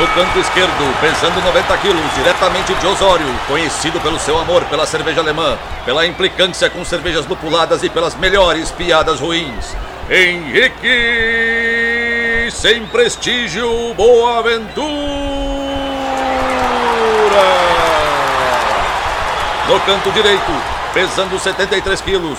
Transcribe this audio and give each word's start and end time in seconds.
No 0.00 0.08
canto 0.14 0.38
esquerdo, 0.38 0.98
pesando 0.98 1.42
90 1.42 1.76
quilos, 1.76 2.14
diretamente 2.14 2.72
de 2.72 2.86
Osório, 2.86 3.26
conhecido 3.46 4.00
pelo 4.00 4.18
seu 4.18 4.38
amor 4.38 4.64
pela 4.64 4.86
cerveja 4.86 5.20
alemã, 5.20 5.58
pela 5.84 6.06
implicância 6.06 6.70
com 6.70 6.82
cervejas 6.86 7.26
lupuladas 7.26 7.82
e 7.82 7.90
pelas 7.90 8.14
melhores 8.14 8.70
piadas 8.70 9.20
ruins. 9.20 9.76
Henrique 10.08 10.88
sem 12.50 12.86
prestígio, 12.86 13.92
Boaventura. 13.92 14.80
No 19.68 19.78
canto 19.80 20.10
direito, 20.12 20.50
pesando 20.94 21.38
73 21.38 22.00
quilos, 22.00 22.38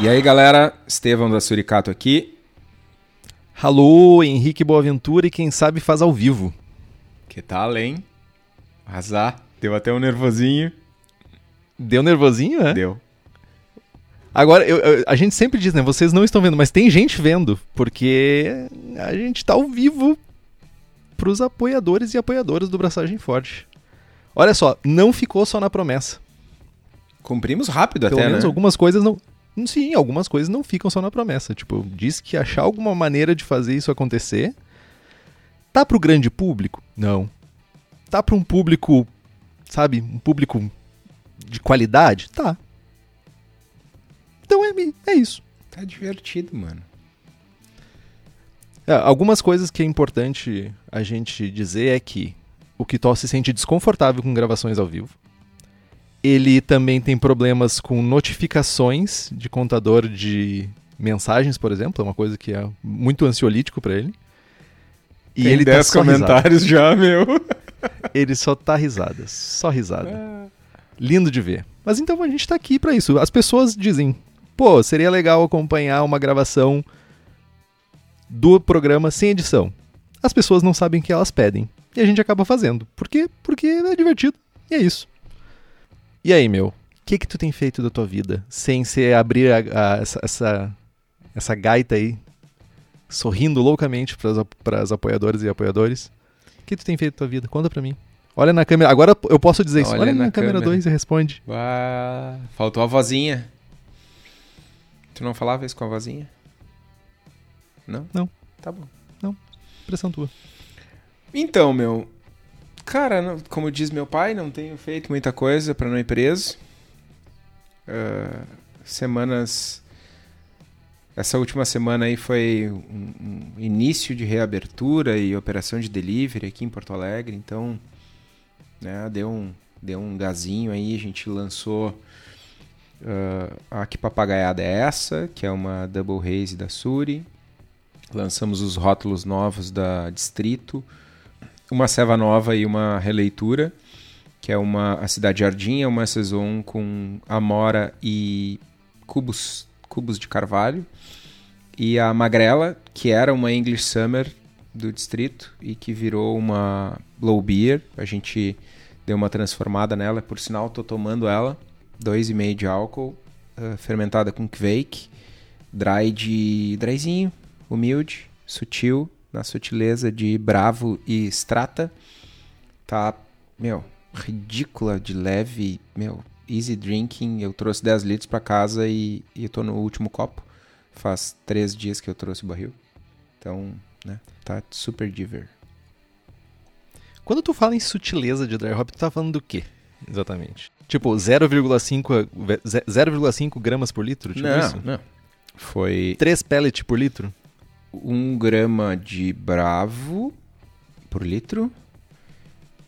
E 0.00 0.08
aí, 0.08 0.20
galera, 0.20 0.74
Estevão 0.86 1.30
da 1.30 1.40
Suricato 1.40 1.90
aqui. 1.90 2.36
Alô, 3.62 4.22
Henrique 4.22 4.64
Boaventura 4.64 5.26
e 5.26 5.30
quem 5.30 5.50
sabe 5.50 5.80
faz 5.80 6.02
ao 6.02 6.12
vivo. 6.12 6.52
Que 7.28 7.40
tal, 7.40 7.76
hein? 7.76 8.02
Arrasar. 8.86 9.36
Deu 9.60 9.74
até 9.74 9.92
um 9.92 9.98
nervosinho. 9.98 10.70
Deu 11.78 12.02
nervosinho, 12.02 12.62
né? 12.62 12.74
Deu. 12.74 13.00
Agora, 14.34 14.66
eu- 14.66 14.78
eu- 14.78 15.04
a 15.06 15.14
gente 15.14 15.34
sempre 15.34 15.58
diz, 15.60 15.72
né? 15.72 15.80
Vocês 15.80 16.12
não 16.12 16.24
estão 16.24 16.42
vendo, 16.42 16.56
mas 16.56 16.70
tem 16.70 16.90
gente 16.90 17.20
vendo, 17.22 17.58
porque 17.74 18.66
a 18.98 19.14
gente 19.14 19.44
tá 19.44 19.54
ao 19.54 19.68
vivo 19.68 20.18
pros 21.16 21.40
apoiadores 21.40 22.12
e 22.14 22.18
apoiadoras 22.18 22.68
do 22.68 22.76
Braçagem 22.76 23.16
Forte. 23.16 23.66
Olha 24.34 24.52
só, 24.52 24.76
não 24.84 25.12
ficou 25.12 25.46
só 25.46 25.60
na 25.60 25.70
promessa. 25.70 26.18
Cumprimos 27.22 27.68
rápido 27.68 28.08
Pelo 28.08 28.18
até, 28.20 28.26
menos 28.28 28.42
né? 28.44 28.48
algumas 28.48 28.76
coisas 28.76 29.02
não. 29.02 29.16
Sim, 29.66 29.94
algumas 29.94 30.26
coisas 30.26 30.48
não 30.48 30.64
ficam 30.64 30.90
só 30.90 31.00
na 31.00 31.10
promessa. 31.10 31.54
Tipo, 31.54 31.86
diz 31.94 32.20
que 32.20 32.36
achar 32.36 32.62
alguma 32.62 32.94
maneira 32.94 33.34
de 33.34 33.44
fazer 33.44 33.74
isso 33.76 33.90
acontecer. 33.90 34.54
Tá 35.72 35.86
pro 35.86 36.00
grande 36.00 36.30
público? 36.30 36.82
Não. 36.96 37.30
Tá 38.10 38.22
pra 38.22 38.34
um 38.34 38.42
público, 38.42 39.06
sabe, 39.68 40.00
um 40.00 40.18
público 40.18 40.70
de 41.38 41.60
qualidade? 41.60 42.30
Tá. 42.30 42.56
Então 44.44 44.64
é, 44.64 44.72
é 45.06 45.14
isso. 45.14 45.42
Tá 45.70 45.84
divertido, 45.84 46.56
mano. 46.56 46.82
É, 48.86 48.94
algumas 48.94 49.40
coisas 49.40 49.70
que 49.70 49.82
é 49.82 49.86
importante 49.86 50.72
a 50.92 51.02
gente 51.02 51.50
dizer 51.50 51.96
é 51.96 52.00
que 52.00 52.34
o 52.76 52.84
Kitó 52.84 53.14
se 53.14 53.26
sente 53.26 53.52
desconfortável 53.52 54.22
com 54.22 54.34
gravações 54.34 54.78
ao 54.78 54.86
vivo. 54.86 55.16
Ele 56.24 56.62
também 56.62 57.02
tem 57.02 57.18
problemas 57.18 57.80
com 57.80 58.02
notificações 58.02 59.28
de 59.30 59.48
contador 59.50 60.08
de 60.08 60.66
mensagens, 60.98 61.58
por 61.58 61.70
exemplo, 61.70 62.02
é 62.02 62.08
uma 62.08 62.14
coisa 62.14 62.38
que 62.38 62.54
é 62.54 62.66
muito 62.82 63.26
ansiolítico 63.26 63.78
pra 63.78 63.94
ele. 63.94 64.14
E 65.36 65.42
Tem 65.42 65.52
ele 65.52 65.64
10 65.66 65.76
tá 65.76 65.92
só 65.92 66.00
risada. 66.00 66.18
comentários 66.26 66.64
já, 66.64 66.96
meu. 66.96 67.26
Ele 68.14 68.34
só 68.34 68.54
tá 68.54 68.76
risada, 68.76 69.24
só 69.26 69.68
risada. 69.68 70.48
Lindo 70.98 71.30
de 71.30 71.40
ver. 71.42 71.66
Mas 71.84 71.98
então 71.98 72.22
a 72.22 72.28
gente 72.28 72.48
tá 72.48 72.54
aqui 72.54 72.78
pra 72.78 72.94
isso. 72.94 73.18
As 73.18 73.28
pessoas 73.28 73.76
dizem, 73.76 74.16
pô, 74.56 74.82
seria 74.82 75.10
legal 75.10 75.42
acompanhar 75.42 76.02
uma 76.02 76.18
gravação 76.18 76.82
do 78.30 78.58
programa 78.58 79.10
sem 79.10 79.30
edição. 79.30 79.70
As 80.22 80.32
pessoas 80.32 80.62
não 80.62 80.72
sabem 80.72 81.00
o 81.00 81.02
que 81.02 81.12
elas 81.12 81.30
pedem. 81.30 81.68
E 81.94 82.00
a 82.00 82.06
gente 82.06 82.20
acaba 82.20 82.44
fazendo. 82.44 82.86
Por 82.96 83.06
quê? 83.06 83.28
Porque 83.42 83.66
é 83.66 83.94
divertido. 83.94 84.34
E 84.70 84.76
é 84.76 84.78
isso. 84.78 85.06
E 86.24 86.32
aí, 86.32 86.48
meu? 86.48 86.68
O 86.68 86.72
que 87.04 87.18
que 87.18 87.26
tu 87.28 87.36
tem 87.36 87.52
feito 87.52 87.82
da 87.82 87.90
tua 87.90 88.06
vida? 88.06 88.44
Sem 88.48 88.82
ser 88.84 89.14
abrir 89.14 89.52
a- 89.52 89.58
a- 89.96 89.96
essa, 89.98 90.20
essa, 90.22 90.76
essa 91.34 91.54
gaita 91.54 91.94
aí, 91.96 92.16
sorrindo 93.08 93.60
loucamente 93.60 94.16
para 94.62 94.80
as 94.82 94.90
apoiadoras 94.90 95.42
e 95.42 95.48
apoiadores. 95.48 96.10
O 96.60 96.64
que 96.66 96.76
tu 96.76 96.84
tem 96.84 96.96
feito 96.96 97.12
da 97.14 97.18
tua 97.18 97.28
vida? 97.28 97.46
Conta 97.46 97.68
pra 97.68 97.82
mim. 97.82 97.94
Olha 98.34 98.52
na 98.52 98.64
câmera. 98.64 98.90
Agora 98.90 99.14
eu 99.28 99.38
posso 99.38 99.62
dizer 99.64 99.82
isso. 99.82 99.92
Olha 99.92 100.00
Olha 100.02 100.14
na 100.14 100.24
na 100.26 100.30
câmera 100.32 100.54
câmera. 100.54 100.70
2 100.70 100.86
e 100.86 100.88
responde. 100.90 101.42
Ah, 101.48 102.38
faltou 102.56 102.82
a 102.82 102.86
vozinha. 102.86 103.48
Tu 105.14 105.22
não 105.22 105.34
falava 105.34 105.64
isso 105.66 105.76
com 105.76 105.84
a 105.84 105.88
vozinha? 105.88 106.28
Não? 107.86 108.08
Não. 108.12 108.28
Tá 108.60 108.72
bom. 108.72 108.82
Pressão 109.86 110.10
tua. 110.10 110.28
Então, 111.34 111.72
meu. 111.74 112.08
Cara, 112.84 113.22
não- 113.22 113.40
como 113.48 113.70
diz 113.70 113.90
meu 113.90 114.06
pai, 114.06 114.34
não 114.34 114.50
tenho 114.50 114.76
feito 114.76 115.10
muita 115.10 115.32
coisa 115.32 115.74
pra 115.74 115.88
não 115.88 115.98
ir 115.98 116.04
preso. 116.04 116.56
Ah, 117.88 118.44
semanas. 118.84 119.82
Essa 121.16 121.38
última 121.38 121.64
semana 121.64 122.06
aí 122.06 122.16
foi 122.16 122.68
um, 122.70 123.52
um 123.56 123.60
início 123.60 124.16
de 124.16 124.24
reabertura 124.24 125.16
e 125.16 125.36
operação 125.36 125.78
de 125.78 125.88
delivery 125.88 126.46
aqui 126.48 126.64
em 126.64 126.68
Porto 126.68 126.92
Alegre, 126.92 127.36
então 127.36 127.78
né, 128.80 129.08
deu, 129.10 129.30
um, 129.30 129.52
deu 129.80 130.00
um 130.00 130.16
gazinho 130.16 130.72
aí, 130.72 130.92
a 130.92 130.98
gente 130.98 131.30
lançou 131.30 131.96
ah, 133.70 133.82
a 133.82 133.86
que 133.86 133.96
papagaiada 133.96 134.60
é 134.60 134.80
essa, 134.80 135.30
que 135.32 135.46
é 135.46 135.50
uma 135.52 135.86
Double 135.86 136.18
Haze 136.18 136.56
da 136.56 136.68
Suri. 136.68 137.24
Lançamos 138.12 138.60
os 138.60 138.74
rótulos 138.76 139.24
novos 139.24 139.70
da 139.70 140.10
Distrito, 140.10 140.82
uma 141.70 141.88
ceva 141.88 142.16
nova 142.16 142.54
e 142.54 142.66
uma 142.66 142.98
releitura, 142.98 143.72
que 144.40 144.52
é 144.52 144.58
uma 144.58 144.94
a 144.94 145.08
Cidade 145.08 145.40
Jardim, 145.40 145.82
é 145.82 145.86
uma 145.86 146.06
saison 146.06 146.62
com 146.62 147.18
amora 147.28 147.94
e 148.02 148.60
cubos, 149.06 149.66
cubos 149.88 150.18
de 150.18 150.28
carvalho. 150.28 150.84
E 151.76 151.98
a 151.98 152.12
Magrela, 152.14 152.76
que 152.92 153.10
era 153.10 153.32
uma 153.32 153.52
English 153.52 153.84
Summer 153.84 154.32
do 154.72 154.92
distrito 154.92 155.54
e 155.60 155.74
que 155.74 155.92
virou 155.92 156.36
uma 156.36 156.98
low 157.20 157.40
beer. 157.40 157.80
A 157.96 158.04
gente 158.04 158.56
deu 159.06 159.16
uma 159.16 159.30
transformada 159.30 159.96
nela, 159.96 160.20
por 160.20 160.38
sinal, 160.38 160.68
tô 160.68 160.82
tomando 160.82 161.28
ela, 161.28 161.56
2,5 162.02 162.54
de 162.54 162.66
álcool, 162.66 163.16
eh, 163.56 163.76
fermentada 163.76 164.32
com 164.32 164.48
Kveik, 164.48 165.08
dry 165.72 166.10
de 166.10 166.76
dryzinho, 166.78 167.32
humilde, 167.68 168.30
sutil, 168.46 169.10
na 169.34 169.42
sutileza 169.44 170.10
de 170.12 170.38
Bravo 170.38 170.98
e 171.06 171.26
Strata. 171.26 171.92
Tá, 172.86 173.12
meu, 173.58 173.84
ridícula 174.14 174.98
de 175.00 175.12
leve, 175.12 175.80
meu, 175.96 176.24
easy 176.48 176.76
drinking. 176.76 177.40
Eu 177.42 177.52
trouxe 177.52 177.82
10 177.82 178.04
litros 178.04 178.26
pra 178.26 178.38
casa 178.40 178.86
e, 178.88 179.22
e 179.34 179.42
eu 179.44 179.48
tô 179.48 179.62
no 179.62 179.74
último 179.74 180.08
copo. 180.08 180.42
Faz 180.92 181.36
três 181.44 181.74
dias 181.76 182.00
que 182.00 182.08
eu 182.08 182.14
trouxe 182.14 182.44
o 182.44 182.46
barril. 182.46 182.72
Então, 183.38 183.74
né, 184.04 184.20
tá 184.44 184.62
super 184.70 185.10
diver. 185.10 185.48
Quando 187.24 187.42
tu 187.42 187.52
fala 187.52 187.74
em 187.74 187.80
sutileza 187.80 188.46
de 188.46 188.56
dry 188.56 188.72
hop, 188.72 188.90
tu 188.90 188.98
tá 188.98 189.10
falando 189.10 189.32
do 189.32 189.40
quê? 189.42 189.64
Exatamente. 190.08 190.70
Tipo, 190.86 191.10
0,5 191.16 192.28
ve- 192.32 192.60
ze- 192.66 192.84
0,5 192.86 193.58
gramas 193.58 193.90
por 193.90 194.04
litro? 194.04 194.32
Tipo 194.34 194.46
não, 194.46 194.58
isso? 194.58 194.80
não. 194.84 195.00
Foi 195.56 196.14
3 196.18 196.42
pellets 196.42 196.82
por 196.82 196.98
litro? 196.98 197.32
Um 198.04 198.36
grama 198.38 198.96
de 198.96 199.32
Bravo 199.32 200.32
por 201.10 201.24
litro 201.26 201.70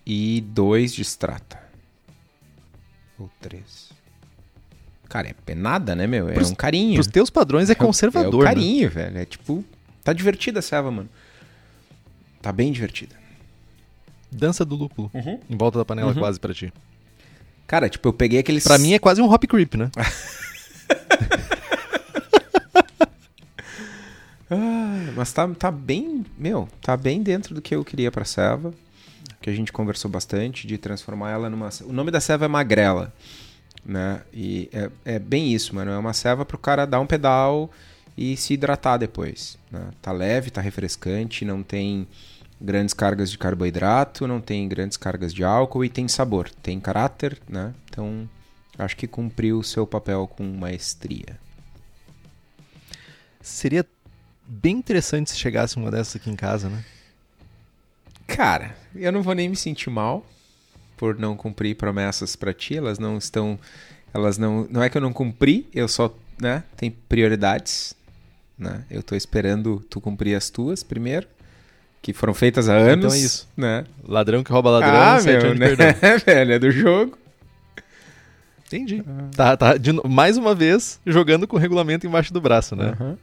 e 0.04 0.40
dois 0.40 0.94
de 0.94 1.02
Strata. 1.02 1.58
Ou 3.18 3.30
três. 3.40 3.90
Cara, 5.08 5.34
é 5.46 5.54
nada, 5.54 5.94
né, 5.94 6.06
meu? 6.06 6.28
É 6.28 6.34
Pros- 6.34 6.50
um 6.50 6.54
carinho. 6.54 6.94
Pros 6.94 7.06
teus 7.06 7.30
padrões 7.30 7.68
é 7.70 7.72
É 7.74 7.74
conservador, 7.76 8.34
o 8.34 8.38
né? 8.44 8.44
carinho, 8.44 8.90
velho. 8.90 9.18
É 9.18 9.24
tipo. 9.24 9.64
Tá 10.02 10.12
divertida 10.12 10.58
a 10.58 10.62
ceva, 10.62 10.90
mano. 10.90 11.08
Tá 12.42 12.52
bem 12.52 12.70
divertida. 12.72 13.16
Dança 14.30 14.64
do 14.64 14.74
lúpulo. 14.76 15.10
Uhum. 15.14 15.40
Em 15.48 15.56
volta 15.56 15.78
da 15.78 15.84
panela 15.84 16.12
Uhum. 16.12 16.18
quase 16.18 16.38
pra 16.38 16.52
ti. 16.54 16.72
Cara, 17.66 17.88
tipo, 17.88 18.08
eu 18.08 18.12
peguei 18.12 18.38
aqueles. 18.38 18.64
Pra 18.64 18.78
mim 18.78 18.92
é 18.92 18.98
quase 18.98 19.20
um 19.22 19.30
hop 19.32 19.44
creep, 19.44 19.74
né? 19.76 19.90
Ah, 24.50 25.12
mas 25.16 25.32
tá, 25.32 25.46
tá 25.48 25.70
bem. 25.70 26.24
Meu, 26.38 26.68
tá 26.80 26.96
bem 26.96 27.22
dentro 27.22 27.54
do 27.54 27.62
que 27.62 27.74
eu 27.74 27.84
queria 27.84 28.10
pra 28.10 28.24
ceva. 28.24 28.72
Que 29.40 29.50
a 29.50 29.54
gente 29.54 29.72
conversou 29.72 30.10
bastante 30.10 30.66
de 30.66 30.78
transformar 30.78 31.30
ela 31.30 31.50
numa. 31.50 31.68
O 31.84 31.92
nome 31.92 32.10
da 32.10 32.20
ceva 32.20 32.44
é 32.44 32.48
Magrela. 32.48 33.12
Né? 33.84 34.22
E 34.32 34.68
é, 34.72 34.90
é 35.04 35.18
bem 35.18 35.52
isso, 35.52 35.74
mano. 35.74 35.90
É 35.90 35.98
uma 35.98 36.12
ceva 36.12 36.44
pro 36.44 36.58
cara 36.58 36.86
dar 36.86 37.00
um 37.00 37.06
pedal 37.06 37.70
e 38.16 38.36
se 38.36 38.54
hidratar 38.54 38.96
depois. 38.98 39.58
né? 39.70 39.90
Tá 40.00 40.12
leve, 40.12 40.50
tá 40.50 40.60
refrescante, 40.60 41.44
não 41.44 41.62
tem 41.62 42.06
grandes 42.60 42.94
cargas 42.94 43.30
de 43.30 43.38
carboidrato, 43.38 44.26
não 44.26 44.40
tem 44.40 44.66
grandes 44.66 44.96
cargas 44.96 45.32
de 45.32 45.44
álcool 45.44 45.84
e 45.84 45.90
tem 45.90 46.08
sabor, 46.08 46.48
tem 46.62 46.80
caráter, 46.80 47.38
né? 47.48 47.74
Então, 47.88 48.28
acho 48.78 48.96
que 48.96 49.06
cumpriu 49.06 49.58
o 49.58 49.64
seu 49.64 49.86
papel 49.86 50.26
com 50.26 50.44
maestria. 50.44 51.38
Seria 53.40 53.86
bem 54.46 54.76
interessante 54.76 55.30
se 55.30 55.38
chegasse 55.38 55.76
uma 55.76 55.90
dessas 55.90 56.16
aqui 56.16 56.30
em 56.30 56.36
casa, 56.36 56.68
né? 56.68 56.84
Cara, 58.26 58.76
eu 58.94 59.12
não 59.12 59.22
vou 59.22 59.34
nem 59.34 59.48
me 59.48 59.56
sentir 59.56 59.90
mal 59.90 60.26
por 60.96 61.18
não 61.18 61.36
cumprir 61.36 61.76
promessas 61.76 62.34
para 62.34 62.52
ti, 62.52 62.76
elas 62.76 62.98
não 62.98 63.18
estão 63.18 63.58
elas 64.12 64.38
não 64.38 64.66
não 64.70 64.82
é 64.82 64.88
que 64.88 64.96
eu 64.96 65.02
não 65.02 65.12
cumpri, 65.12 65.66
eu 65.74 65.86
só, 65.86 66.14
né, 66.40 66.64
tem 66.76 66.90
prioridades, 66.90 67.94
né? 68.58 68.84
Eu 68.90 69.02
tô 69.02 69.14
esperando 69.14 69.84
tu 69.90 70.00
cumprir 70.00 70.34
as 70.34 70.48
tuas 70.50 70.82
primeiro, 70.82 71.26
que 72.00 72.12
foram 72.12 72.32
feitas 72.34 72.68
há 72.68 72.74
anos, 72.74 73.04
Então 73.04 73.16
é 73.16 73.18
isso. 73.18 73.48
né? 73.56 73.84
Ladrão 74.02 74.42
que 74.42 74.50
rouba 74.50 74.70
ladrão, 74.70 74.94
ah, 74.94 75.22
meu, 75.22 75.54
né? 75.54 75.66
perdão. 75.66 75.86
velho, 76.24 76.52
é 76.52 76.58
do 76.58 76.70
jogo. 76.70 77.18
Entendi. 78.66 79.04
Tá, 79.36 79.56
tá, 79.56 79.76
de 79.76 79.92
mais 80.08 80.36
uma 80.36 80.54
vez, 80.54 80.98
jogando 81.06 81.46
com 81.46 81.56
o 81.56 81.58
regulamento 81.58 82.06
embaixo 82.06 82.32
do 82.32 82.40
braço, 82.40 82.74
né? 82.74 82.96
Aham. 82.98 83.18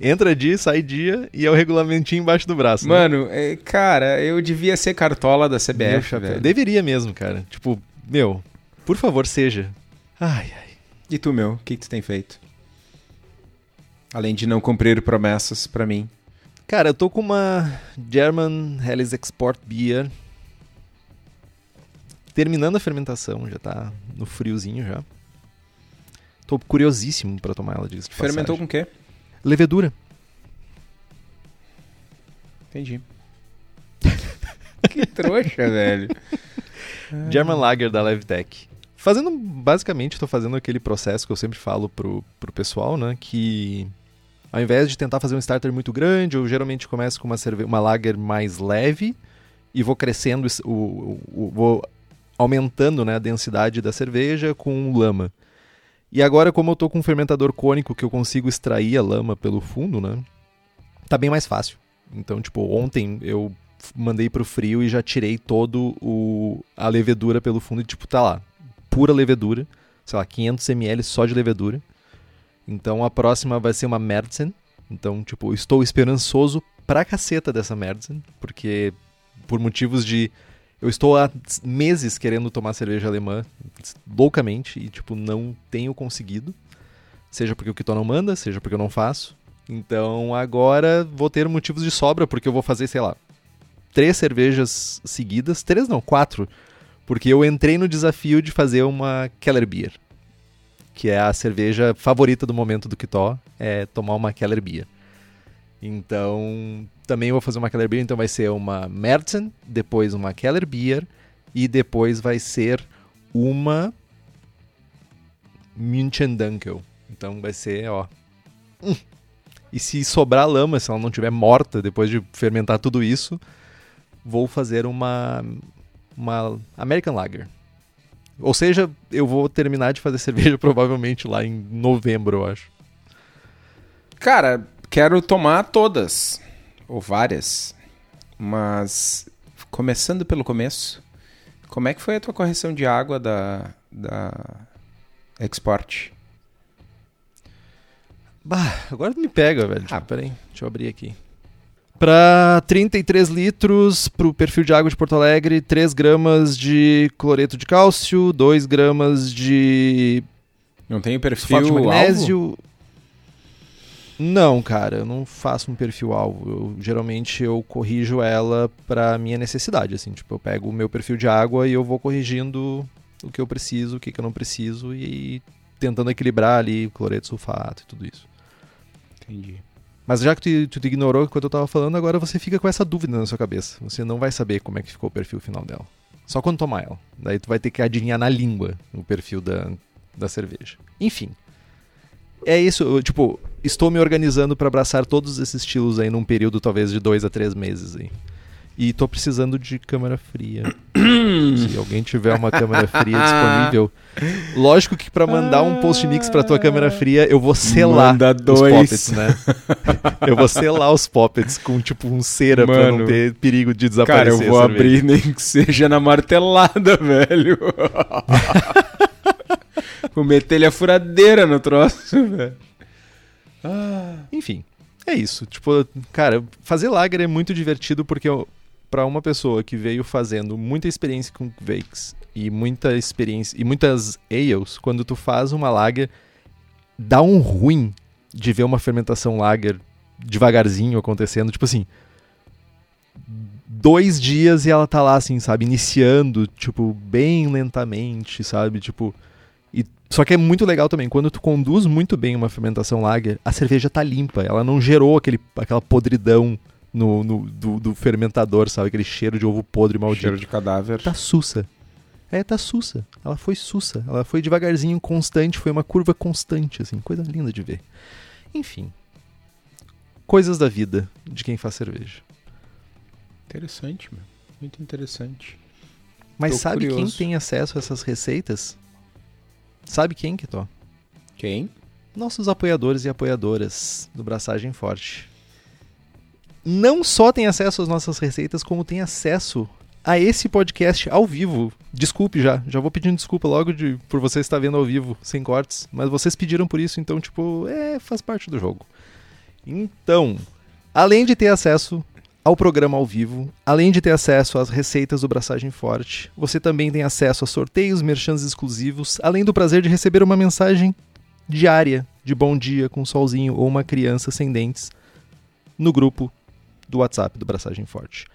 Entra 0.00 0.36
dia, 0.36 0.58
sai 0.58 0.82
dia 0.82 1.28
e 1.32 1.46
é 1.46 1.50
o 1.50 1.54
regulamentinho 1.54 2.20
embaixo 2.22 2.46
do 2.46 2.54
braço. 2.54 2.86
né? 2.86 2.94
Mano, 2.94 3.28
é, 3.30 3.56
cara, 3.56 4.20
eu 4.22 4.42
devia 4.42 4.76
ser 4.76 4.92
cartola 4.94 5.48
da 5.48 5.56
CBF, 5.58 6.02
chapéu. 6.08 6.28
velho. 6.28 6.40
Deveria 6.40 6.82
mesmo, 6.82 7.14
cara. 7.14 7.46
Tipo, 7.48 7.80
meu, 8.06 8.42
por 8.84 8.96
favor, 8.96 9.26
seja. 9.26 9.70
Ai, 10.20 10.52
ai. 10.54 10.66
E 11.10 11.18
tu, 11.18 11.32
meu, 11.32 11.52
o 11.52 11.58
que, 11.64 11.76
que 11.76 11.86
tu 11.86 11.88
tem 11.90 12.02
feito? 12.02 12.38
Além 14.12 14.34
de 14.34 14.46
não 14.46 14.60
cumprir 14.60 15.00
promessas 15.02 15.66
pra 15.66 15.86
mim. 15.86 16.08
Cara, 16.66 16.90
eu 16.90 16.94
tô 16.94 17.08
com 17.08 17.20
uma 17.20 17.80
German 18.10 18.78
Helles 18.86 19.12
Export 19.14 19.58
Beer. 19.64 20.10
Terminando 22.34 22.76
a 22.76 22.80
fermentação, 22.80 23.48
já 23.48 23.58
tá 23.58 23.90
no 24.14 24.26
friozinho 24.26 24.84
já. 24.86 25.02
Tô 26.46 26.58
curiosíssimo 26.58 27.40
pra 27.40 27.54
tomar 27.54 27.76
ela 27.76 27.88
disso. 27.88 28.10
Fermentou 28.10 28.58
com 28.58 28.64
o 28.64 28.68
quê? 28.68 28.86
Levedura. 29.44 29.92
Entendi. 32.68 33.00
que 34.90 35.06
trouxa, 35.06 35.68
velho. 35.70 36.08
German 37.30 37.56
Lager 37.56 37.90
da 37.90 38.02
Levtech. 38.02 38.68
Fazendo, 38.96 39.30
basicamente, 39.30 40.18
tô 40.18 40.26
fazendo 40.26 40.56
aquele 40.56 40.80
processo 40.80 41.26
que 41.26 41.32
eu 41.32 41.36
sempre 41.36 41.58
falo 41.58 41.88
pro, 41.88 42.24
pro 42.40 42.52
pessoal, 42.52 42.96
né? 42.96 43.16
Que 43.18 43.86
ao 44.52 44.60
invés 44.60 44.88
de 44.90 44.98
tentar 44.98 45.20
fazer 45.20 45.36
um 45.36 45.38
starter 45.38 45.72
muito 45.72 45.92
grande, 45.92 46.36
eu 46.36 46.46
geralmente 46.48 46.88
começo 46.88 47.20
com 47.20 47.26
uma, 47.28 47.36
cerve 47.36 47.62
uma 47.64 47.78
lager 47.78 48.16
mais 48.16 48.58
leve 48.58 49.14
e 49.72 49.82
vou 49.82 49.94
crescendo, 49.94 50.48
o, 50.64 50.70
o- 50.72 51.20
o- 51.32 51.50
vou 51.54 51.82
aumentando 52.38 53.04
né, 53.04 53.14
a 53.14 53.18
densidade 53.20 53.80
da 53.80 53.92
cerveja 53.92 54.54
com 54.54 54.92
lama. 54.96 55.30
E 56.10 56.22
agora, 56.22 56.52
como 56.52 56.70
eu 56.70 56.76
tô 56.76 56.88
com 56.88 56.98
um 56.98 57.02
fermentador 57.02 57.52
cônico 57.52 57.94
que 57.94 58.04
eu 58.04 58.10
consigo 58.10 58.48
extrair 58.48 58.96
a 58.96 59.02
lama 59.02 59.36
pelo 59.36 59.60
fundo, 59.60 60.00
né? 60.00 60.22
Tá 61.08 61.18
bem 61.18 61.30
mais 61.30 61.46
fácil. 61.46 61.78
Então, 62.12 62.40
tipo, 62.40 62.60
ontem 62.74 63.18
eu 63.22 63.52
mandei 63.94 64.28
pro 64.30 64.44
frio 64.44 64.82
e 64.82 64.88
já 64.88 65.02
tirei 65.02 65.38
todo 65.38 65.96
o 66.00 66.64
a 66.76 66.88
levedura 66.88 67.40
pelo 67.40 67.60
fundo 67.60 67.82
e 67.82 67.84
tipo 67.84 68.06
tá 68.06 68.22
lá, 68.22 68.42
pura 68.88 69.12
levedura, 69.12 69.66
sei 70.04 70.18
lá, 70.18 70.24
500 70.24 70.68
ml 70.70 71.02
só 71.02 71.26
de 71.26 71.34
levedura. 71.34 71.80
Então 72.66 73.04
a 73.04 73.10
próxima 73.10 73.60
vai 73.60 73.72
ser 73.72 73.86
uma 73.86 73.98
Märzen. 73.98 74.52
Então, 74.90 75.22
tipo, 75.22 75.52
estou 75.52 75.82
esperançoso 75.82 76.62
pra 76.86 77.04
caceta 77.04 77.52
dessa 77.52 77.76
Märzen, 77.76 78.22
porque 78.40 78.92
por 79.46 79.58
motivos 79.58 80.04
de 80.04 80.30
eu 80.80 80.88
estou 80.88 81.16
há 81.16 81.30
meses 81.64 82.18
querendo 82.18 82.50
tomar 82.50 82.74
cerveja 82.74 83.08
alemã 83.08 83.44
loucamente 84.16 84.78
e 84.78 84.88
tipo 84.88 85.14
não 85.14 85.56
tenho 85.70 85.94
conseguido. 85.94 86.54
Seja 87.30 87.54
porque 87.54 87.70
o 87.70 87.74
Kitó 87.74 87.94
não 87.94 88.04
manda, 88.04 88.36
seja 88.36 88.60
porque 88.60 88.74
eu 88.74 88.78
não 88.78 88.90
faço. 88.90 89.36
Então 89.68 90.34
agora 90.34 91.04
vou 91.04 91.28
ter 91.28 91.48
motivos 91.48 91.82
de 91.82 91.90
sobra, 91.90 92.26
porque 92.26 92.46
eu 92.46 92.52
vou 92.52 92.62
fazer, 92.62 92.86
sei 92.86 93.00
lá, 93.00 93.16
três 93.92 94.16
cervejas 94.16 95.00
seguidas. 95.04 95.62
Três 95.62 95.88
não, 95.88 96.00
quatro. 96.00 96.48
Porque 97.04 97.28
eu 97.28 97.44
entrei 97.44 97.78
no 97.78 97.88
desafio 97.88 98.42
de 98.42 98.50
fazer 98.50 98.82
uma 98.82 99.30
Keller 99.40 99.66
Beer. 99.66 99.92
Que 100.94 101.10
é 101.10 101.18
a 101.18 101.32
cerveja 101.32 101.94
favorita 101.94 102.46
do 102.46 102.54
momento 102.54 102.88
do 102.88 102.96
Kitó, 102.96 103.38
é 103.58 103.86
tomar 103.86 104.14
uma 104.14 104.32
Keller 104.32 104.60
Beer. 104.62 104.86
Então, 105.80 106.86
também 107.06 107.32
vou 107.32 107.40
fazer 107.40 107.58
uma 107.58 107.70
Keller 107.70 107.88
Beer, 107.88 108.02
então 108.02 108.16
vai 108.16 108.28
ser 108.28 108.50
uma 108.50 108.88
Märzen, 108.88 109.52
depois 109.66 110.14
uma 110.14 110.32
Keller 110.32 110.66
Beer 110.66 111.06
e 111.54 111.68
depois 111.68 112.20
vai 112.20 112.38
ser 112.38 112.84
uma 113.32 113.92
München 115.76 116.36
Dunkel. 116.36 116.82
Então 117.10 117.40
vai 117.40 117.52
ser, 117.52 117.88
ó. 117.88 118.06
hum. 118.82 118.96
E 119.72 119.78
se 119.78 120.04
sobrar 120.04 120.48
lama, 120.48 120.80
se 120.80 120.90
ela 120.90 120.98
não 120.98 121.08
estiver 121.08 121.30
morta 121.30 121.82
depois 121.82 122.08
de 122.08 122.22
fermentar 122.32 122.78
tudo 122.78 123.02
isso, 123.02 123.38
vou 124.24 124.46
fazer 124.46 124.86
uma 124.86 125.44
uma 126.16 126.58
American 126.76 127.14
Lager. 127.14 127.46
Ou 128.40 128.54
seja, 128.54 128.90
eu 129.10 129.26
vou 129.26 129.48
terminar 129.48 129.92
de 129.92 130.00
fazer 130.00 130.18
cerveja 130.18 130.56
provavelmente 130.56 131.28
lá 131.28 131.44
em 131.44 131.66
novembro, 131.70 132.38
eu 132.38 132.46
acho. 132.46 132.70
Cara, 134.18 134.66
quero 134.96 135.20
tomar 135.20 135.64
todas. 135.64 136.40
Ou 136.88 137.02
várias. 137.02 137.74
Mas, 138.38 139.28
começando 139.70 140.24
pelo 140.24 140.42
começo, 140.42 141.02
como 141.68 141.86
é 141.86 141.92
que 141.92 142.00
foi 142.00 142.16
a 142.16 142.20
tua 142.20 142.32
correção 142.32 142.72
de 142.72 142.86
água 142.86 143.20
da, 143.20 143.74
da 143.92 144.32
Export? 145.38 146.12
Bah, 148.42 148.86
agora 148.90 149.12
me 149.14 149.28
pega, 149.28 149.66
velho. 149.66 149.84
Ah. 149.90 150.00
Peraí, 150.00 150.32
deixa 150.48 150.64
eu 150.64 150.66
abrir 150.68 150.88
aqui. 150.88 151.14
Pra 151.98 152.62
33 152.66 153.28
litros, 153.28 154.08
pro 154.08 154.32
perfil 154.32 154.64
de 154.64 154.72
água 154.72 154.88
de 154.88 154.96
Porto 154.96 155.14
Alegre, 155.14 155.60
3 155.60 155.92
gramas 155.92 156.56
de 156.56 157.10
cloreto 157.18 157.58
de 157.58 157.66
cálcio, 157.66 158.32
2 158.32 158.64
gramas 158.64 159.30
de 159.30 160.24
Não 160.88 161.02
tem 161.02 161.16
o 161.16 161.20
perfil 161.20 161.60
de 161.60 161.68
alvo? 161.68 162.58
Não, 164.18 164.62
cara, 164.62 164.98
eu 164.98 165.04
não 165.04 165.26
faço 165.26 165.70
um 165.70 165.74
perfil 165.74 166.12
alvo. 166.12 166.50
Eu, 166.50 166.76
geralmente 166.80 167.44
eu 167.44 167.62
corrijo 167.62 168.22
ela 168.22 168.70
pra 168.86 169.18
minha 169.18 169.36
necessidade, 169.36 169.94
assim, 169.94 170.12
tipo, 170.12 170.34
eu 170.34 170.38
pego 170.38 170.68
o 170.68 170.72
meu 170.72 170.88
perfil 170.88 171.16
de 171.16 171.28
água 171.28 171.68
e 171.68 171.72
eu 171.72 171.84
vou 171.84 171.98
corrigindo 171.98 172.88
o 173.22 173.30
que 173.30 173.40
eu 173.40 173.46
preciso, 173.46 173.96
o 173.96 174.00
que, 174.00 174.10
que 174.10 174.20
eu 174.20 174.22
não 174.22 174.32
preciso 174.32 174.94
e 174.94 175.42
tentando 175.78 176.10
equilibrar 176.10 176.58
ali 176.58 176.90
cloreto, 176.94 177.26
sulfato 177.26 177.82
e 177.82 177.86
tudo 177.86 178.06
isso. 178.06 178.26
Entendi. 179.22 179.56
Mas 180.06 180.20
já 180.20 180.34
que 180.34 180.40
tu, 180.40 180.68
tu 180.68 180.80
te 180.80 180.86
ignorou 180.86 181.24
enquanto 181.24 181.44
eu 181.44 181.50
tava 181.50 181.66
falando, 181.66 181.96
agora 181.96 182.18
você 182.18 182.38
fica 182.38 182.58
com 182.58 182.68
essa 182.68 182.84
dúvida 182.84 183.18
na 183.18 183.26
sua 183.26 183.36
cabeça. 183.36 183.76
Você 183.82 184.04
não 184.04 184.18
vai 184.18 184.30
saber 184.30 184.60
como 184.60 184.78
é 184.78 184.82
que 184.82 184.92
ficou 184.92 185.08
o 185.08 185.10
perfil 185.10 185.40
final 185.40 185.64
dela. 185.64 185.86
Só 186.26 186.40
quando 186.40 186.58
tomar 186.58 186.84
ela. 186.84 186.98
Daí 187.18 187.38
tu 187.38 187.48
vai 187.48 187.58
ter 187.58 187.70
que 187.70 187.82
adivinhar 187.82 188.18
na 188.18 188.28
língua 188.28 188.74
o 188.94 189.02
perfil 189.02 189.40
da, 189.40 189.70
da 190.16 190.28
cerveja. 190.28 190.76
Enfim. 191.00 191.30
É 192.44 192.58
isso, 192.58 193.02
tipo, 193.02 193.40
estou 193.66 193.90
me 193.90 193.98
organizando 193.98 194.56
para 194.56 194.68
abraçar 194.68 195.04
todos 195.04 195.38
esses 195.38 195.62
estilos 195.62 195.98
aí 195.98 196.08
num 196.10 196.24
período 196.24 196.60
talvez 196.60 196.92
de 196.92 197.00
dois 197.00 197.24
a 197.24 197.30
três 197.30 197.54
meses 197.54 197.96
aí. 197.96 198.10
E 198.78 198.92
tô 198.92 199.08
precisando 199.08 199.58
de 199.58 199.78
câmera 199.78 200.18
fria. 200.18 200.64
Se 200.94 201.78
alguém 201.78 202.02
tiver 202.02 202.34
uma 202.34 202.50
câmera 202.50 202.86
fria 202.86 203.16
disponível. 203.18 203.90
Lógico 204.54 204.94
que 204.98 205.10
para 205.10 205.26
mandar 205.26 205.62
um 205.62 205.80
post 205.80 206.06
mix 206.06 206.28
pra 206.28 206.42
tua 206.42 206.58
câmera 206.58 206.90
fria, 206.90 207.26
eu 207.26 207.40
vou 207.40 207.54
selar 207.54 208.12
Manda 208.12 208.32
os 208.36 208.42
dois. 208.42 208.74
poppets, 208.74 209.12
né? 209.12 209.34
eu 210.28 210.36
vou 210.36 210.46
selar 210.46 210.92
os 210.92 211.08
poppets 211.08 211.56
com 211.56 211.80
tipo 211.80 212.06
um 212.06 212.20
cera 212.20 212.66
pra 212.66 212.92
não 212.92 213.06
ter 213.06 213.32
perigo 213.36 213.72
de 213.72 213.88
Cara, 213.88 214.24
desaparecer. 214.24 214.46
eu 214.46 214.52
vou 214.52 214.60
abrir 214.60 215.02
nem 215.02 215.20
que 215.20 215.40
seja 215.42 215.88
na 215.88 215.98
martelada, 215.98 216.96
velho. 217.00 217.58
vou 220.14 220.24
meter-lhe 220.24 220.66
a 220.66 220.70
furadeira 220.70 221.46
no 221.46 221.60
troço, 221.60 222.26
velho. 222.28 222.54
Enfim, 224.32 224.64
é 225.06 225.14
isso. 225.14 225.46
Tipo, 225.46 225.86
cara, 226.12 226.42
fazer 226.62 226.88
lager 226.88 227.20
é 227.20 227.26
muito 227.26 227.54
divertido 227.54 228.04
porque 228.04 228.28
pra 228.90 229.04
uma 229.04 229.20
pessoa 229.20 229.62
que 229.62 229.76
veio 229.76 230.04
fazendo 230.04 230.56
muita 230.56 230.88
experiência 230.88 231.32
com 231.32 231.50
Vakes 231.60 232.14
e 232.34 232.50
muita 232.50 232.96
experiência 232.96 233.60
e 233.60 233.64
muitas 233.64 234.18
ales, 234.30 234.78
quando 234.78 235.04
tu 235.04 235.16
faz 235.16 235.52
uma 235.52 235.70
lager, 235.70 236.10
dá 236.98 237.22
um 237.22 237.38
ruim 237.38 237.92
de 238.32 238.52
ver 238.52 238.64
uma 238.64 238.78
fermentação 238.78 239.38
lager 239.38 239.80
devagarzinho 240.18 240.98
acontecendo, 240.98 241.52
tipo 241.52 241.64
assim, 241.64 241.86
dois 243.66 244.20
dias 244.20 244.66
e 244.66 244.70
ela 244.70 244.86
tá 244.86 245.02
lá 245.02 245.16
assim, 245.16 245.38
sabe, 245.40 245.64
iniciando, 245.64 246.46
tipo, 246.46 246.94
bem 246.94 247.48
lentamente, 247.48 248.42
sabe, 248.42 248.80
tipo, 248.80 249.14
só 250.08 250.24
que 250.24 250.34
é 250.34 250.36
muito 250.36 250.64
legal 250.64 250.88
também, 250.88 251.08
quando 251.08 251.30
tu 251.30 251.40
conduz 251.40 251.84
muito 251.86 252.16
bem 252.16 252.36
uma 252.36 252.48
fermentação 252.48 253.00
lager, 253.02 253.38
a 253.44 253.52
cerveja 253.52 253.90
tá 253.90 254.02
limpa, 254.02 254.42
ela 254.42 254.62
não 254.64 254.80
gerou 254.80 255.16
aquele, 255.16 255.38
aquela 255.56 255.82
podridão 255.82 256.58
no, 256.92 257.22
no- 257.24 257.50
do, 257.50 257.80
do 257.80 257.94
fermentador, 257.94 258.68
sabe? 258.70 258.88
Aquele 258.88 259.04
cheiro 259.04 259.38
de 259.38 259.44
ovo 259.44 259.62
podre 259.62 259.98
maldito. 259.98 260.22
Cheiro 260.22 260.38
de 260.38 260.46
cadáver. 260.46 261.02
Tá 261.02 261.12
sussa. 261.12 261.68
É, 262.32 262.42
tá 262.42 262.56
sussa. 262.58 263.06
Ela 263.24 263.36
foi 263.36 263.54
sussa. 263.54 264.04
Ela 264.08 264.24
foi 264.24 264.40
devagarzinho, 264.42 264.98
constante. 265.00 265.58
Foi 265.58 265.70
uma 265.70 265.84
curva 265.84 266.12
constante, 266.14 266.82
assim. 266.82 266.98
Coisa 267.00 267.22
linda 267.22 267.52
de 267.52 267.62
ver. 267.62 267.80
Enfim. 268.54 268.92
Coisas 270.26 270.58
da 270.58 270.68
vida 270.68 271.08
de 271.24 271.44
quem 271.44 271.56
faz 271.56 271.74
cerveja. 271.76 272.20
Interessante, 273.48 274.08
meu. 274.12 274.22
Muito 274.60 274.82
interessante. 274.82 275.58
Mas 276.38 276.52
Tô 276.52 276.58
sabe 276.58 276.80
quem 276.80 276.90
curioso. 276.90 277.18
tem 277.18 277.34
acesso 277.34 277.76
a 277.76 277.78
essas 277.78 278.02
receitas? 278.02 278.76
Sabe 279.86 280.14
quem, 280.14 280.36
Kitó? 280.36 280.68
Quem? 281.36 281.70
Nossos 282.14 282.48
apoiadores 282.48 283.04
e 283.04 283.08
apoiadoras 283.08 284.10
do 284.14 284.22
Braçagem 284.22 284.72
Forte. 284.72 285.28
Não 286.64 287.04
só 287.04 287.32
tem 287.32 287.46
acesso 287.46 287.80
às 287.80 287.88
nossas 287.88 288.18
receitas, 288.18 288.62
como 288.62 288.84
tem 288.84 289.00
acesso 289.00 289.68
a 290.04 290.18
esse 290.18 290.48
podcast 290.48 291.08
ao 291.10 291.26
vivo. 291.26 291.72
Desculpe 291.92 292.40
já, 292.40 292.62
já 292.66 292.80
vou 292.80 292.90
pedindo 292.90 293.16
desculpa 293.16 293.48
logo 293.48 293.72
de, 293.72 293.98
por 294.08 294.20
você 294.20 294.40
estar 294.40 294.58
vendo 294.58 294.76
ao 294.76 294.84
vivo, 294.84 295.16
sem 295.22 295.42
cortes. 295.42 295.88
Mas 295.92 296.08
vocês 296.08 296.34
pediram 296.34 296.66
por 296.66 296.80
isso, 296.80 297.00
então, 297.00 297.20
tipo, 297.20 297.66
é, 297.68 297.98
faz 297.98 298.20
parte 298.20 298.50
do 298.50 298.58
jogo. 298.58 298.84
Então, 299.66 300.36
além 300.94 301.24
de 301.24 301.34
ter 301.36 301.48
acesso 301.48 302.04
ao 302.46 302.54
programa 302.54 302.96
ao 302.96 303.04
vivo, 303.04 303.52
além 303.66 303.90
de 303.90 304.00
ter 304.00 304.12
acesso 304.12 304.56
às 304.56 304.68
receitas 304.68 305.22
do 305.22 305.26
Braçagem 305.26 305.72
Forte, 305.72 306.30
você 306.36 306.60
também 306.60 306.92
tem 306.92 307.02
acesso 307.02 307.42
a 307.42 307.46
sorteios, 307.46 308.00
merchans 308.00 308.44
exclusivos, 308.44 309.18
além 309.20 309.44
do 309.44 309.52
prazer 309.52 309.82
de 309.82 309.88
receber 309.88 310.22
uma 310.22 310.36
mensagem 310.36 310.94
diária 311.48 312.06
de 312.22 312.36
bom 312.36 312.56
dia 312.56 312.88
com 312.88 313.00
um 313.00 313.04
solzinho 313.04 313.56
ou 313.56 313.66
uma 313.66 313.82
criança 313.82 314.30
sem 314.30 314.52
dentes 314.52 314.92
no 315.76 315.92
grupo 315.92 316.30
do 316.88 316.98
WhatsApp 316.98 317.36
do 317.36 317.44
Braçagem 317.44 317.84
Forte. 317.84 318.26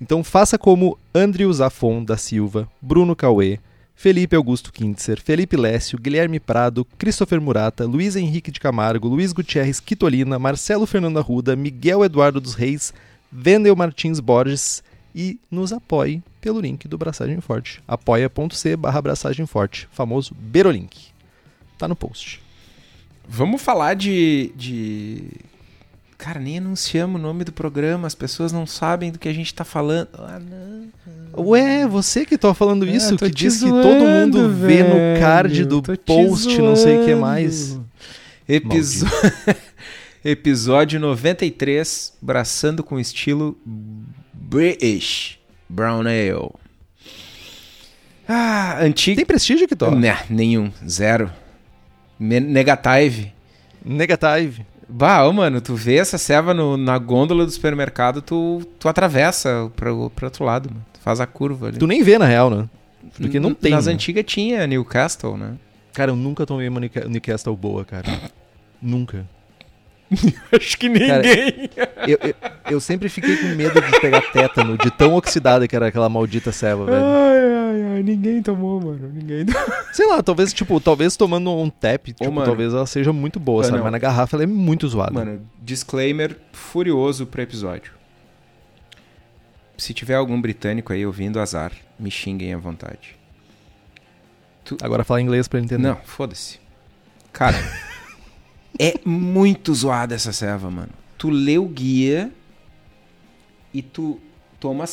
Então 0.00 0.22
faça 0.22 0.56
como 0.56 0.96
Andrew 1.12 1.52
Zafon 1.52 2.04
da 2.04 2.16
Silva, 2.16 2.68
Bruno 2.80 3.16
Cauê, 3.16 3.58
Felipe 3.92 4.36
Augusto 4.36 4.72
Kintzer, 4.72 5.20
Felipe 5.20 5.56
Lécio, 5.56 5.98
Guilherme 5.98 6.38
Prado, 6.38 6.86
Christopher 6.96 7.40
Murata, 7.40 7.84
Luiz 7.84 8.14
Henrique 8.14 8.52
de 8.52 8.60
Camargo, 8.60 9.08
Luiz 9.08 9.32
Gutierrez 9.32 9.80
Quitolina, 9.80 10.38
Marcelo 10.38 10.86
Fernando 10.86 11.18
Arruda, 11.18 11.56
Miguel 11.56 12.04
Eduardo 12.04 12.40
dos 12.40 12.54
Reis, 12.54 12.94
Vendel 13.30 13.76
Martins 13.76 14.20
Borges 14.20 14.82
e 15.14 15.38
nos 15.50 15.72
apoie 15.72 16.22
pelo 16.40 16.60
link 16.60 16.86
do 16.86 16.96
Braçagem 16.96 17.40
Forte. 17.40 17.82
apoia.c 17.86 18.76
barra 18.76 19.02
Braçagem 19.02 19.46
Forte, 19.46 19.88
famoso 19.92 20.34
Berolink. 20.34 21.08
Tá 21.76 21.86
no 21.86 21.96
post. 21.96 22.40
Vamos 23.28 23.60
falar 23.60 23.94
de, 23.94 24.52
de. 24.56 25.24
Cara, 26.16 26.40
nem 26.40 26.58
anunciamos 26.58 27.20
o 27.20 27.22
nome 27.22 27.44
do 27.44 27.52
programa, 27.52 28.06
as 28.06 28.14
pessoas 28.14 28.52
não 28.52 28.66
sabem 28.66 29.12
do 29.12 29.18
que 29.18 29.28
a 29.28 29.32
gente 29.32 29.52
tá 29.52 29.64
falando. 29.64 30.08
Ah, 30.14 30.40
não. 30.40 31.48
Ué, 31.48 31.86
você 31.86 32.24
que 32.24 32.38
tá 32.38 32.52
falando 32.54 32.84
Ah, 32.84 32.88
isso, 32.88 33.16
que 33.16 33.30
diz 33.30 33.54
que 33.62 33.68
zoando, 33.68 33.82
todo 33.82 34.04
mundo 34.04 34.48
vê 34.50 34.82
no 34.82 34.94
velho, 34.94 35.20
card 35.20 35.64
do 35.66 35.82
post, 35.82 36.58
não 36.58 36.74
sei 36.74 37.02
o 37.02 37.04
que 37.04 37.14
mais. 37.14 37.78
Episo... 38.48 39.06
Episódio 40.24 40.98
93, 40.98 42.16
braçando 42.20 42.82
com 42.82 42.98
estilo 42.98 43.56
British 44.34 45.38
Brown 45.68 46.00
Ale. 46.00 46.50
Ah, 48.28 48.78
antigo. 48.82 49.16
Tem 49.16 49.24
prestígio 49.24 49.66
que 49.68 49.76
toca? 49.76 49.94
Né, 49.94 50.18
nenhum, 50.28 50.70
zero. 50.86 51.30
Negative. 52.18 53.32
Negative. 53.84 54.66
Bah, 54.88 55.24
ô, 55.24 55.32
mano, 55.32 55.60
tu 55.60 55.74
vê 55.74 55.96
essa 55.96 56.18
ceva 56.18 56.52
no- 56.52 56.76
na 56.76 56.98
gôndola 56.98 57.44
do 57.44 57.50
supermercado, 57.50 58.20
tu, 58.20 58.62
tu 58.78 58.88
atravessa 58.88 59.70
pro, 59.76 60.10
pro 60.10 60.26
outro 60.26 60.44
lado, 60.44 60.70
mano. 60.70 60.84
Tu 60.92 61.00
faz 61.00 61.20
a 61.20 61.26
curva 61.26 61.68
ali. 61.68 61.78
Tu 61.78 61.86
nem 61.86 62.02
vê 62.02 62.18
na 62.18 62.26
real, 62.26 62.50
né? 62.50 62.68
Porque 63.16 63.38
não 63.38 63.50
N- 63.50 63.54
tem. 63.54 63.70
Nas 63.70 63.86
né? 63.86 63.92
antigas 63.92 64.24
tinha 64.26 64.66
Newcastle, 64.66 65.36
né? 65.36 65.54
Cara, 65.92 66.10
eu 66.10 66.16
nunca 66.16 66.44
tomei 66.44 66.68
uma 66.68 66.80
Newca- 66.80 67.06
Newcastle 67.06 67.54
boa, 67.56 67.84
cara. 67.84 68.06
nunca. 68.80 69.26
Acho 70.52 70.78
que 70.78 70.88
ninguém. 70.88 71.68
Eu, 72.06 72.18
eu, 72.28 72.34
eu 72.70 72.80
sempre 72.80 73.08
fiquei 73.08 73.36
com 73.36 73.48
medo 73.48 73.80
de 73.80 74.00
pegar 74.00 74.22
tétano, 74.32 74.78
de 74.78 74.90
tão 74.90 75.14
oxidada 75.14 75.68
que 75.68 75.76
era 75.76 75.88
aquela 75.88 76.08
maldita 76.08 76.50
ceva, 76.50 76.86
velho. 76.86 76.96
Ai, 76.96 77.38
ai, 77.38 77.82
ai, 77.96 78.02
ninguém 78.02 78.42
tomou, 78.42 78.80
mano. 78.80 79.10
Ninguém 79.12 79.44
Sei 79.92 80.06
lá, 80.06 80.22
talvez, 80.22 80.52
tipo, 80.52 80.80
talvez 80.80 81.16
tomando 81.16 81.50
um 81.54 81.68
tap, 81.68 82.06
tipo, 82.06 82.30
mano. 82.30 82.46
talvez 82.46 82.72
ela 82.72 82.86
seja 82.86 83.12
muito 83.12 83.38
boa, 83.38 83.60
Ah, 83.62 83.64
sabe? 83.64 83.76
não. 83.76 83.84
Mas 83.84 83.92
na 83.92 83.98
garrafa 83.98 84.36
ela 84.36 84.44
é 84.44 84.46
muito 84.46 84.88
zoada. 84.88 85.12
Mano, 85.12 85.42
disclaimer 85.62 86.36
furioso 86.52 87.26
pro 87.26 87.42
episódio. 87.42 87.92
Se 89.76 89.92
tiver 89.94 90.14
algum 90.14 90.40
britânico 90.40 90.92
aí 90.92 91.04
ouvindo, 91.06 91.38
azar. 91.38 91.72
Me 92.00 92.10
xinguem 92.10 92.54
à 92.54 92.58
vontade. 92.58 93.16
Agora 94.82 95.04
fala 95.04 95.20
inglês 95.20 95.46
pra 95.48 95.58
ele 95.58 95.66
entender. 95.66 95.86
Não, 95.88 95.96
foda-se. 96.04 96.58
Cara, 97.32 97.56
é 98.78 98.94
muito 99.04 99.74
zoada 99.74 100.14
essa 100.14 100.32
ceva, 100.32 100.70
mano. 100.70 100.92
Tu 101.16 101.30
lê 101.30 101.58
o 101.58 101.66
guia 101.66 102.32
e 103.74 103.82
tu 103.82 104.20
toma 104.60 104.84
a 104.84 104.86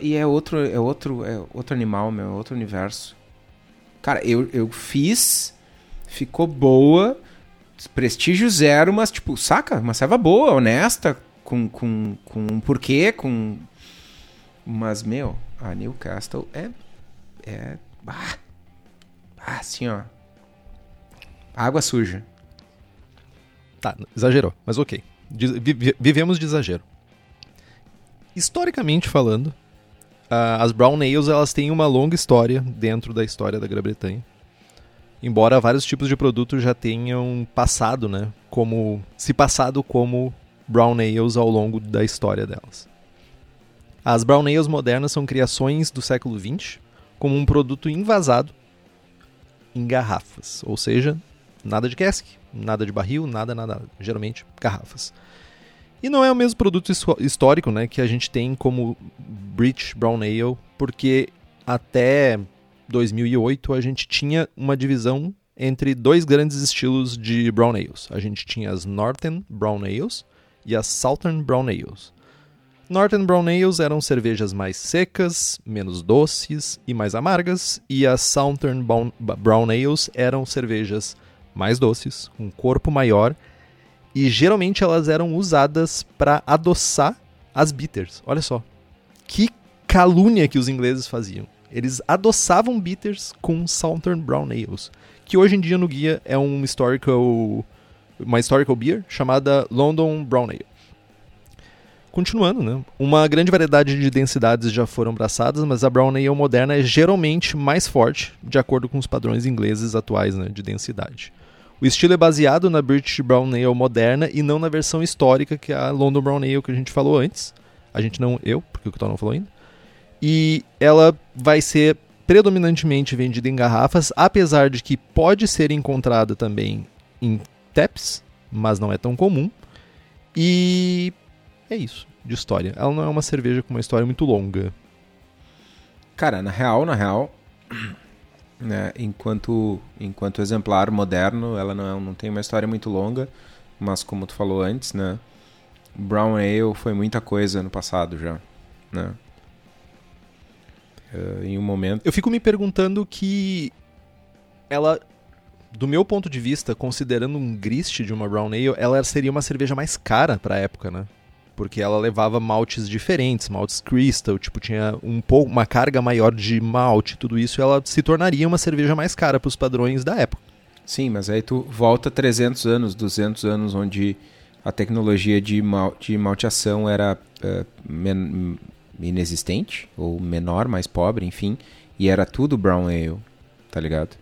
e 0.00 0.14
é 0.14 0.26
outro, 0.26 0.64
é 0.64 0.78
outro, 0.78 1.24
é 1.24 1.42
outro 1.52 1.74
animal, 1.74 2.10
meu, 2.10 2.26
é 2.26 2.30
outro 2.30 2.54
universo. 2.54 3.16
Cara, 4.02 4.24
eu, 4.24 4.48
eu 4.52 4.70
fiz, 4.70 5.54
ficou 6.06 6.46
boa, 6.46 7.18
prestígio 7.94 8.48
zero, 8.48 8.92
mas 8.92 9.10
tipo, 9.10 9.36
saca? 9.36 9.78
Uma 9.78 9.94
ceva 9.94 10.16
boa, 10.16 10.52
honesta, 10.52 11.16
com, 11.44 11.68
com, 11.68 12.16
com 12.24 12.40
um 12.40 12.60
porquê, 12.60 13.12
com... 13.12 13.58
Mas, 14.64 15.02
meu, 15.02 15.36
a 15.60 15.74
Newcastle 15.74 16.46
é... 16.52 16.70
É... 17.46 17.78
Ah, 18.06 18.36
assim, 19.58 19.88
ó. 19.88 20.02
Água 21.54 21.82
suja. 21.82 22.24
Tá, 23.80 23.96
exagerou, 24.16 24.52
mas 24.66 24.78
ok. 24.78 25.02
Vivemos 25.98 26.38
de 26.38 26.44
exagero. 26.44 26.82
Historicamente 28.34 29.08
falando, 29.08 29.54
as 30.28 30.72
Brown 30.72 30.96
Ales 30.96 31.28
elas 31.28 31.52
têm 31.52 31.70
uma 31.70 31.86
longa 31.86 32.14
história 32.14 32.60
dentro 32.60 33.12
da 33.14 33.24
história 33.24 33.58
da 33.58 33.66
Grã-Bretanha. 33.66 34.24
Embora 35.22 35.60
vários 35.60 35.84
tipos 35.84 36.08
de 36.08 36.16
produtos 36.16 36.62
já 36.62 36.74
tenham 36.74 37.46
passado, 37.54 38.08
né, 38.08 38.32
como 38.48 39.02
se 39.16 39.34
passado 39.34 39.82
como 39.82 40.32
Brown 40.66 40.94
Ales 40.94 41.36
ao 41.36 41.48
longo 41.48 41.78
da 41.78 42.04
história 42.04 42.46
delas. 42.46 42.88
As 44.04 44.24
Brown 44.24 44.46
Ales 44.46 44.66
modernas 44.66 45.12
são 45.12 45.26
criações 45.26 45.90
do 45.90 46.00
século 46.00 46.38
XX 46.38 46.78
como 47.18 47.36
um 47.36 47.44
produto 47.44 47.90
invasado 47.90 48.54
em 49.74 49.86
garrafas, 49.86 50.62
ou 50.66 50.76
seja, 50.76 51.18
nada 51.64 51.88
de 51.88 51.96
cask, 51.96 52.24
nada 52.52 52.84
de 52.86 52.92
barril, 52.92 53.26
nada, 53.26 53.54
nada, 53.54 53.82
geralmente 53.98 54.44
garrafas. 54.60 55.12
E 56.02 56.08
não 56.08 56.24
é 56.24 56.32
o 56.32 56.34
mesmo 56.34 56.56
produto 56.56 56.90
his- 56.90 57.04
histórico, 57.18 57.70
né, 57.70 57.86
que 57.86 58.00
a 58.00 58.06
gente 58.06 58.30
tem 58.30 58.54
como 58.54 58.96
British 59.18 59.92
Brown 59.94 60.16
Ale, 60.22 60.56
porque 60.78 61.28
até 61.66 62.38
2008 62.88 63.72
a 63.72 63.80
gente 63.80 64.08
tinha 64.08 64.48
uma 64.56 64.76
divisão 64.76 65.34
entre 65.56 65.94
dois 65.94 66.24
grandes 66.24 66.56
estilos 66.62 67.18
de 67.18 67.50
Brown 67.52 67.70
Ales. 67.74 68.08
A 68.10 68.18
gente 68.18 68.46
tinha 68.46 68.70
as 68.70 68.84
Northern 68.86 69.44
Brown 69.48 69.84
Ales 69.84 70.24
e 70.64 70.74
as 70.74 70.86
Southern 70.86 71.42
Brown 71.42 71.68
Ales. 71.68 72.12
Northern 72.88 73.24
Brown 73.24 73.46
Ales 73.46 73.78
eram 73.78 74.00
cervejas 74.00 74.52
mais 74.52 74.76
secas, 74.76 75.60
menos 75.64 76.02
doces 76.02 76.80
e 76.86 76.94
mais 76.94 77.14
amargas, 77.14 77.80
e 77.88 78.04
as 78.06 78.20
Southern 78.22 78.82
Brown 79.38 79.70
Ales 79.70 80.10
eram 80.14 80.44
cervejas 80.44 81.14
mais 81.54 81.78
doces, 81.78 82.30
com 82.36 82.50
corpo 82.50 82.90
maior, 82.90 83.34
e 84.14 84.28
geralmente 84.28 84.82
elas 84.82 85.08
eram 85.08 85.34
usadas 85.36 86.04
para 86.18 86.42
adoçar 86.46 87.16
as 87.54 87.72
bitters. 87.72 88.22
Olha 88.26 88.42
só. 88.42 88.62
Que 89.26 89.48
calúnia 89.86 90.48
que 90.48 90.58
os 90.58 90.68
ingleses 90.68 91.06
faziam. 91.06 91.46
Eles 91.70 92.02
adoçavam 92.06 92.80
bitters 92.80 93.32
com 93.40 93.66
Southern 93.66 94.20
Brown 94.20 94.50
Ales, 94.50 94.90
que 95.24 95.36
hoje 95.36 95.54
em 95.54 95.60
dia 95.60 95.78
no 95.78 95.86
guia 95.86 96.20
é 96.24 96.36
um 96.36 96.64
historical 96.64 97.64
uma 98.18 98.38
historical 98.38 98.76
beer 98.76 99.04
chamada 99.08 99.66
London 99.70 100.24
Brown 100.24 100.44
Ale. 100.44 100.66
Continuando, 102.12 102.62
né? 102.62 102.82
Uma 102.98 103.26
grande 103.28 103.50
variedade 103.50 103.98
de 103.98 104.10
densidades 104.10 104.72
já 104.72 104.84
foram 104.84 105.12
abraçadas, 105.12 105.64
mas 105.64 105.84
a 105.84 105.90
Brown 105.90 106.08
Ale 106.08 106.28
moderna 106.30 106.74
é 106.74 106.82
geralmente 106.82 107.56
mais 107.56 107.86
forte, 107.86 108.32
de 108.42 108.58
acordo 108.58 108.88
com 108.88 108.98
os 108.98 109.06
padrões 109.06 109.46
ingleses 109.46 109.94
atuais 109.94 110.36
né, 110.36 110.48
de 110.48 110.62
densidade. 110.62 111.32
O 111.80 111.86
estilo 111.86 112.12
é 112.12 112.16
baseado 112.16 112.68
na 112.68 112.82
British 112.82 113.20
Brown 113.20 113.46
Ale 113.46 113.66
moderna 113.74 114.28
e 114.32 114.42
não 114.42 114.58
na 114.58 114.68
versão 114.68 115.02
histórica 115.02 115.56
que 115.56 115.72
é 115.72 115.76
a 115.76 115.90
London 115.90 116.20
Brown 116.20 116.36
Ale 116.36 116.60
que 116.60 116.72
a 116.72 116.74
gente 116.74 116.90
falou 116.90 117.18
antes. 117.18 117.54
A 117.94 118.00
gente 118.00 118.20
não, 118.20 118.38
eu, 118.42 118.60
porque 118.60 118.88
o 118.88 118.92
Kiton 118.92 119.08
não 119.08 119.16
falou 119.16 119.32
ainda. 119.32 119.48
E 120.20 120.64
ela 120.78 121.16
vai 121.34 121.60
ser 121.60 121.96
predominantemente 122.26 123.16
vendida 123.16 123.48
em 123.48 123.56
garrafas, 123.56 124.12
apesar 124.16 124.68
de 124.68 124.82
que 124.82 124.96
pode 124.96 125.48
ser 125.48 125.72
encontrada 125.72 126.36
também 126.36 126.86
em 127.20 127.40
taps, 127.72 128.22
mas 128.52 128.78
não 128.78 128.92
é 128.92 128.98
tão 128.98 129.16
comum. 129.16 129.50
E 130.36 131.12
é 131.70 131.76
isso. 131.76 132.06
de 132.24 132.34
história. 132.34 132.74
Ela 132.76 132.92
não 132.92 133.02
é 133.02 133.08
uma 133.08 133.22
cerveja 133.22 133.62
com 133.62 133.72
uma 133.72 133.80
história 133.80 134.04
muito 134.04 134.24
longa. 134.24 134.72
Cara, 136.16 136.42
na 136.42 136.50
real, 136.50 136.84
na 136.84 136.94
real, 136.94 137.34
né, 138.60 138.92
enquanto, 138.98 139.80
enquanto 139.98 140.42
exemplar 140.42 140.90
moderno, 140.90 141.56
ela 141.56 141.74
não, 141.74 141.96
é, 141.96 142.00
não 142.00 142.12
tem 142.12 142.28
uma 142.28 142.40
história 142.40 142.68
muito 142.68 142.90
longa, 142.90 143.28
mas 143.78 144.02
como 144.02 144.26
tu 144.26 144.34
falou 144.34 144.60
antes, 144.60 144.92
né, 144.92 145.18
Brown 145.94 146.36
Ale 146.36 146.74
foi 146.74 146.92
muita 146.92 147.20
coisa 147.20 147.62
no 147.62 147.70
passado 147.70 148.18
já, 148.18 148.38
né. 148.92 149.14
Uh, 151.12 151.44
em 151.44 151.58
um 151.58 151.62
momento... 151.62 152.02
Eu 152.04 152.12
fico 152.12 152.30
me 152.30 152.38
perguntando 152.38 153.04
que 153.06 153.72
ela, 154.68 155.00
do 155.72 155.88
meu 155.88 156.04
ponto 156.04 156.28
de 156.28 156.38
vista, 156.38 156.74
considerando 156.74 157.38
um 157.38 157.56
grist 157.56 158.02
de 158.02 158.12
uma 158.12 158.28
Brown 158.28 158.46
Ale, 158.46 158.74
ela 158.76 159.02
seria 159.02 159.30
uma 159.30 159.42
cerveja 159.42 159.74
mais 159.74 159.96
cara 159.96 160.38
pra 160.38 160.58
época, 160.58 160.90
né? 160.90 161.06
Porque 161.60 161.82
ela 161.82 161.98
levava 161.98 162.40
maltes 162.40 162.88
diferentes, 162.88 163.50
maltes 163.50 163.82
crystal, 163.82 164.38
tipo 164.38 164.58
tinha 164.58 164.96
um 165.02 165.20
pouco 165.20 165.52
uma 165.52 165.66
carga 165.66 166.00
maior 166.00 166.34
de 166.34 166.58
malte, 166.58 167.18
tudo 167.18 167.38
isso, 167.38 167.60
ela 167.60 167.82
se 167.84 168.02
tornaria 168.02 168.48
uma 168.48 168.56
cerveja 168.56 168.96
mais 168.96 169.14
cara 169.14 169.38
para 169.38 169.48
os 169.48 169.56
padrões 169.56 170.02
da 170.02 170.16
época. 170.16 170.42
Sim, 170.86 171.10
mas 171.10 171.28
aí 171.28 171.42
tu 171.42 171.60
volta 171.68 172.10
300 172.10 172.64
anos, 172.64 172.94
200 172.94 173.44
anos 173.44 173.74
onde 173.74 174.16
a 174.64 174.72
tecnologia 174.72 175.38
de, 175.38 175.60
mal, 175.60 175.94
de 176.00 176.16
malteação 176.16 176.88
era 176.88 177.18
uh, 177.44 177.66
men, 177.86 178.58
inexistente 178.98 179.86
ou 179.98 180.18
menor, 180.18 180.66
mais 180.66 180.86
pobre, 180.86 181.26
enfim, 181.26 181.58
e 181.98 182.08
era 182.08 182.24
tudo 182.24 182.56
brown 182.56 182.86
ale, 182.86 183.18
tá 183.70 183.78
ligado? 183.78 184.16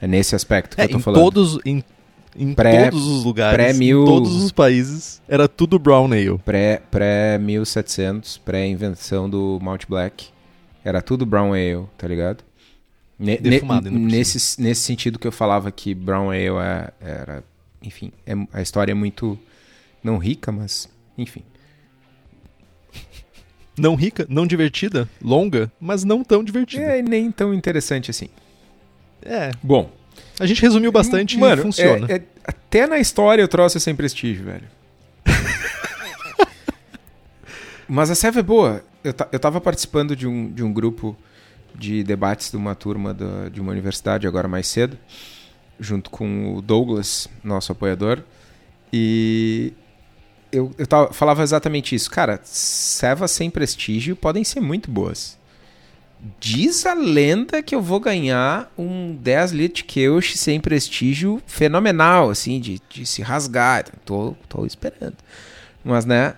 É 0.00 0.08
nesse 0.08 0.34
aspecto 0.34 0.74
que 0.74 0.82
é, 0.82 0.86
eu 0.86 0.88
tô 0.88 0.98
em 0.98 1.00
falando. 1.00 1.22
Todos, 1.22 1.58
em 1.64 1.84
em 2.36 2.54
Pré- 2.54 2.90
todos 2.90 3.06
os 3.06 3.24
lugares, 3.24 3.56
pré-mil- 3.56 4.02
em 4.02 4.06
todos 4.06 4.34
os 4.42 4.52
países, 4.52 5.20
era 5.28 5.48
tudo 5.48 5.78
brown 5.78 6.06
ale. 6.12 6.38
Pré, 6.44 6.80
pré 6.90 7.38
1700, 7.38 8.38
pré 8.38 8.66
invenção 8.68 9.28
do 9.28 9.58
Malt 9.60 9.84
Black, 9.88 10.28
era 10.84 11.02
tudo 11.02 11.26
brown 11.26 11.52
ale, 11.52 11.86
tá 11.98 12.06
ligado? 12.06 12.44
Ne- 13.18 13.36
Defumado 13.36 13.90
ne- 13.90 13.98
nesse, 13.98 14.60
nesse 14.60 14.80
sentido 14.82 15.18
que 15.18 15.26
eu 15.26 15.32
falava 15.32 15.70
que 15.70 15.94
brown 15.94 16.30
ale 16.30 16.46
é- 16.48 16.92
era, 17.00 17.44
enfim, 17.82 18.12
é- 18.26 18.34
a 18.52 18.62
história 18.62 18.92
é 18.92 18.94
muito 18.94 19.38
não 20.02 20.16
rica, 20.16 20.50
mas 20.52 20.88
enfim. 21.18 21.42
Não 23.78 23.94
rica, 23.94 24.26
não 24.28 24.46
divertida, 24.46 25.08
longa, 25.22 25.72
mas 25.80 26.04
não 26.04 26.22
tão 26.22 26.44
divertida. 26.44 26.82
É 26.82 27.00
nem 27.00 27.30
tão 27.30 27.54
interessante 27.54 28.10
assim. 28.10 28.28
É. 29.22 29.52
Bom, 29.62 29.90
A 30.40 30.46
gente 30.46 30.62
resumiu 30.62 30.90
bastante 30.90 31.38
Mano, 31.38 31.60
e 31.60 31.64
funciona. 31.64 32.06
é- 32.10 32.16
é- 32.16 32.22
até 32.44 32.86
na 32.86 32.98
história 32.98 33.42
eu 33.42 33.48
trouxe 33.48 33.78
sem 33.78 33.94
prestígio, 33.94 34.44
velho. 34.44 34.64
Mas 37.88 38.10
a 38.10 38.14
serva 38.14 38.40
é 38.40 38.42
boa. 38.42 38.84
Eu, 39.02 39.14
eu 39.32 39.38
tava 39.38 39.60
participando 39.60 40.14
de 40.14 40.26
um, 40.26 40.50
de 40.50 40.62
um 40.62 40.72
grupo 40.72 41.16
de 41.74 42.02
debates 42.02 42.50
de 42.50 42.56
uma 42.56 42.74
turma 42.74 43.14
da- 43.14 43.48
de 43.48 43.60
uma 43.60 43.72
universidade 43.72 44.26
agora 44.26 44.46
mais 44.48 44.66
cedo, 44.66 44.98
junto 45.78 46.10
com 46.10 46.54
o 46.56 46.62
Douglas, 46.62 47.28
nosso 47.42 47.72
apoiador, 47.72 48.22
e 48.92 49.72
eu, 50.52 50.72
eu 50.76 50.86
tava- 50.86 51.12
falava 51.12 51.42
exatamente 51.42 51.94
isso. 51.94 52.10
Cara, 52.10 52.40
servas 52.44 53.30
sem 53.30 53.48
prestígio 53.50 54.14
podem 54.16 54.44
ser 54.44 54.60
muito 54.60 54.90
boas. 54.90 55.38
Diz 56.38 56.84
a 56.84 56.92
lenda 56.92 57.62
que 57.62 57.74
eu 57.74 57.80
vou 57.80 57.98
ganhar 57.98 58.70
um 58.76 59.16
10 59.16 59.52
litros 59.52 59.84
Keush 59.86 60.36
sem 60.36 60.60
prestígio 60.60 61.42
fenomenal, 61.46 62.28
assim, 62.28 62.60
de, 62.60 62.80
de 62.90 63.06
se 63.06 63.22
rasgar. 63.22 63.86
Tô, 64.04 64.34
tô 64.48 64.66
esperando. 64.66 65.16
Mas, 65.82 66.04
né, 66.04 66.34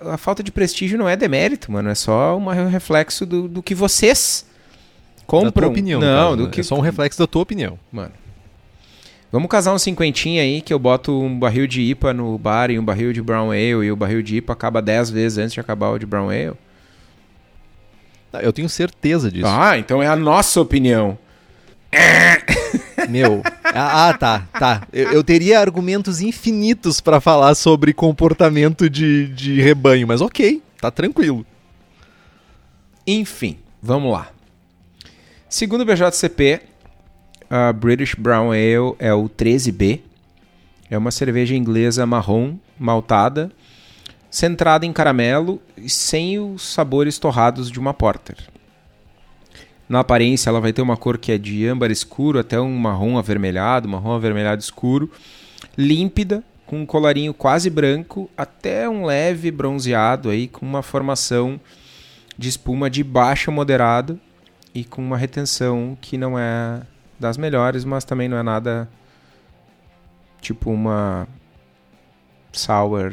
a 0.00 0.16
falta 0.16 0.42
de 0.42 0.50
prestígio 0.50 0.98
não 0.98 1.08
é 1.08 1.16
demérito, 1.16 1.70
mano. 1.70 1.90
É 1.90 1.94
só 1.94 2.36
um 2.36 2.46
reflexo 2.66 3.24
do, 3.24 3.46
do 3.46 3.62
que 3.62 3.74
vocês 3.74 4.44
compram. 5.26 5.50
da 5.50 5.52
tua 5.52 5.68
opinião. 5.68 6.00
Não, 6.00 6.24
cara, 6.24 6.36
do 6.36 6.44
né? 6.44 6.50
que... 6.50 6.60
É 6.60 6.62
só 6.64 6.74
um 6.74 6.80
reflexo 6.80 7.18
da 7.18 7.26
tua 7.26 7.42
opinião. 7.42 7.78
Mano. 7.92 8.12
Vamos 9.30 9.48
casar 9.48 9.72
um 9.72 9.78
cinquentinha 9.78 10.42
aí, 10.42 10.60
que 10.60 10.74
eu 10.74 10.78
boto 10.78 11.16
um 11.16 11.38
barril 11.38 11.68
de 11.68 11.82
IPA 11.82 12.12
no 12.12 12.36
bar 12.36 12.68
e 12.68 12.80
um 12.80 12.84
barril 12.84 13.12
de 13.12 13.22
Brown 13.22 13.52
Ale, 13.52 13.84
e 13.84 13.92
o 13.92 13.96
barril 13.96 14.22
de 14.22 14.38
IPA 14.38 14.52
acaba 14.52 14.82
10 14.82 15.10
vezes 15.10 15.38
antes 15.38 15.52
de 15.52 15.60
acabar 15.60 15.90
o 15.90 15.98
de 15.98 16.06
Brown 16.06 16.30
Ale. 16.30 16.56
Ah, 18.32 18.40
Eu 18.42 18.52
tenho 18.52 18.68
certeza 18.68 19.30
disso. 19.30 19.46
Ah, 19.46 19.78
então 19.78 20.02
é 20.02 20.06
a 20.06 20.16
nossa 20.16 20.60
opinião. 20.60 21.18
Meu. 23.08 23.42
Ah, 23.64 24.08
ah, 24.08 24.14
tá, 24.14 24.46
tá. 24.58 24.86
Eu, 24.92 25.12
eu 25.12 25.24
teria 25.24 25.58
argumentos 25.60 26.20
infinitos 26.20 27.00
pra 27.00 27.20
falar 27.20 27.54
sobre 27.54 27.92
comportamento 27.92 28.88
de, 28.88 29.28
de 29.28 29.60
rebanho, 29.60 30.06
mas 30.06 30.20
ok, 30.20 30.62
tá 30.80 30.90
tranquilo. 30.90 31.44
Enfim, 33.06 33.58
vamos 33.82 34.12
lá. 34.12 34.28
Segundo 35.48 35.80
o 35.80 35.84
BJCP, 35.84 36.60
a 37.48 37.72
British 37.72 38.14
Brown 38.14 38.52
Ale 38.52 38.94
é 38.98 39.12
o 39.12 39.28
13B. 39.28 40.00
É 40.88 40.96
uma 40.98 41.10
cerveja 41.10 41.54
inglesa 41.56 42.06
marrom, 42.06 42.56
maltada, 42.78 43.50
centrada 44.30 44.86
em 44.86 44.92
caramelo 44.92 45.60
e 45.76 45.90
sem 45.90 46.38
os 46.38 46.62
sabores 46.62 47.18
torrados 47.18 47.70
de 47.70 47.80
uma 47.80 47.92
porter. 47.92 48.36
Na 49.88 50.00
aparência, 50.00 50.48
ela 50.48 50.60
vai 50.60 50.72
ter 50.72 50.82
uma 50.82 50.96
cor 50.96 51.18
que 51.18 51.32
é 51.32 51.38
de 51.38 51.66
âmbar 51.66 51.90
escuro 51.90 52.38
até 52.38 52.60
um 52.60 52.76
marrom 52.76 53.18
avermelhado, 53.18 53.88
marrom 53.88 54.12
avermelhado 54.12 54.62
escuro, 54.62 55.10
límpida, 55.76 56.44
com 56.64 56.82
um 56.82 56.86
colarinho 56.86 57.34
quase 57.34 57.68
branco, 57.68 58.30
até 58.36 58.88
um 58.88 59.04
leve 59.04 59.50
bronzeado 59.50 60.30
aí, 60.30 60.46
com 60.46 60.64
uma 60.64 60.80
formação 60.80 61.60
de 62.38 62.48
espuma 62.48 62.88
de 62.88 63.02
baixo 63.02 63.50
a 63.50 63.54
moderado 63.54 64.20
e 64.72 64.84
com 64.84 65.02
uma 65.02 65.18
retenção 65.18 65.98
que 66.00 66.16
não 66.16 66.38
é 66.38 66.82
das 67.18 67.36
melhores, 67.36 67.84
mas 67.84 68.04
também 68.04 68.28
não 68.28 68.36
é 68.36 68.42
nada 68.44 68.88
tipo 70.40 70.70
uma 70.70 71.26
sour 72.52 73.12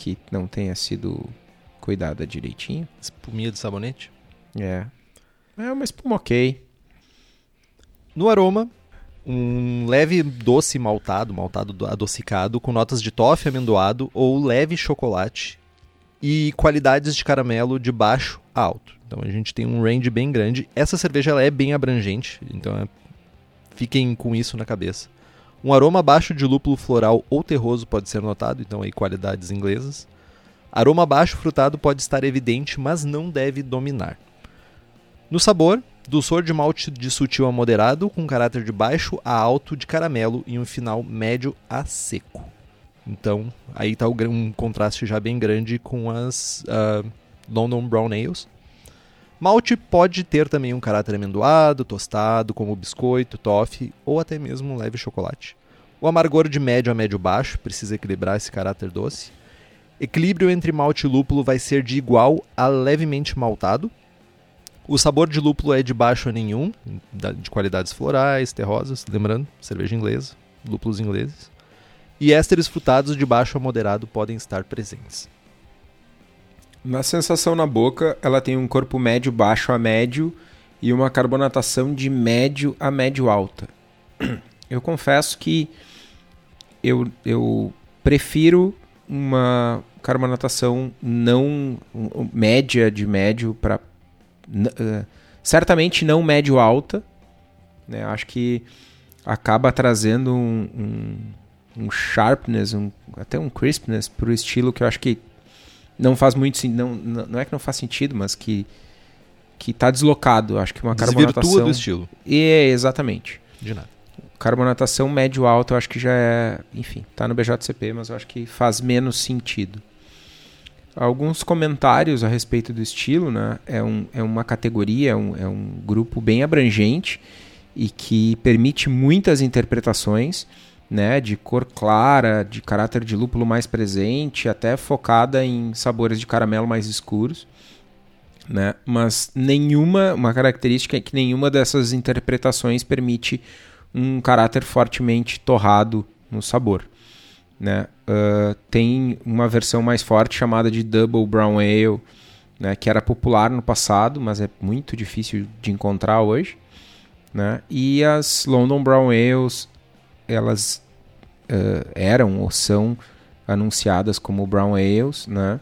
que 0.00 0.16
não 0.32 0.46
tenha 0.46 0.74
sido 0.74 1.28
cuidada 1.78 2.26
direitinho. 2.26 2.88
Espuminha 3.00 3.52
de 3.52 3.58
sabonete. 3.58 4.10
É. 4.58 4.86
É 5.58 5.70
uma 5.70 5.84
espuma 5.84 6.16
ok. 6.16 6.64
No 8.16 8.30
aroma, 8.30 8.68
um 9.26 9.84
leve 9.86 10.22
doce 10.22 10.78
maltado, 10.78 11.34
maltado 11.34 11.72
do- 11.74 11.86
adocicado, 11.86 12.58
com 12.58 12.72
notas 12.72 13.02
de 13.02 13.10
toffee 13.10 13.50
amendoado 13.50 14.10
ou 14.14 14.42
leve 14.42 14.74
chocolate 14.76 15.58
e 16.22 16.52
qualidades 16.56 17.14
de 17.14 17.22
caramelo 17.22 17.78
de 17.78 17.92
baixo 17.92 18.40
a 18.54 18.62
alto. 18.62 18.94
Então 19.06 19.20
a 19.22 19.28
gente 19.30 19.52
tem 19.52 19.66
um 19.66 19.82
range 19.82 20.08
bem 20.08 20.32
grande. 20.32 20.66
Essa 20.74 20.96
cerveja 20.96 21.32
ela 21.32 21.42
é 21.42 21.50
bem 21.50 21.74
abrangente, 21.74 22.40
então 22.52 22.76
é- 22.78 22.88
fiquem 23.76 24.14
com 24.14 24.34
isso 24.34 24.56
na 24.56 24.64
cabeça. 24.64 25.08
Um 25.62 25.74
aroma 25.74 26.02
baixo 26.02 26.32
de 26.32 26.44
lúpulo 26.44 26.76
floral 26.76 27.24
ou 27.28 27.42
terroso 27.42 27.86
pode 27.86 28.08
ser 28.08 28.22
notado, 28.22 28.62
então 28.62 28.82
aí 28.82 28.90
qualidades 28.90 29.50
inglesas. 29.50 30.08
Aroma 30.72 31.04
baixo 31.04 31.36
frutado 31.36 31.76
pode 31.76 32.00
estar 32.00 32.24
evidente, 32.24 32.78
mas 32.78 33.04
não 33.04 33.28
deve 33.28 33.62
dominar. 33.62 34.18
No 35.30 35.38
sabor, 35.38 35.82
dulçor 36.08 36.42
de 36.42 36.52
malte 36.52 36.90
de 36.90 37.10
sutil 37.10 37.46
a 37.46 37.52
moderado, 37.52 38.08
com 38.08 38.26
caráter 38.26 38.64
de 38.64 38.72
baixo 38.72 39.20
a 39.24 39.32
alto 39.32 39.76
de 39.76 39.86
caramelo 39.86 40.42
e 40.46 40.58
um 40.58 40.64
final 40.64 41.02
médio 41.02 41.54
a 41.68 41.84
seco. 41.84 42.42
Então, 43.06 43.52
aí 43.74 43.92
está 43.92 44.08
um 44.08 44.52
contraste 44.52 45.06
já 45.06 45.18
bem 45.18 45.38
grande 45.38 45.78
com 45.78 46.10
as 46.10 46.64
ah, 46.68 47.04
London 47.48 47.86
Brown 47.86 48.06
Ales. 48.06 48.48
Malte 49.40 49.74
pode 49.74 50.22
ter 50.22 50.50
também 50.50 50.74
um 50.74 50.80
caráter 50.80 51.14
amendoado, 51.14 51.82
tostado, 51.82 52.52
como 52.52 52.76
biscoito, 52.76 53.38
toffee 53.38 53.90
ou 54.04 54.20
até 54.20 54.38
mesmo 54.38 54.74
um 54.74 54.76
leve 54.76 54.98
chocolate. 54.98 55.56
O 55.98 56.06
amargor 56.06 56.46
de 56.46 56.60
médio 56.60 56.92
a 56.92 56.94
médio 56.94 57.18
baixo 57.18 57.58
precisa 57.58 57.94
equilibrar 57.94 58.36
esse 58.36 58.52
caráter 58.52 58.90
doce. 58.90 59.32
Equilíbrio 59.98 60.50
entre 60.50 60.70
malte 60.72 61.06
e 61.06 61.10
lúpulo 61.10 61.42
vai 61.42 61.58
ser 61.58 61.82
de 61.82 61.96
igual 61.96 62.44
a 62.54 62.68
levemente 62.68 63.38
maltado. 63.38 63.90
O 64.86 64.98
sabor 64.98 65.26
de 65.26 65.40
lúpulo 65.40 65.72
é 65.72 65.82
de 65.82 65.94
baixo 65.94 66.28
a 66.28 66.32
nenhum, 66.32 66.70
de 67.10 67.50
qualidades 67.50 67.94
florais, 67.94 68.52
terrosas, 68.52 69.06
lembrando, 69.10 69.48
cerveja 69.58 69.96
inglesa, 69.96 70.34
lúpulos 70.68 71.00
ingleses. 71.00 71.50
E 72.20 72.30
ésteres 72.30 72.68
frutados 72.68 73.16
de 73.16 73.24
baixo 73.24 73.56
a 73.56 73.60
moderado 73.60 74.06
podem 74.06 74.36
estar 74.36 74.64
presentes. 74.64 75.30
Na 76.84 77.02
sensação 77.02 77.54
na 77.54 77.66
boca, 77.66 78.16
ela 78.22 78.40
tem 78.40 78.56
um 78.56 78.66
corpo 78.66 78.98
médio 78.98 79.30
baixo 79.30 79.70
a 79.70 79.78
médio 79.78 80.34
e 80.80 80.92
uma 80.92 81.10
carbonatação 81.10 81.94
de 81.94 82.08
médio 82.08 82.74
a 82.80 82.90
médio 82.90 83.28
alta. 83.28 83.68
Eu 84.70 84.80
confesso 84.80 85.36
que 85.36 85.68
eu, 86.80 87.10
eu 87.24 87.72
prefiro 88.04 88.72
uma 89.08 89.82
carbonatação 90.00 90.92
não 91.02 91.76
média 92.32 92.88
de 92.88 93.04
médio 93.04 93.52
para 93.60 93.80
certamente 95.42 96.04
não 96.04 96.22
médio 96.22 96.60
alta. 96.60 97.02
Né? 97.88 98.04
Acho 98.04 98.28
que 98.28 98.62
acaba 99.26 99.72
trazendo 99.72 100.32
um, 100.32 100.68
um, 101.76 101.84
um 101.84 101.90
sharpness, 101.90 102.72
um, 102.72 102.92
até 103.16 103.40
um 103.40 103.50
crispness 103.50 104.06
para 104.06 104.30
o 104.30 104.32
estilo 104.32 104.72
que 104.72 104.84
eu 104.84 104.86
acho 104.86 105.00
que 105.00 105.18
não 106.00 106.16
faz 106.16 106.34
muito 106.34 106.66
não, 106.68 106.94
não 106.94 107.38
é 107.38 107.44
que 107.44 107.52
não 107.52 107.58
faz 107.58 107.76
sentido, 107.76 108.16
mas 108.16 108.34
que 108.34 108.66
que 109.60 109.74
tá 109.74 109.90
deslocado. 109.90 110.58
Acho 110.58 110.72
que 110.72 110.82
uma 110.82 110.94
Desvirtua 110.94 111.34
carbonatação 111.34 111.64
do 111.64 111.70
estilo. 111.70 112.08
É, 112.26 112.68
exatamente. 112.68 113.40
De 113.60 113.74
nada. 113.74 113.88
Carbonatação 114.38 115.06
médio 115.06 115.46
alto, 115.46 115.74
eu 115.74 115.76
acho 115.78 115.88
que 115.88 115.98
já 115.98 116.12
é, 116.12 116.60
enfim, 116.74 117.04
tá 117.14 117.28
no 117.28 117.34
BJCP, 117.34 117.92
mas 117.92 118.08
eu 118.08 118.16
acho 118.16 118.26
que 118.26 118.46
faz 118.46 118.80
menos 118.80 119.20
sentido. 119.20 119.82
Alguns 120.96 121.42
comentários 121.42 122.24
a 122.24 122.28
respeito 122.28 122.72
do 122.72 122.80
estilo, 122.80 123.30
né? 123.30 123.58
É, 123.66 123.82
um, 123.82 124.06
é 124.14 124.22
uma 124.22 124.42
categoria, 124.42 125.10
é 125.10 125.16
um, 125.16 125.36
é 125.36 125.46
um 125.46 125.74
grupo 125.84 126.22
bem 126.22 126.42
abrangente 126.42 127.20
e 127.76 127.90
que 127.90 128.36
permite 128.36 128.88
muitas 128.88 129.42
interpretações, 129.42 130.46
né? 130.90 131.20
De 131.20 131.36
cor 131.36 131.64
clara, 131.64 132.42
de 132.42 132.60
caráter 132.60 133.04
de 133.04 133.14
lúpulo 133.14 133.46
mais 133.46 133.66
presente, 133.66 134.48
até 134.48 134.76
focada 134.76 135.44
em 135.44 135.72
sabores 135.72 136.18
de 136.18 136.26
caramelo 136.26 136.66
mais 136.66 136.86
escuros, 136.86 137.46
né? 138.48 138.74
Mas 138.84 139.30
nenhuma, 139.34 140.14
uma 140.14 140.34
característica 140.34 140.96
é 140.96 141.00
que 141.00 141.14
nenhuma 141.14 141.50
dessas 141.50 141.92
interpretações 141.92 142.82
permite 142.82 143.40
um 143.94 144.20
caráter 144.20 144.64
fortemente 144.64 145.38
torrado 145.38 146.04
no 146.30 146.42
sabor. 146.42 146.84
Né? 147.58 147.86
Uh, 148.08 148.54
tem 148.70 149.18
uma 149.24 149.46
versão 149.48 149.82
mais 149.82 150.02
forte 150.02 150.36
chamada 150.36 150.70
de 150.70 150.82
Double 150.82 151.26
Brown 151.26 151.58
Ale, 151.58 152.00
né? 152.58 152.74
que 152.74 152.88
era 152.88 153.02
popular 153.02 153.50
no 153.50 153.60
passado, 153.60 154.20
mas 154.20 154.40
é 154.40 154.48
muito 154.60 154.96
difícil 154.96 155.46
de 155.60 155.70
encontrar 155.70 156.22
hoje. 156.22 156.56
Né? 157.34 157.60
E 157.68 158.02
as 158.02 158.46
London 158.46 158.82
Brown 158.82 159.10
Ales, 159.10 159.68
elas 160.32 160.82
uh, 161.50 161.88
eram 161.94 162.40
ou 162.40 162.50
são 162.50 162.96
anunciadas 163.46 164.18
como 164.18 164.46
Brown 164.46 164.74
Ales, 164.74 165.26
né? 165.26 165.60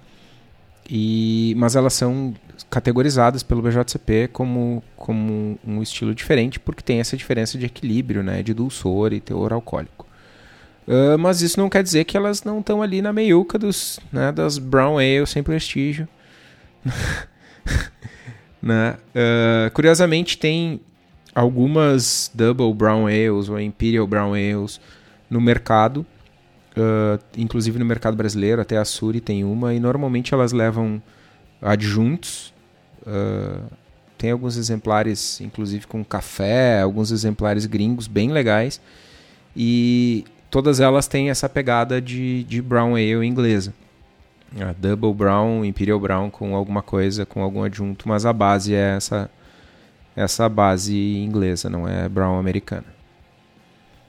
E, 0.91 1.55
mas 1.57 1.77
elas 1.77 1.93
são 1.93 2.35
categorizadas 2.71 3.43
pelo 3.43 3.63
BJCP 3.63 4.29
como, 4.33 4.83
como 4.97 5.59
um 5.67 5.83
estilo 5.83 6.15
diferente, 6.15 6.59
porque 6.59 6.83
tem 6.83 7.01
essa 7.01 7.17
diferença 7.17 7.59
de 7.59 7.67
equilíbrio, 7.67 8.23
né, 8.23 8.43
de 8.43 8.55
dulçor 8.55 9.13
e 9.13 9.21
teor 9.21 9.53
alcoólico. 9.53 10.07
Uh, 10.87 11.19
mas 11.19 11.43
isso 11.43 11.61
não 11.61 11.69
quer 11.69 11.83
dizer 11.83 12.05
que 12.05 12.17
elas 12.17 12.43
não 12.43 12.61
estão 12.61 12.81
ali 12.81 13.03
na 13.03 13.13
meiuca 13.13 13.59
dos, 13.59 14.01
né, 14.11 14.33
das 14.33 14.57
Brown 14.57 14.97
Ale 14.97 15.27
sem 15.27 15.43
prestígio. 15.43 16.09
né? 18.63 18.97
Uh, 19.15 19.71
curiosamente, 19.73 20.39
tem 20.39 20.81
algumas 21.39 22.31
Double 22.35 22.75
Brown 22.75 23.07
Ales 23.07 23.49
ou 23.49 23.61
Imperial 23.61 24.07
Brown 24.07 24.33
Ales 24.33 24.81
no 25.31 25.41
mercado, 25.41 26.05
uh, 26.77 27.23
inclusive 27.37 27.79
no 27.79 27.85
mercado 27.85 28.17
brasileiro, 28.17 28.61
até 28.61 28.77
a 28.77 28.85
Suri 28.85 29.21
tem 29.21 29.45
uma, 29.45 29.73
e 29.73 29.79
normalmente 29.79 30.35
elas 30.35 30.51
levam 30.51 31.01
adjuntos. 31.63 32.53
Uh, 33.03 33.63
tem 34.17 34.33
alguns 34.33 34.57
exemplares, 34.57 35.41
inclusive 35.41 35.87
com 35.87 36.05
café, 36.05 36.81
alguns 36.81 37.13
exemplares 37.13 37.67
gringos 37.67 38.09
bem 38.09 38.33
legais. 38.33 38.81
E 39.57 40.25
todas 40.51 40.81
elas 40.81 41.07
têm 41.07 41.31
essa 41.31 41.49
pegada 41.49 42.01
de, 42.01 42.43
de 42.45 42.61
Brown 42.61 42.97
Ale 42.97 43.25
inglesa. 43.25 43.73
A 44.59 44.73
Double 44.73 45.15
Brown, 45.15 45.65
Imperial 45.65 46.01
Brown 46.01 46.31
com 46.31 46.57
alguma 46.57 46.83
coisa, 46.83 47.25
com 47.25 47.43
algum 47.43 47.63
adjunto, 47.63 48.09
mas 48.09 48.27
a 48.27 48.33
base 48.33 48.75
é 48.75 48.97
essa, 48.97 49.31
essa 50.19 50.49
base 50.49 50.97
inglesa, 50.97 51.71
não 51.71 51.87
é 51.89 52.09
Brown 52.09 52.39
americana. 52.39 52.87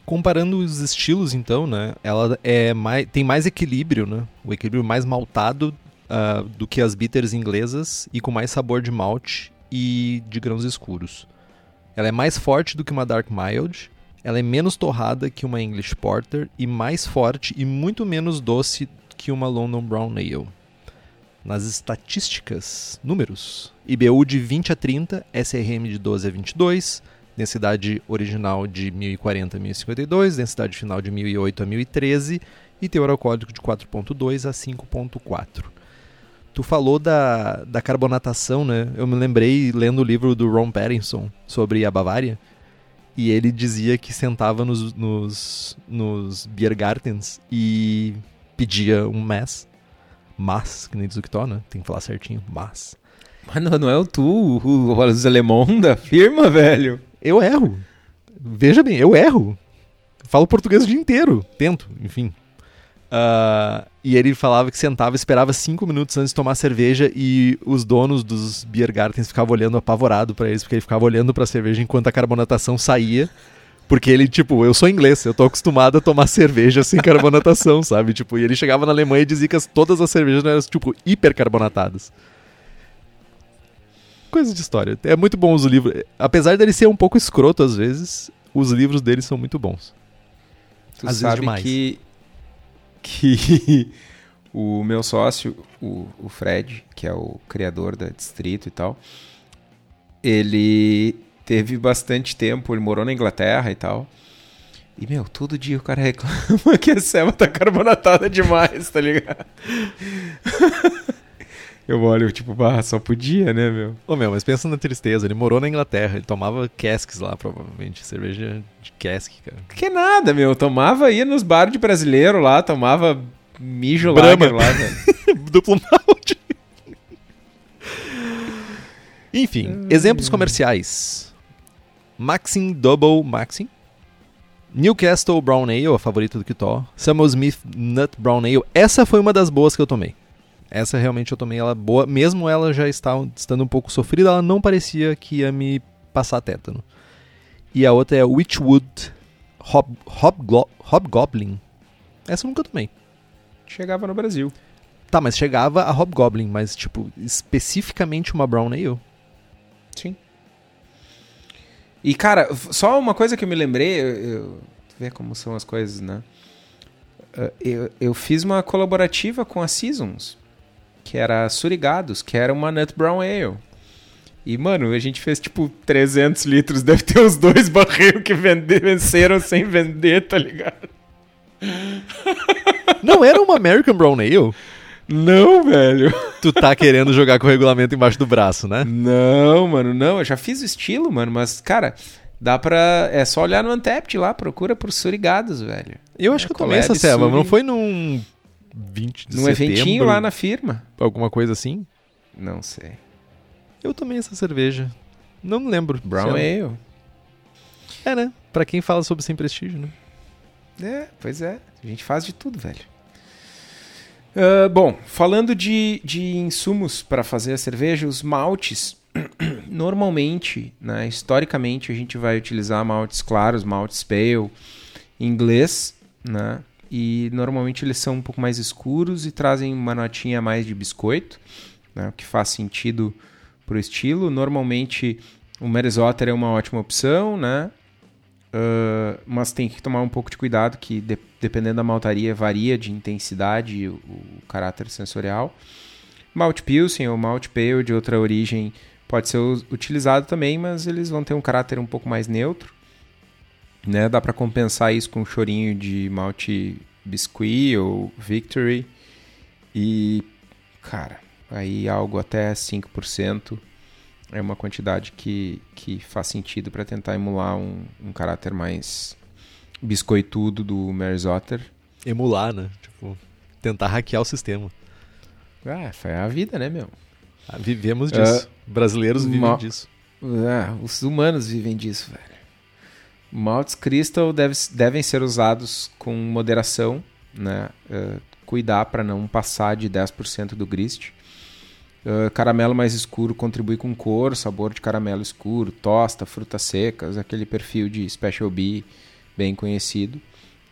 Comparando 0.05 0.57
os 0.57 0.79
estilos, 0.79 1.35
então, 1.35 1.67
né? 1.67 1.93
Ela 2.03 2.37
é 2.43 2.73
mais, 2.73 3.05
tem 3.11 3.23
mais 3.23 3.45
equilíbrio, 3.45 4.07
né? 4.07 4.27
O 4.43 4.51
equilíbrio 4.51 4.83
mais 4.83 5.05
maltado 5.05 5.73
uh, 6.09 6.43
do 6.43 6.65
que 6.65 6.81
as 6.81 6.95
bitters 6.95 7.31
inglesas 7.31 8.09
e 8.11 8.19
com 8.19 8.31
mais 8.31 8.49
sabor 8.49 8.81
de 8.81 8.89
malte 8.89 9.53
e 9.71 10.23
de 10.27 10.39
grãos 10.39 10.63
escuros. 10.63 11.27
Ela 11.95 12.07
é 12.07 12.11
mais 12.11 12.39
forte 12.39 12.75
do 12.75 12.83
que 12.83 12.91
uma 12.91 13.05
Dark 13.05 13.27
Mild, 13.29 13.91
ela 14.23 14.39
é 14.39 14.41
menos 14.41 14.75
torrada 14.75 15.29
que 15.29 15.45
uma 15.45 15.61
English 15.61 15.95
Porter 15.95 16.49
e 16.57 16.65
mais 16.65 17.05
forte 17.05 17.53
e 17.55 17.63
muito 17.63 18.03
menos 18.03 18.41
doce 18.41 18.89
que 19.15 19.31
uma 19.31 19.47
London 19.47 19.81
Brown 19.81 20.11
Ale. 20.11 20.47
Nas 21.43 21.63
estatísticas, 21.63 22.99
números, 23.03 23.73
IBU 23.87 24.25
de 24.25 24.39
20 24.39 24.73
a 24.73 24.75
30, 24.75 25.25
SRM 25.33 25.87
de 25.87 25.97
12 25.97 26.27
a 26.27 26.31
22, 26.31 27.03
densidade 27.35 28.01
original 28.07 28.67
de 28.67 28.91
1040 28.91 29.55
a 29.55 29.59
1052, 29.59 30.35
densidade 30.35 30.77
final 30.77 31.01
de 31.01 31.09
1008 31.09 31.63
a 31.63 31.65
1013 31.65 32.41
e 32.81 32.89
teor 32.89 33.09
alcoólico 33.09 33.53
de 33.53 33.61
4.2 33.61 34.47
a 34.47 34.51
5.4. 34.51 35.63
Tu 36.53 36.63
falou 36.63 36.99
da, 36.99 37.63
da 37.63 37.81
carbonatação, 37.81 38.65
né? 38.65 38.89
Eu 38.97 39.07
me 39.07 39.15
lembrei 39.15 39.71
lendo 39.71 39.99
o 39.99 40.03
livro 40.03 40.35
do 40.35 40.51
Ron 40.51 40.69
Pattinson 40.69 41.29
sobre 41.47 41.85
a 41.85 41.91
Bavária. 41.91 42.37
E 43.15 43.31
ele 43.31 43.51
dizia 43.51 43.97
que 43.97 44.11
sentava 44.11 44.65
nos, 44.65 44.93
nos, 44.93 45.77
nos 45.87 46.45
Biergartens 46.45 47.39
e 47.49 48.13
pedia 48.57 49.07
um 49.07 49.21
mas. 49.21 49.68
Mas, 50.41 50.87
que 50.87 50.97
nem 50.97 51.05
diz 51.05 51.17
o 51.17 51.21
que 51.21 51.37
né? 51.45 51.61
Tem 51.69 51.81
que 51.81 51.87
falar 51.87 51.99
certinho. 51.99 52.41
Mas. 52.47 52.95
Mas 53.45 53.61
não, 53.61 53.77
não 53.77 53.89
é 53.89 53.97
o 53.97 54.05
tu, 54.05 54.23
o, 54.23 54.95
o 54.95 55.01
alemão 55.01 55.67
da 55.81 55.97
firma, 55.97 56.49
velho. 56.49 57.01
Eu 57.21 57.43
erro. 57.43 57.77
Veja 58.39 58.81
bem, 58.81 58.95
eu 58.95 59.17
erro. 59.17 59.57
Falo 60.23 60.47
português 60.47 60.83
o 60.85 60.87
dia 60.87 60.95
inteiro. 60.95 61.45
Tento, 61.57 61.89
enfim. 62.01 62.33
Uh, 63.11 63.85
e 64.01 64.15
ele 64.15 64.33
falava 64.33 64.71
que 64.71 64.77
sentava, 64.77 65.17
esperava 65.17 65.51
cinco 65.51 65.85
minutos 65.85 66.15
antes 66.15 66.31
de 66.31 66.35
tomar 66.35 66.55
cerveja 66.55 67.11
e 67.13 67.59
os 67.65 67.83
donos 67.83 68.23
dos 68.23 68.63
Biergartens 68.63 69.27
ficavam 69.27 69.51
olhando 69.51 69.77
apavorado 69.77 70.33
para 70.33 70.47
eles, 70.47 70.63
porque 70.63 70.75
ele 70.75 70.81
ficava 70.81 71.03
olhando 71.03 71.33
para 71.33 71.43
a 71.43 71.47
cerveja 71.47 71.81
enquanto 71.81 72.07
a 72.07 72.13
carbonatação 72.13 72.77
saía. 72.77 73.29
Porque 73.89 74.11
ele, 74.11 74.27
tipo, 74.27 74.63
eu 74.63 74.73
sou 74.73 74.87
inglês, 74.87 75.25
eu 75.25 75.33
tô 75.33 75.43
acostumado 75.43 75.97
a 75.97 76.01
tomar 76.01 76.27
cerveja 76.29 76.83
sem 76.83 77.01
carbonatação, 77.01 77.81
sabe? 77.81 78.13
Tipo, 78.13 78.37
e 78.37 78.43
ele 78.43 78.55
chegava 78.55 78.85
na 78.85 78.91
Alemanha 78.91 79.23
e 79.23 79.25
dizia 79.25 79.47
que 79.47 79.55
as, 79.55 79.65
todas 79.65 79.99
as 79.99 80.11
cervejas 80.11 80.45
eram, 80.45 80.61
tipo, 80.61 80.95
hipercarbonatadas. 81.03 82.13
Coisa 84.29 84.53
de 84.53 84.61
história. 84.61 84.97
É 85.03 85.15
muito 85.15 85.35
bom 85.35 85.55
os 85.55 85.65
livros. 85.65 86.03
Apesar 86.19 86.55
dele 86.55 86.71
ser 86.71 86.87
um 86.87 86.95
pouco 86.95 87.17
escroto 87.17 87.63
às 87.63 87.75
vezes, 87.75 88.29
os 88.53 88.71
livros 88.71 89.01
dele 89.01 89.23
são 89.23 89.39
muito 89.39 89.57
bons. 89.57 89.91
Tu 90.99 91.07
Às 91.07 91.19
vezes 91.19 91.21
sabe 91.21 91.39
demais. 91.41 91.63
que 91.63 91.99
que 93.01 93.91
o 94.53 94.83
meu 94.83 95.01
sócio, 95.01 95.57
o, 95.81 96.07
o 96.19 96.29
Fred, 96.29 96.83
que 96.95 97.07
é 97.07 97.13
o 97.13 97.39
criador 97.49 97.95
da 97.95 98.09
Distrito 98.09 98.67
e 98.67 98.71
tal, 98.71 98.99
ele 100.21 101.15
teve 101.49 101.79
bastante 101.79 102.35
tempo, 102.35 102.75
ele 102.75 102.79
morou 102.79 103.03
na 103.03 103.11
Inglaterra 103.11 103.71
e 103.71 103.75
tal. 103.75 104.05
E, 104.95 105.07
meu, 105.07 105.23
todo 105.23 105.57
dia 105.57 105.77
o 105.77 105.81
cara 105.81 105.99
reclama 105.99 106.77
que 106.79 106.91
a 106.91 106.99
ceva 107.01 107.31
tá 107.31 107.47
carbonatada 107.47 108.29
demais, 108.29 108.91
tá 108.91 109.01
ligado? 109.01 109.43
Eu 111.87 112.03
olho, 112.03 112.31
tipo, 112.31 112.53
bah, 112.53 112.83
só 112.83 112.99
podia, 112.99 113.51
né, 113.51 113.71
meu? 113.71 113.95
Ô 114.05 114.15
meu, 114.15 114.29
mas 114.29 114.43
pensa 114.43 114.67
na 114.67 114.77
tristeza, 114.77 115.25
ele 115.25 115.33
morou 115.33 115.59
na 115.59 115.67
Inglaterra, 115.67 116.17
ele 116.17 116.25
tomava 116.25 116.69
casks 116.77 117.19
lá, 117.19 117.35
provavelmente, 117.35 118.05
cerveja 118.05 118.61
de 118.79 118.91
cask, 118.91 119.31
cara. 119.43 119.57
Que 119.69 119.89
nada, 119.89 120.31
meu. 120.31 120.55
Tomava, 120.55 121.09
ia 121.09 121.25
nos 121.25 121.41
bares 121.41 121.73
de 121.73 121.79
brasileiro 121.79 122.39
lá, 122.39 122.61
tomava 122.61 123.19
mijo 123.59 124.13
Brahma. 124.13 124.51
lá, 124.51 124.71
velho. 124.71 125.39
Duplo 125.49 125.81
malte. 125.81 126.37
Enfim, 129.33 129.87
exemplos 129.89 130.29
comerciais. 130.29 131.28
Maxim 132.19 132.73
Double 132.73 133.23
Maxim. 133.23 133.67
Newcastle 134.75 135.41
Brown 135.41 135.63
Ale, 135.63 135.87
a 135.87 135.97
favorita 135.97 136.37
do 136.37 136.43
Kitó. 136.45 136.85
Samuel 136.95 137.27
Smith 137.27 137.57
Nut 137.75 138.11
Brown 138.19 138.39
Ale. 138.39 138.61
Essa 138.73 139.05
foi 139.05 139.19
uma 139.19 139.33
das 139.33 139.49
boas 139.49 139.75
que 139.75 139.81
eu 139.81 139.87
tomei. 139.87 140.13
Essa 140.69 140.97
realmente 140.97 141.31
eu 141.31 141.37
tomei 141.37 141.57
ela 141.57 141.73
boa. 141.73 142.05
Mesmo 142.05 142.47
ela 142.47 142.71
já 142.73 142.87
está, 142.87 143.13
estando 143.35 143.63
um 143.63 143.67
pouco 143.67 143.91
sofrida, 143.91 144.29
ela 144.29 144.41
não 144.41 144.61
parecia 144.61 145.15
que 145.15 145.37
ia 145.37 145.51
me 145.51 145.81
passar 146.13 146.41
tétano. 146.41 146.83
E 147.73 147.85
a 147.85 147.93
outra 147.93 148.17
é 148.17 148.23
Witchwood 148.23 148.85
Hob, 149.59 149.97
Hobglo- 150.05 150.69
Hobgoblin. 150.79 151.59
Essa 152.27 152.45
eu 152.45 152.49
nunca 152.49 152.63
tomei. 152.63 152.89
Chegava 153.65 154.05
no 154.05 154.13
Brasil. 154.13 154.51
Tá, 155.09 155.19
mas 155.19 155.35
chegava 155.37 155.83
a 155.83 155.91
Hobgoblin, 155.91 156.47
mas, 156.47 156.75
tipo, 156.75 157.11
especificamente 157.17 158.33
uma 158.35 158.45
Brown 158.45 158.67
Ale? 158.67 158.99
E, 162.03 162.13
cara, 162.15 162.49
só 162.71 162.97
uma 162.97 163.13
coisa 163.13 163.35
que 163.35 163.43
eu 163.43 163.47
me 163.47 163.55
lembrei, 163.55 163.99
eu, 164.01 164.07
eu, 164.07 164.59
tu 164.87 164.95
vê 164.99 165.09
como 165.11 165.35
são 165.35 165.55
as 165.55 165.63
coisas, 165.63 165.99
né? 166.01 166.21
Uh, 167.37 167.51
Eu, 167.59 167.91
eu 167.99 168.13
fiz 168.13 168.43
uma 168.43 168.63
colaborativa 168.63 169.43
com 169.45 169.61
a 169.61 169.67
Seasons, 169.67 170.37
que 171.03 171.17
era 171.17 171.47
Surigados, 171.49 172.21
que 172.21 172.37
era 172.37 172.53
uma 172.53 172.71
Nut 172.71 172.93
Brown 172.95 173.19
Ale. 173.21 173.55
E, 174.45 174.57
mano, 174.57 174.91
a 174.93 174.99
gente 174.99 175.19
fez 175.21 175.39
tipo 175.39 175.69
300 175.85 176.45
litros, 176.45 176.81
deve 176.83 177.03
ter 177.03 177.19
uns 177.19 177.35
dois 177.35 177.67
barris 177.69 178.23
que 178.23 178.33
vende- 178.33 178.79
venceram 178.79 179.39
sem 179.39 179.63
vender, 179.65 180.27
tá 180.27 180.37
ligado? 180.37 180.89
Não 183.03 183.23
era 183.23 183.41
uma 183.41 183.55
American 183.57 183.93
Brown 183.95 184.13
Ale? 184.19 184.53
Não, 185.09 185.63
velho. 185.63 186.13
Tu 186.41 186.53
tá 186.53 186.75
querendo 186.75 187.11
jogar 187.13 187.39
com 187.39 187.47
o 187.47 187.49
regulamento 187.49 187.95
embaixo 187.95 188.17
do 188.19 188.25
braço, 188.25 188.67
né? 188.67 188.83
Não, 188.85 189.67
mano, 189.67 189.93
não. 189.93 190.19
Eu 190.19 190.25
já 190.25 190.37
fiz 190.37 190.61
o 190.61 190.65
estilo, 190.65 191.11
mano, 191.11 191.31
mas, 191.31 191.59
cara, 191.61 191.95
dá 192.39 192.57
pra. 192.59 193.09
É 193.11 193.25
só 193.25 193.41
olhar 193.43 193.63
no 193.63 193.71
Antept 193.71 194.17
lá, 194.17 194.33
procura 194.33 194.75
por 194.75 194.91
surigados, 194.91 195.61
velho. 195.61 195.95
Eu 196.17 196.33
acho 196.33 196.45
É, 196.45 196.47
que 196.47 196.53
eu 196.53 196.57
tomei 196.57 196.79
essa 196.79 196.95
ceva, 196.95 197.25
mas 197.25 197.33
não 197.35 197.43
foi 197.45 197.63
num 197.63 198.21
20 198.75 199.27
de 199.27 199.35
Num 199.37 199.43
setembro, 199.45 199.73
eventinho 199.73 200.03
lá 200.05 200.21
na 200.21 200.31
firma. 200.31 200.83
alguma 200.99 201.29
coisa 201.29 201.53
assim. 201.53 201.85
Não 202.37 202.61
sei. 202.61 202.91
Eu 203.83 203.93
tomei 203.93 204.17
essa 204.17 204.35
cerveja. 204.35 204.91
Não 205.43 205.59
me 205.59 205.69
lembro. 205.69 205.99
Brown 206.03 206.23
Se 206.23 206.29
Ale. 206.29 206.71
É, 208.05 208.15
né? 208.15 208.31
Pra 208.53 208.65
quem 208.65 208.81
fala 208.81 209.03
sobre 209.03 209.23
sem 209.23 209.35
prestígio, 209.35 209.79
né? 209.79 209.89
É, 210.81 211.07
pois 211.19 211.41
é. 211.41 211.59
A 211.83 211.87
gente 211.87 212.03
faz 212.03 212.25
de 212.25 212.33
tudo, 212.33 212.57
velho. 212.59 212.79
Ah, 214.35 214.69
bom, 214.69 214.97
falando 215.05 215.55
de, 215.55 216.01
de 216.03 216.37
insumos 216.37 217.01
para 217.01 217.23
fazer 217.23 217.53
a 217.53 217.57
cerveja, 217.57 218.07
os 218.07 218.21
maltes, 218.21 218.95
normalmente, 219.67 220.73
né, 220.79 221.07
historicamente, 221.07 221.91
a 221.91 221.95
gente 221.95 222.17
vai 222.17 222.37
utilizar 222.37 222.83
maltes 222.85 223.21
claros, 223.21 223.63
maltes 223.63 224.03
pale, 224.03 224.49
inglês, 225.19 225.95
né? 226.23 226.59
E 226.91 227.29
normalmente 227.33 227.85
eles 227.85 227.97
são 227.97 228.15
um 228.15 228.21
pouco 228.21 228.41
mais 228.41 228.57
escuros 228.57 229.25
e 229.25 229.31
trazem 229.31 229.73
uma 229.73 229.93
notinha 229.93 230.41
mais 230.41 230.65
de 230.65 230.73
biscoito, 230.73 231.39
né, 231.93 232.09
o 232.09 232.11
que 232.11 232.25
faz 232.25 232.49
sentido 232.49 233.13
pro 233.65 233.77
estilo. 233.77 234.29
Normalmente 234.29 235.19
o 235.59 235.67
Merisotter 235.67 236.29
é 236.29 236.33
uma 236.33 236.49
ótima 236.49 236.79
opção, 236.79 237.37
né? 237.37 237.69
Uh, 238.51 239.19
mas 239.27 239.51
tem 239.51 239.69
que 239.69 239.81
tomar 239.81 240.01
um 240.01 240.09
pouco 240.09 240.31
de 240.31 240.37
cuidado 240.37 240.77
que 240.79 240.99
de- 240.99 241.19
dependendo 241.39 241.75
da 241.75 241.83
maltaria 241.83 242.33
varia 242.33 242.79
de 242.79 242.91
intensidade 242.91 243.87
o, 243.87 243.93
o 244.07 244.41
caráter 244.47 244.89
sensorial. 244.89 245.55
Malte 246.33 246.63
Pilsen 246.63 247.07
ou 247.07 247.17
Malte 247.17 247.47
Pale 247.49 247.83
de 247.83 247.93
outra 247.93 248.19
origem 248.19 248.73
pode 249.07 249.29
ser 249.29 249.37
utilizado 249.37 250.25
também, 250.25 250.57
mas 250.57 250.87
eles 250.87 251.09
vão 251.09 251.23
ter 251.23 251.33
um 251.33 251.41
caráter 251.41 251.77
um 251.77 251.85
pouco 251.85 252.09
mais 252.09 252.27
neutro. 252.27 252.73
Né? 253.85 254.09
Dá 254.09 254.19
para 254.19 254.33
compensar 254.33 254.93
isso 254.93 255.09
com 255.09 255.21
um 255.21 255.25
chorinho 255.25 255.75
de 255.75 256.09
malte 256.09 256.77
Biscuit 257.05 257.77
ou 257.77 258.11
Victory. 258.17 258.85
E, 259.73 260.23
cara, 260.81 261.19
aí 261.51 261.87
algo 261.87 262.17
até 262.17 262.53
5% 262.53 263.59
é 264.31 264.41
uma 264.41 264.55
quantidade 264.55 265.11
que, 265.11 265.61
que 265.75 265.99
faz 265.99 266.27
sentido 266.27 266.69
para 266.69 266.85
tentar 266.85 267.15
emular 267.15 267.57
um, 267.57 267.83
um 268.03 268.11
caráter 268.11 268.53
mais 268.53 269.17
biscoitudo 269.81 270.63
do 270.63 270.91
Merzotter. 270.93 271.61
Emular, 272.05 272.53
né? 272.53 272.69
Tipo, 272.81 273.17
tentar 273.61 273.87
hackear 273.87 274.21
o 274.21 274.25
sistema. 274.25 274.71
Ah, 275.65 275.91
foi 275.93 276.13
a 276.13 276.27
vida, 276.27 276.57
né, 276.57 276.69
meu? 276.69 276.89
Ah, 277.47 277.57
Vivemos 277.57 278.11
disso. 278.11 278.47
Brasileiros 278.65 279.25
vivem 279.25 279.57
disso. 279.57 279.87
Ah, 280.23 280.75
os 280.81 281.01
humanos 281.01 281.47
vivem 281.47 281.75
disso, 281.75 282.11
velho. 282.11 282.39
Maltes 283.31 283.75
Crystal 283.75 284.33
deve, 284.33 284.55
devem 284.71 285.03
ser 285.03 285.21
usados 285.21 285.91
com 285.99 286.15
moderação, 286.15 287.03
né? 287.33 287.69
Eh, 287.89 288.17
cuidar 288.45 288.85
para 288.85 289.03
não 289.03 289.27
passar 289.27 289.75
de 289.75 289.87
10% 289.87 290.55
do 290.55 290.65
grist. 290.65 291.11
Eh, 292.05 292.29
caramelo 292.29 292.73
mais 292.73 292.93
escuro 292.93 293.35
contribui 293.35 293.75
com 293.75 293.93
cor, 293.93 294.35
sabor 294.35 294.73
de 294.73 294.81
caramelo 294.81 295.21
escuro, 295.21 295.71
tosta, 295.71 296.25
frutas 296.25 296.61
secas, 296.61 297.17
aquele 297.17 297.45
perfil 297.45 297.89
de 297.89 298.09
Special 298.09 298.49
B 298.49 298.83
bem 299.37 299.53
conhecido. 299.53 300.19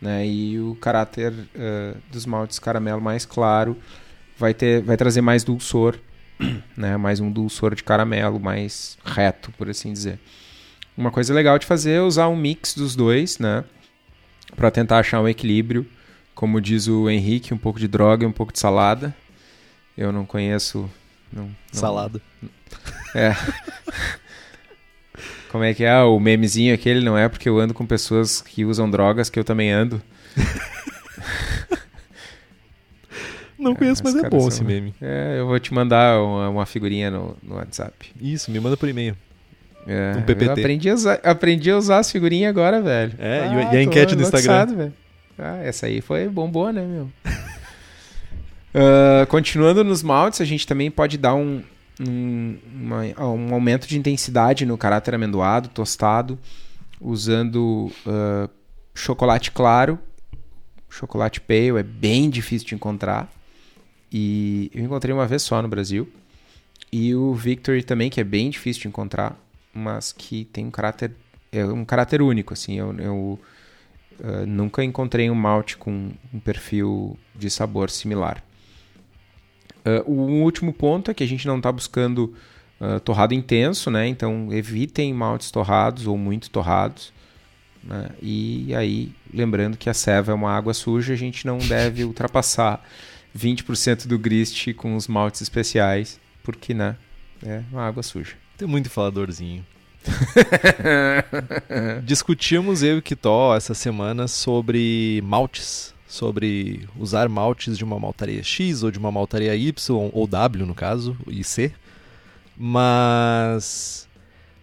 Né? 0.02 0.28
E 0.28 0.60
o 0.60 0.76
caráter 0.76 1.34
eh, 1.56 1.96
dos 2.12 2.26
maltes 2.26 2.60
caramelo 2.60 3.02
mais 3.02 3.26
claro 3.26 3.76
vai, 4.38 4.54
ter, 4.54 4.82
vai 4.82 4.96
trazer 4.96 5.22
mais 5.22 5.44
dulçor, 5.44 5.98
né? 6.78 6.96
mais 6.98 7.20
um 7.20 7.32
dulçor 7.32 7.76
de 7.76 7.84
caramelo, 7.84 8.40
mais 8.40 8.98
reto, 9.04 9.52
por 9.58 9.70
assim 9.70 9.92
dizer. 9.92 10.20
Uma 10.98 11.12
coisa 11.12 11.34
legal 11.34 11.60
de 11.60 11.66
fazer 11.66 11.92
é 11.92 12.02
usar 12.02 12.28
um 12.28 12.36
mix 12.36 12.74
dos 12.74 12.96
dois, 12.96 13.38
né? 13.38 13.64
Para 14.56 14.72
tentar 14.72 14.98
achar 14.98 15.22
um 15.22 15.28
equilíbrio. 15.28 15.86
Como 16.34 16.60
diz 16.60 16.88
o 16.88 17.08
Henrique, 17.08 17.54
um 17.54 17.58
pouco 17.58 17.80
de 17.80 17.88
droga 17.88 18.24
e 18.24 18.28
um 18.28 18.32
pouco 18.32 18.52
de 18.52 18.60
salada. 18.60 19.16
Eu 19.96 20.12
não 20.12 20.26
conheço. 20.26 20.90
Não, 21.32 21.44
não- 21.44 21.52
Salada. 21.72 22.22
É. 23.16 23.34
Como 25.50 25.64
é 25.64 25.74
que 25.74 25.84
é? 25.84 25.98
O 26.02 26.20
memezinho 26.20 26.74
aquele 26.74 27.04
não 27.04 27.18
é 27.18 27.30
porque 27.30 27.48
eu 27.48 27.58
ando 27.60 27.74
com 27.74 27.86
pessoas 27.86 28.42
que 28.42 28.66
usam 28.66 28.90
drogas 28.90 29.30
que 29.30 29.40
eu 29.40 29.44
também 29.44 29.72
ando. 29.72 30.02
Não 33.58 33.74
conheço, 33.74 34.04
mas 34.04 34.16
é 34.16 34.30
bom 34.30 34.40
são- 34.42 34.50
esse 34.50 34.64
meme. 34.64 34.94
É, 35.02 35.38
eu 35.40 35.48
vou 35.48 35.60
te 35.60 35.74
mandar 35.74 36.22
uma, 36.22 36.50
uma 36.50 36.66
figurinha 36.66 37.10
no, 37.10 37.36
no 37.42 37.56
WhatsApp. 37.56 38.12
Isso, 38.22 38.52
me 38.52 38.60
manda 38.60 38.78
por 38.78 38.88
e-mail. 38.88 39.18
É, 39.88 40.14
Um 40.18 40.22
PPT. 40.22 40.46
Eu 40.46 40.52
aprendi 40.52 40.90
a, 40.90 40.94
usar, 40.94 41.20
aprendi 41.24 41.72
a 41.72 41.78
usar 41.78 41.98
as 42.00 42.12
figurinhas 42.12 42.50
agora, 42.50 42.82
velho. 42.82 43.14
É, 43.18 43.48
e 43.48 43.66
Ah, 43.66 43.74
e 43.74 43.78
a 43.78 43.84
enquete 43.84 44.16
no 44.16 44.22
Instagram? 44.22 44.92
Ah, 45.40 45.58
essa 45.64 45.88
aí 45.88 46.02
foi 46.02 46.28
bombou, 46.30 46.72
né, 46.72 46.86
meu? 46.86 47.10
Ah, 48.74 49.26
continuando 49.28 49.84
nos 49.84 50.04
maltes, 50.04 50.42
a 50.42 50.46
gente 50.46 50.68
também 50.68 50.92
pode 50.92 51.18
dar 51.18 51.34
um, 51.36 51.64
um, 52.00 52.58
uma- 52.74 53.04
um 53.30 53.54
aumento 53.54 53.88
de 53.88 53.98
intensidade 53.98 54.66
no 54.66 54.78
caráter 54.78 55.16
amendoado, 55.16 55.70
tostado, 55.70 56.38
usando 57.00 57.92
ah, 58.06 58.50
chocolate 58.94 59.52
claro. 59.52 60.00
Chocolate 60.90 61.42
pale 61.42 61.78
é 61.80 61.84
bem 61.84 62.30
difícil 62.30 62.68
de 62.68 62.76
encontrar. 62.76 63.32
E 64.12 64.72
eu 64.74 64.84
encontrei 64.86 65.14
uma 65.14 65.28
vez 65.28 65.42
só 65.44 65.62
no 65.62 65.68
Brasil. 65.68 66.10
E 66.92 67.14
o 67.16 67.34
Victory 67.34 67.84
também, 67.84 68.10
que 68.10 68.22
é 68.22 68.24
bem 68.24 68.50
difícil 68.50 68.84
de 68.84 68.88
encontrar, 68.88 69.38
mas 69.74 70.12
que 70.14 70.46
tem 70.46 70.66
um 70.66 70.72
caráter 70.72 71.12
é 71.52 71.66
um 71.66 71.86
caráter 71.86 72.22
único, 72.22 72.54
assim. 72.54 72.78
Eu, 72.80 72.94
eu 73.00 73.40
ah, 74.24 74.46
nunca 74.46 74.84
encontrei 74.84 75.30
um 75.30 75.36
malte 75.36 75.78
com 75.78 76.12
um 76.34 76.40
perfil 76.40 77.18
de 77.36 77.50
sabor 77.50 77.90
similar. 77.90 78.44
Ah, 79.88 80.04
o 80.06 80.44
último 80.44 80.74
ponto 80.74 81.10
é 81.10 81.14
que 81.14 81.24
a 81.24 81.28
gente 81.28 81.48
não 81.48 81.58
está 81.58 81.72
buscando 81.72 82.34
ah, 82.80 83.00
torrado 83.00 83.34
intenso, 83.34 83.90
né? 83.90 84.08
Então 84.08 84.50
evitem 84.52 85.14
maltes 85.14 85.50
torrados 85.50 86.06
ou 86.06 86.18
muito 86.18 86.50
torrados. 86.50 87.14
né? 87.84 88.10
E 88.22 88.76
aí, 88.76 89.12
lembrando 89.34 89.78
que 89.78 89.90
a 89.90 89.94
ceva 89.94 90.32
é 90.32 90.36
uma 90.36 90.52
água 90.52 90.74
suja, 90.74 91.14
a 91.14 91.18
gente 91.18 91.46
não 91.46 91.58
deve 91.58 92.04
ultrapassar 92.04 92.86
20% 93.38 94.08
do 94.08 94.20
grist 94.20 94.74
com 94.74 94.96
os 94.96 95.08
maltes 95.08 95.42
especiais, 95.42 96.20
porque, 96.44 96.74
né? 96.74 96.98
É 97.46 97.62
uma 97.72 97.88
água 97.88 98.04
suja. 98.04 98.36
Tem 98.58 98.68
muito 98.68 98.90
faladorzinho. 98.90 99.66
Discutimos 102.04 102.82
eu 102.82 102.98
e 102.98 103.02
Kitó 103.02 103.56
essa 103.56 103.74
semana 103.74 104.28
sobre 104.28 105.22
maltes. 105.24 105.94
Sobre 106.18 106.88
usar 106.98 107.30
maltes 107.30 107.78
de 107.78 107.84
uma 107.84 108.00
maltaria 108.00 108.42
X 108.42 108.82
ou 108.82 108.90
de 108.90 108.98
uma 108.98 109.12
maltaria 109.12 109.56
Y, 109.56 110.10
ou 110.12 110.26
W 110.26 110.66
no 110.66 110.74
caso, 110.74 111.16
e 111.28 111.44
C. 111.44 111.72
Mas 112.58 114.08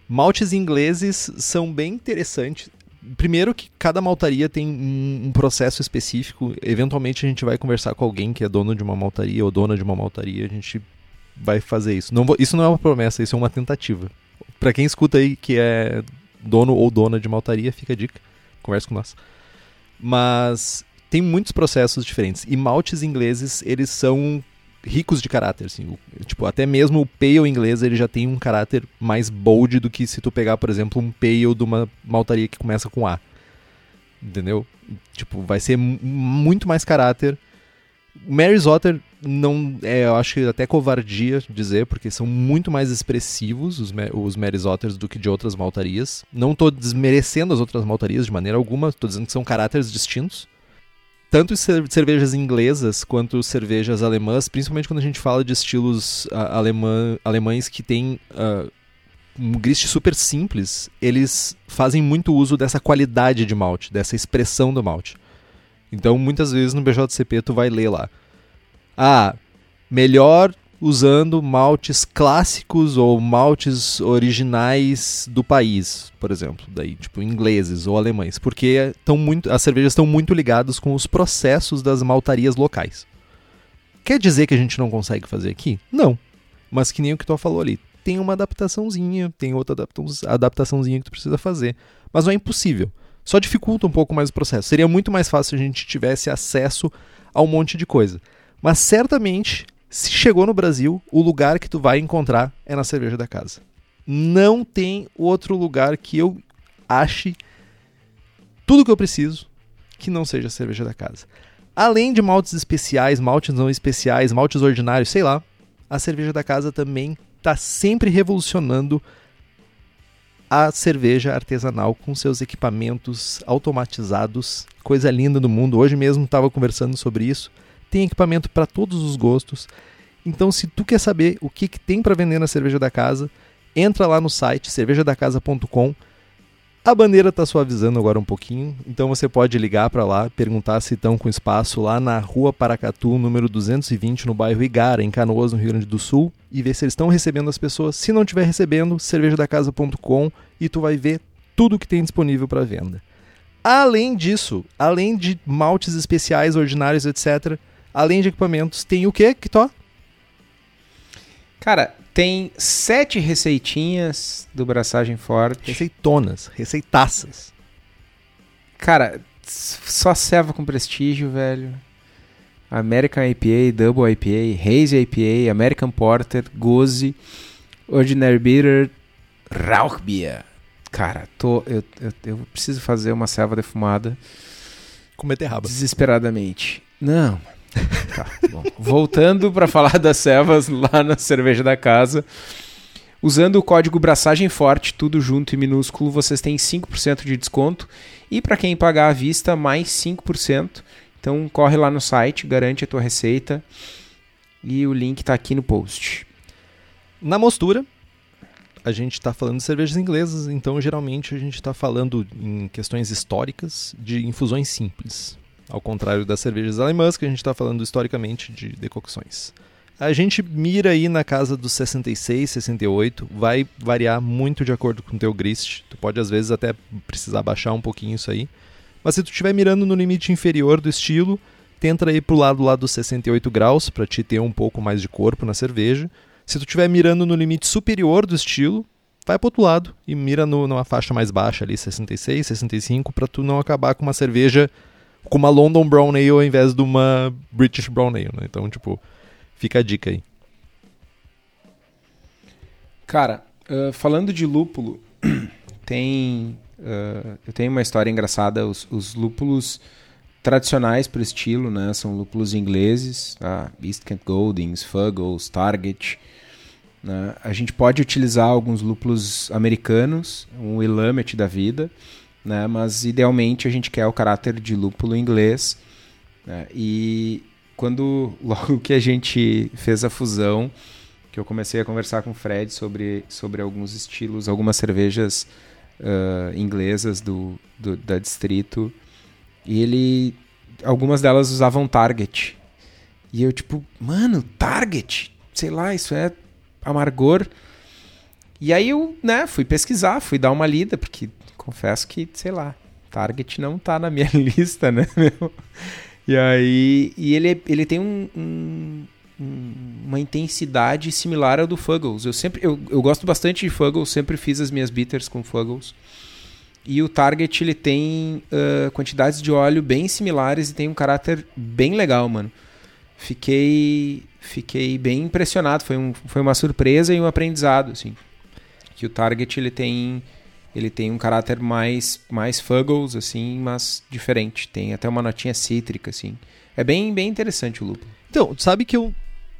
maltes 0.09 0.51
ingleses 0.51 1.31
são 1.37 1.71
bem 1.71 1.93
interessantes. 1.93 2.69
Primeiro 3.15 3.55
que 3.55 3.69
cada 3.79 4.01
maltaria 4.01 4.49
tem 4.49 4.67
um, 4.67 5.31
processo 5.31 5.81
específico. 5.81 6.53
Eventualmente 6.61 7.25
a 7.25 7.29
gente 7.29 7.45
vai 7.45 7.57
conversar 7.57 7.95
com 7.95 8.03
alguém 8.03 8.33
que 8.33 8.43
é 8.43 8.49
dono 8.49 8.75
de 8.75 8.83
uma 8.83 8.95
maltaria 8.95 9.45
ou 9.45 9.49
dona 9.49 9.77
de 9.77 9.83
uma 9.83 9.95
maltaria. 9.95 10.45
A 10.45 10.49
gente 10.49 10.81
vai 11.37 11.61
fazer 11.61 11.95
isso. 11.95 12.13
Não 12.13 12.25
vou- 12.25 12.35
isso 12.37 12.57
não 12.57 12.65
é 12.65 12.67
uma 12.67 12.79
promessa, 12.79 13.23
isso 13.23 13.33
é 13.35 13.39
uma 13.39 13.49
tentativa. 13.49 14.11
Pra 14.59 14.73
quem 14.73 14.83
escuta 14.83 15.19
aí 15.19 15.37
que 15.37 15.55
é 15.57 16.03
dono 16.41 16.75
ou 16.75 16.91
dona 16.91 17.17
de 17.17 17.29
maltaria, 17.29 17.71
fica 17.71 17.93
a 17.93 17.95
dica. 17.95 18.19
Conversa 18.61 18.87
com 18.89 18.95
nós. 18.95 19.15
Mas 19.99 20.83
tem 21.09 21.21
muitos 21.21 21.51
processos 21.51 22.05
diferentes. 22.05 22.45
E 22.47 22.55
maltes 22.57 23.03
ingleses, 23.03 23.63
eles 23.65 23.89
são 23.89 24.43
ricos 24.83 25.21
de 25.21 25.27
caráter, 25.29 25.65
assim. 25.65 25.97
Tipo, 26.25 26.45
até 26.45 26.65
mesmo 26.65 27.01
o 27.01 27.05
pale 27.05 27.47
inglês, 27.49 27.81
ele 27.81 27.95
já 27.95 28.07
tem 28.07 28.27
um 28.27 28.37
caráter 28.37 28.83
mais 28.99 29.29
bold 29.29 29.79
do 29.79 29.89
que 29.89 30.05
se 30.05 30.21
tu 30.21 30.31
pegar, 30.31 30.57
por 30.57 30.69
exemplo, 30.69 31.01
um 31.01 31.11
pale 31.11 31.55
de 31.55 31.63
uma 31.63 31.89
maltaria 32.03 32.47
que 32.47 32.57
começa 32.57 32.89
com 32.89 33.07
A. 33.07 33.19
Entendeu? 34.21 34.65
Tipo, 35.13 35.41
vai 35.41 35.59
ser 35.59 35.77
mu- 35.77 35.99
muito 36.01 36.67
mais 36.67 36.85
caráter. 36.85 37.37
Mary's 38.27 38.65
Otter 38.65 38.99
não 39.21 39.77
é, 39.81 40.05
eu 40.05 40.15
acho 40.15 40.35
que 40.35 40.45
até 40.45 40.65
covardia 40.65 41.43
dizer, 41.49 41.85
porque 41.85 42.09
são 42.11 42.25
muito 42.25 42.71
mais 42.71 42.89
expressivos 42.91 43.79
os, 43.79 43.93
os 44.13 44.35
Mary's 44.35 44.65
Otters 44.65 44.97
do 44.97 45.09
que 45.09 45.19
de 45.19 45.27
outras 45.27 45.55
maltarias. 45.55 46.23
Não 46.31 46.55
tô 46.55 46.71
desmerecendo 46.71 47.53
as 47.53 47.59
outras 47.59 47.83
maltarias 47.83 48.25
de 48.27 48.31
maneira 48.31 48.57
alguma, 48.57 48.91
tô 48.93 49.07
dizendo 49.07 49.25
que 49.25 49.31
são 49.31 49.43
caráteres 49.43 49.91
distintos. 49.91 50.47
Tanto 51.35 51.57
cer- 51.57 51.83
cervejas 51.89 52.33
inglesas 52.33 53.03
quanto 53.03 53.43
cervejas 53.43 54.01
alemãs, 54.01 54.47
principalmente 54.47 54.87
quando 54.87 54.99
a 54.99 55.01
gente 55.01 55.19
fala 55.19 55.43
de 55.43 55.51
estilos 55.51 56.25
ah, 56.31 56.57
alemã, 56.57 57.19
alemães 57.25 57.67
que 57.67 57.83
têm 57.83 58.17
ah, 58.31 58.65
um 59.37 59.51
grist 59.51 59.85
super 59.87 60.15
simples, 60.15 60.89
eles 61.01 61.53
fazem 61.67 62.01
muito 62.01 62.33
uso 62.33 62.55
dessa 62.55 62.79
qualidade 62.79 63.45
de 63.45 63.53
malte, 63.53 63.91
dessa 63.91 64.15
expressão 64.15 64.73
do 64.73 64.81
malte. 64.81 65.17
Então, 65.91 66.17
muitas 66.17 66.53
vezes 66.53 66.73
no 66.73 66.81
BJCP 66.81 67.41
tu 67.41 67.53
vai 67.53 67.69
ler 67.69 67.89
lá. 67.89 68.09
Ah, 68.95 69.35
melhor 69.91 70.55
usando 70.79 71.41
maltes 71.41 72.05
clássicos 72.05 72.97
ou 72.97 73.19
maltes 73.19 73.99
originais 74.01 75.27
do 75.31 75.43
país, 75.43 76.11
por 76.19 76.31
exemplo, 76.31 76.65
daí 76.69 76.95
tipo 76.95 77.21
ingleses 77.21 77.87
ou 77.87 77.97
alemães, 77.97 78.37
porque 78.37 78.91
estão 78.97 79.17
muito, 79.17 79.51
as 79.51 79.61
cervejas 79.61 79.93
estão 79.93 80.05
muito 80.05 80.33
ligadas 80.33 80.79
com 80.79 80.93
os 80.93 81.07
processos 81.07 81.81
das 81.81 82.03
maltarias 82.03 82.55
locais. 82.55 83.07
Quer 84.03 84.19
dizer 84.19 84.45
que 84.45 84.53
a 84.53 84.57
gente 84.57 84.77
não 84.77 84.89
consegue 84.89 85.27
fazer 85.27 85.49
aqui? 85.49 85.79
Não. 85.91 86.17
Mas 86.69 86.91
que 86.91 87.01
nem 87.01 87.13
o 87.13 87.17
que 87.17 87.25
tu 87.25 87.37
falou 87.37 87.61
ali, 87.61 87.79
tem 88.03 88.19
uma 88.19 88.33
adaptaçãozinha, 88.33 89.33
tem 89.37 89.53
outra 89.53 89.87
adaptaçãozinha 90.27 90.99
que 90.99 91.05
tu 91.05 91.11
precisa 91.11 91.37
fazer, 91.37 91.75
mas 92.13 92.25
não 92.25 92.31
é 92.31 92.35
impossível. 92.35 92.91
Só 93.23 93.39
dificulta 93.39 93.87
um 93.87 93.91
pouco 93.91 94.13
mais 94.13 94.29
o 94.29 94.33
processo. 94.33 94.69
Seria 94.69 94.87
muito 94.87 95.11
mais 95.11 95.27
fácil 95.27 95.49
se 95.49 95.55
a 95.55 95.65
gente 95.65 95.87
tivesse 95.87 96.29
acesso 96.29 96.91
a 97.33 97.41
um 97.41 97.47
monte 97.47 97.75
de 97.75 97.85
coisa. 97.85 98.21
Mas 98.61 98.77
certamente 98.77 99.65
se 99.95 100.11
chegou 100.11 100.45
no 100.45 100.53
Brasil, 100.53 101.01
o 101.09 101.21
lugar 101.21 101.57
que 101.57 101.69
tu 101.69 101.79
vai 101.79 101.99
encontrar 101.99 102.51
é 102.65 102.75
na 102.75 102.83
cerveja 102.83 103.15
da 103.15 103.25
casa. 103.25 103.61
Não 104.05 104.65
tem 104.65 105.07
outro 105.15 105.55
lugar 105.55 105.95
que 105.95 106.17
eu 106.17 106.37
ache 106.87 107.33
tudo 108.67 108.83
que 108.83 108.91
eu 108.91 108.97
preciso 108.97 109.47
que 109.97 110.11
não 110.11 110.25
seja 110.25 110.47
a 110.47 110.51
cerveja 110.51 110.83
da 110.83 110.93
casa. 110.93 111.25
Além 111.73 112.11
de 112.11 112.21
maltes 112.21 112.51
especiais, 112.51 113.21
maltes 113.21 113.55
não 113.55 113.69
especiais, 113.69 114.33
maltes 114.33 114.61
ordinários, 114.61 115.07
sei 115.07 115.23
lá, 115.23 115.41
a 115.89 115.97
cerveja 115.97 116.33
da 116.33 116.43
casa 116.43 116.73
também 116.73 117.17
está 117.37 117.55
sempre 117.55 118.09
revolucionando 118.09 119.01
a 120.49 120.73
cerveja 120.73 121.33
artesanal 121.33 121.95
com 121.95 122.13
seus 122.13 122.41
equipamentos 122.41 123.41
automatizados, 123.47 124.67
coisa 124.83 125.09
linda 125.09 125.39
do 125.39 125.47
mundo. 125.47 125.77
Hoje 125.77 125.95
mesmo 125.95 126.25
estava 126.25 126.49
conversando 126.49 126.97
sobre 126.97 127.23
isso 127.23 127.49
tem 127.95 128.03
equipamento 128.03 128.49
para 128.49 128.65
todos 128.65 129.01
os 129.01 129.15
gostos. 129.15 129.69
Então, 130.25 130.51
se 130.51 130.67
tu 130.67 130.83
quer 130.83 130.99
saber 130.99 131.37
o 131.39 131.49
que, 131.49 131.65
que 131.65 131.79
tem 131.79 132.01
para 132.01 132.13
vender 132.13 132.37
na 132.39 132.45
cerveja 132.45 132.77
da 132.77 132.91
casa, 132.91 133.31
entra 133.73 134.05
lá 134.05 134.19
no 134.19 134.29
site 134.29 134.69
cervejadacasa.com. 134.69 135.95
A 136.83 136.93
bandeira 136.93 137.29
está 137.29 137.45
suavizando 137.45 137.97
agora 137.97 138.19
um 138.19 138.23
pouquinho, 138.23 138.75
então 138.85 139.07
você 139.07 139.29
pode 139.29 139.57
ligar 139.57 139.89
para 139.89 140.03
lá, 140.03 140.29
perguntar 140.29 140.81
se 140.81 140.95
estão 140.95 141.17
com 141.17 141.29
espaço 141.29 141.81
lá 141.81 141.97
na 141.97 142.19
Rua 142.19 142.51
Paracatu, 142.51 143.17
número 143.17 143.47
220, 143.47 144.27
no 144.27 144.33
bairro 144.33 144.61
Igara, 144.61 145.01
em 145.01 145.09
Canoas, 145.09 145.53
no 145.53 145.57
Rio 145.57 145.69
Grande 145.69 145.85
do 145.85 145.97
Sul, 145.97 146.33
e 146.51 146.61
ver 146.61 146.75
se 146.75 146.83
eles 146.83 146.91
estão 146.91 147.07
recebendo 147.07 147.49
as 147.49 147.57
pessoas. 147.57 147.95
Se 147.95 148.11
não 148.11 148.23
estiver 148.23 148.43
recebendo, 148.43 148.99
cervejadacasa.com 148.99 150.29
e 150.59 150.67
tu 150.67 150.81
vai 150.81 150.97
ver 150.97 151.21
tudo 151.55 151.79
que 151.79 151.87
tem 151.87 152.01
disponível 152.01 152.45
para 152.45 152.65
venda. 152.65 153.01
Além 153.63 154.17
disso, 154.17 154.65
além 154.77 155.15
de 155.15 155.39
maltes 155.45 155.95
especiais, 155.95 156.57
ordinários, 156.57 157.05
etc., 157.05 157.57
Além 157.95 158.21
de 158.21 158.27
equipamentos, 158.27 158.83
tem 158.83 159.07
o 159.07 159.11
que, 159.11 159.33
Kitó? 159.33 159.69
Cara, 161.61 161.95
tem 162.13 162.51
sete 162.57 163.19
receitinhas 163.19 164.49
do 164.53 164.65
Braçagem 164.65 165.15
Forte. 165.15 165.71
Receitonas, 165.71 166.51
receitaças. 166.53 167.53
Cara, 168.77 169.21
só 169.41 170.13
serva 170.13 170.51
com 170.51 170.65
prestígio, 170.65 171.29
velho. 171.29 171.73
American 172.69 173.23
IPA, 173.23 173.71
Double 173.73 174.11
IPA, 174.11 174.61
Hazy 174.61 174.97
IPA, 174.97 175.49
American 175.49 175.89
Porter, 175.89 176.43
Goze, 176.53 177.15
Ordinary 177.87 178.39
Bitter, 178.39 178.89
Rauchbier. 179.49 180.43
Cara, 180.91 181.29
tô, 181.37 181.63
eu, 181.65 181.81
eu, 182.01 182.11
eu 182.25 182.37
preciso 182.51 182.81
fazer 182.81 183.13
uma 183.13 183.25
serva 183.25 183.55
defumada. 183.55 184.17
Com 185.15 185.29
beterraba. 185.29 185.65
Desesperadamente. 185.65 186.83
Não, 186.99 187.39
Tá. 188.15 188.25
Voltando 188.79 189.51
para 189.51 189.67
falar 189.67 189.99
das 189.99 190.17
servas 190.17 190.67
lá 190.69 191.03
na 191.03 191.17
cerveja 191.17 191.63
da 191.63 191.75
casa. 191.75 192.23
Usando 193.21 193.55
o 193.55 193.63
código 193.63 193.99
Braçagem 193.99 194.47
Forte, 194.49 194.93
tudo 194.93 195.19
junto 195.19 195.53
e 195.53 195.57
minúsculo, 195.57 196.11
vocês 196.11 196.41
têm 196.41 196.57
5% 196.57 197.25
de 197.25 197.35
desconto. 197.35 197.89
E 198.29 198.41
para 198.41 198.55
quem 198.55 198.75
pagar 198.75 199.09
à 199.09 199.13
vista, 199.13 199.55
mais 199.55 199.87
5%. 199.87 200.83
Então 201.19 201.49
corre 201.51 201.75
lá 201.75 201.89
no 201.89 201.99
site, 201.99 202.45
garante 202.45 202.83
a 202.83 202.87
tua 202.87 203.01
receita. 203.01 203.63
E 204.63 204.85
o 204.85 204.93
link 204.93 205.19
está 205.19 205.33
aqui 205.33 205.55
no 205.55 205.63
post. 205.63 206.25
Na 207.21 207.39
mostura, 207.39 207.83
a 208.83 208.91
gente 208.91 209.13
está 209.13 209.33
falando 209.33 209.57
de 209.57 209.63
cervejas 209.63 209.97
inglesas, 209.97 210.47
então 210.47 210.79
geralmente 210.79 211.33
a 211.33 211.39
gente 211.39 211.55
está 211.55 211.73
falando 211.73 212.27
em 212.39 212.67
questões 212.67 213.09
históricas 213.09 213.95
de 213.97 214.23
infusões 214.23 214.69
simples. 214.69 215.35
Ao 215.69 215.81
contrário 215.81 216.25
das 216.25 216.39
cervejas 216.39 216.79
alemãs, 216.79 217.17
que 217.17 217.25
a 217.25 217.29
gente 217.29 217.37
está 217.37 217.53
falando 217.53 217.83
historicamente 217.83 218.51
de 218.51 218.69
decocções. 218.69 219.53
A 219.99 220.11
gente 220.11 220.43
mira 220.43 220.89
aí 220.89 221.07
na 221.07 221.23
casa 221.23 221.55
dos 221.55 221.71
66, 221.71 222.51
68, 222.51 223.27
vai 223.31 223.65
variar 223.77 224.19
muito 224.19 224.65
de 224.65 224.73
acordo 224.73 225.01
com 225.01 225.15
o 225.15 225.19
teu 225.19 225.33
grist. 225.33 225.83
Tu 225.89 225.95
pode 225.95 226.19
às 226.19 226.29
vezes 226.29 226.51
até 226.51 226.73
precisar 227.07 227.41
baixar 227.41 227.71
um 227.71 227.79
pouquinho 227.79 228.15
isso 228.15 228.29
aí. 228.29 228.49
Mas 229.01 229.15
se 229.15 229.23
tu 229.23 229.31
estiver 229.31 229.53
mirando 229.53 229.85
no 229.85 229.95
limite 229.95 230.33
inferior 230.33 230.81
do 230.81 230.89
estilo, 230.89 231.39
tenta 231.79 232.11
ir 232.11 232.21
pro 232.21 232.35
lado 232.35 232.61
lá 232.61 232.75
dos 232.75 232.91
68 232.91 233.49
graus 233.49 233.89
para 233.89 234.05
te 234.05 234.21
ter 234.21 234.39
um 234.39 234.51
pouco 234.51 234.81
mais 234.81 235.01
de 235.01 235.07
corpo 235.07 235.45
na 235.45 235.53
cerveja. 235.53 236.11
Se 236.45 236.59
tu 236.59 236.63
estiver 236.63 236.89
mirando 236.89 237.25
no 237.25 237.35
limite 237.35 237.65
superior 237.65 238.25
do 238.25 238.35
estilo, 238.35 238.85
vai 239.25 239.39
pro 239.39 239.47
outro 239.47 239.61
lado 239.61 239.95
e 240.05 240.13
mira 240.13 240.45
no, 240.45 240.67
numa 240.67 240.83
faixa 240.83 241.13
mais 241.13 241.31
baixa 241.31 241.63
ali, 241.63 241.77
66, 241.77 242.47
65, 242.47 243.13
para 243.13 243.27
tu 243.27 243.43
não 243.43 243.59
acabar 243.59 243.95
com 243.95 244.03
uma 244.03 244.13
cerveja 244.13 244.69
com 245.29 245.37
uma 245.37 245.49
London 245.49 245.87
Brown 245.87 246.09
Ale 246.09 246.29
ao 246.29 246.43
invés 246.43 246.73
de 246.73 246.81
uma 246.81 247.33
British 247.51 247.87
Brown 247.87 248.09
Ale, 248.09 248.29
né? 248.33 248.43
Então, 248.43 248.69
tipo, 248.69 248.99
fica 249.55 249.79
a 249.79 249.83
dica 249.83 250.09
aí. 250.09 250.23
Cara, 253.05 253.43
uh, 253.69 253.93
falando 253.93 254.33
de 254.33 254.45
lúpulo, 254.45 254.99
tem. 255.85 256.57
Uh, 256.79 257.37
eu 257.47 257.53
tenho 257.53 257.71
uma 257.71 257.81
história 257.81 258.09
engraçada. 258.09 258.65
Os, 258.67 258.87
os 258.89 259.15
lúpulos 259.15 259.79
tradicionais 260.41 261.07
para 261.07 261.19
o 261.19 261.23
estilo, 261.23 261.71
né? 261.71 261.93
São 261.93 262.15
lúpulos 262.15 262.53
ingleses, 262.53 263.35
tá? 263.35 263.71
East 263.81 264.03
Kent 264.03 264.21
Goldings, 264.25 264.83
Fuggles, 264.83 265.49
Target. 265.49 266.19
Né? 267.01 267.35
A 267.43 267.53
gente 267.53 267.71
pode 267.71 268.01
utilizar 268.01 268.47
alguns 268.47 268.81
lúpulos 268.81 269.51
americanos, 269.51 270.47
um 270.59 270.77
Willamette 270.77 271.35
da 271.35 271.45
vida 271.45 271.89
né? 272.45 272.67
Mas 272.67 273.03
idealmente 273.03 273.67
a 273.67 273.71
gente 273.71 273.89
quer 273.89 274.05
o 274.05 274.13
caráter 274.13 274.59
de 274.59 274.75
lúpulo 274.75 275.15
inglês. 275.15 275.77
Né? 276.45 276.67
E 276.73 277.43
quando 277.75 278.33
logo 278.43 278.79
que 278.79 278.93
a 278.93 278.99
gente 278.99 279.71
fez 279.75 280.03
a 280.03 280.09
fusão, 280.09 280.71
que 281.31 281.39
eu 281.39 281.43
comecei 281.43 281.81
a 281.81 281.85
conversar 281.85 282.21
com 282.21 282.31
o 282.31 282.33
Fred 282.33 282.71
sobre, 282.71 283.25
sobre 283.27 283.61
alguns 283.61 283.93
estilos, 283.93 284.47
algumas 284.47 284.77
cervejas 284.77 285.47
uh, 285.99 286.55
inglesas 286.55 287.19
do, 287.19 287.59
do, 287.77 287.97
da 287.97 288.19
Distrito, 288.19 288.93
e 289.65 289.81
ele 289.81 290.35
algumas 290.83 291.21
delas 291.21 291.49
usavam 291.49 291.87
Target. 291.87 292.57
E 293.33 293.43
eu 293.43 293.51
tipo, 293.51 293.83
mano, 293.99 294.43
Target, 294.57 295.35
sei 295.53 295.69
lá, 295.69 295.93
isso 295.93 296.13
é 296.13 296.31
amargor. 296.83 297.45
E 298.61 298.71
aí 298.71 298.89
eu, 298.89 299.17
né, 299.21 299.45
fui 299.47 299.65
pesquisar, 299.65 300.21
fui 300.21 300.37
dar 300.37 300.51
uma 300.51 300.65
lida, 300.65 300.97
porque 300.97 301.29
confesso 301.65 302.07
que, 302.07 302.29
sei 302.33 302.51
lá, 302.51 302.75
Target 303.09 303.59
não 303.59 303.79
tá 303.79 303.97
na 303.97 304.09
minha 304.09 304.29
lista, 304.33 304.91
né? 304.91 305.07
e 306.27 306.37
aí, 306.37 307.13
e 307.17 307.33
ele, 307.33 307.61
ele 307.67 307.85
tem 307.85 307.99
um, 307.99 308.29
um, 308.35 309.05
uma 310.05 310.19
intensidade 310.19 311.11
similar 311.11 311.59
ao 311.59 311.65
do 311.65 311.75
Fuggles. 311.75 312.25
Eu 312.25 312.33
sempre, 312.33 312.63
eu, 312.63 312.79
eu 312.89 313.01
gosto 313.01 313.25
bastante 313.25 313.65
de 313.65 313.69
Fuggles, 313.69 314.09
sempre 314.09 314.37
fiz 314.37 314.61
as 314.61 314.69
minhas 314.69 314.89
bitters 314.89 315.27
com 315.27 315.43
Fuggles. 315.43 315.95
E 316.85 317.01
o 317.01 317.09
Target 317.09 317.63
ele 317.63 317.73
tem 317.73 318.43
uh, 318.51 318.91
quantidades 318.91 319.41
de 319.41 319.51
óleo 319.51 319.81
bem 319.81 320.07
similares 320.07 320.69
e 320.69 320.75
tem 320.75 320.87
um 320.87 320.93
caráter 320.93 321.45
bem 321.55 321.95
legal, 321.95 322.29
mano. 322.29 322.51
Fiquei, 323.17 324.23
fiquei 324.39 324.97
bem 324.97 325.23
impressionado. 325.23 325.83
Foi, 325.83 325.97
um, 325.97 326.13
foi 326.13 326.41
uma 326.43 326.53
surpresa 326.53 327.11
e 327.11 327.19
um 327.19 327.25
aprendizado, 327.25 327.91
assim. 327.91 328.15
Que 328.95 329.05
o 329.05 329.09
Target 329.09 329.59
ele 329.59 329.71
tem 329.71 330.21
ele 330.75 330.89
tem 330.89 331.11
um 331.11 331.17
caráter 331.17 331.59
mais 331.59 332.19
mais 332.29 332.59
Fuggles, 332.59 333.15
assim, 333.15 333.59
mas 333.59 334.03
diferente. 334.09 334.67
Tem 334.67 334.93
até 334.93 335.07
uma 335.07 335.21
notinha 335.21 335.53
cítrica, 335.53 336.09
assim. 336.09 336.37
É 336.75 336.83
bem, 336.83 337.13
bem 337.13 337.29
interessante 337.29 337.83
o 337.83 337.87
lúpulo. 337.87 338.11
Então, 338.29 338.53
sabe 338.57 338.83
que 338.83 338.97
eu 338.97 339.13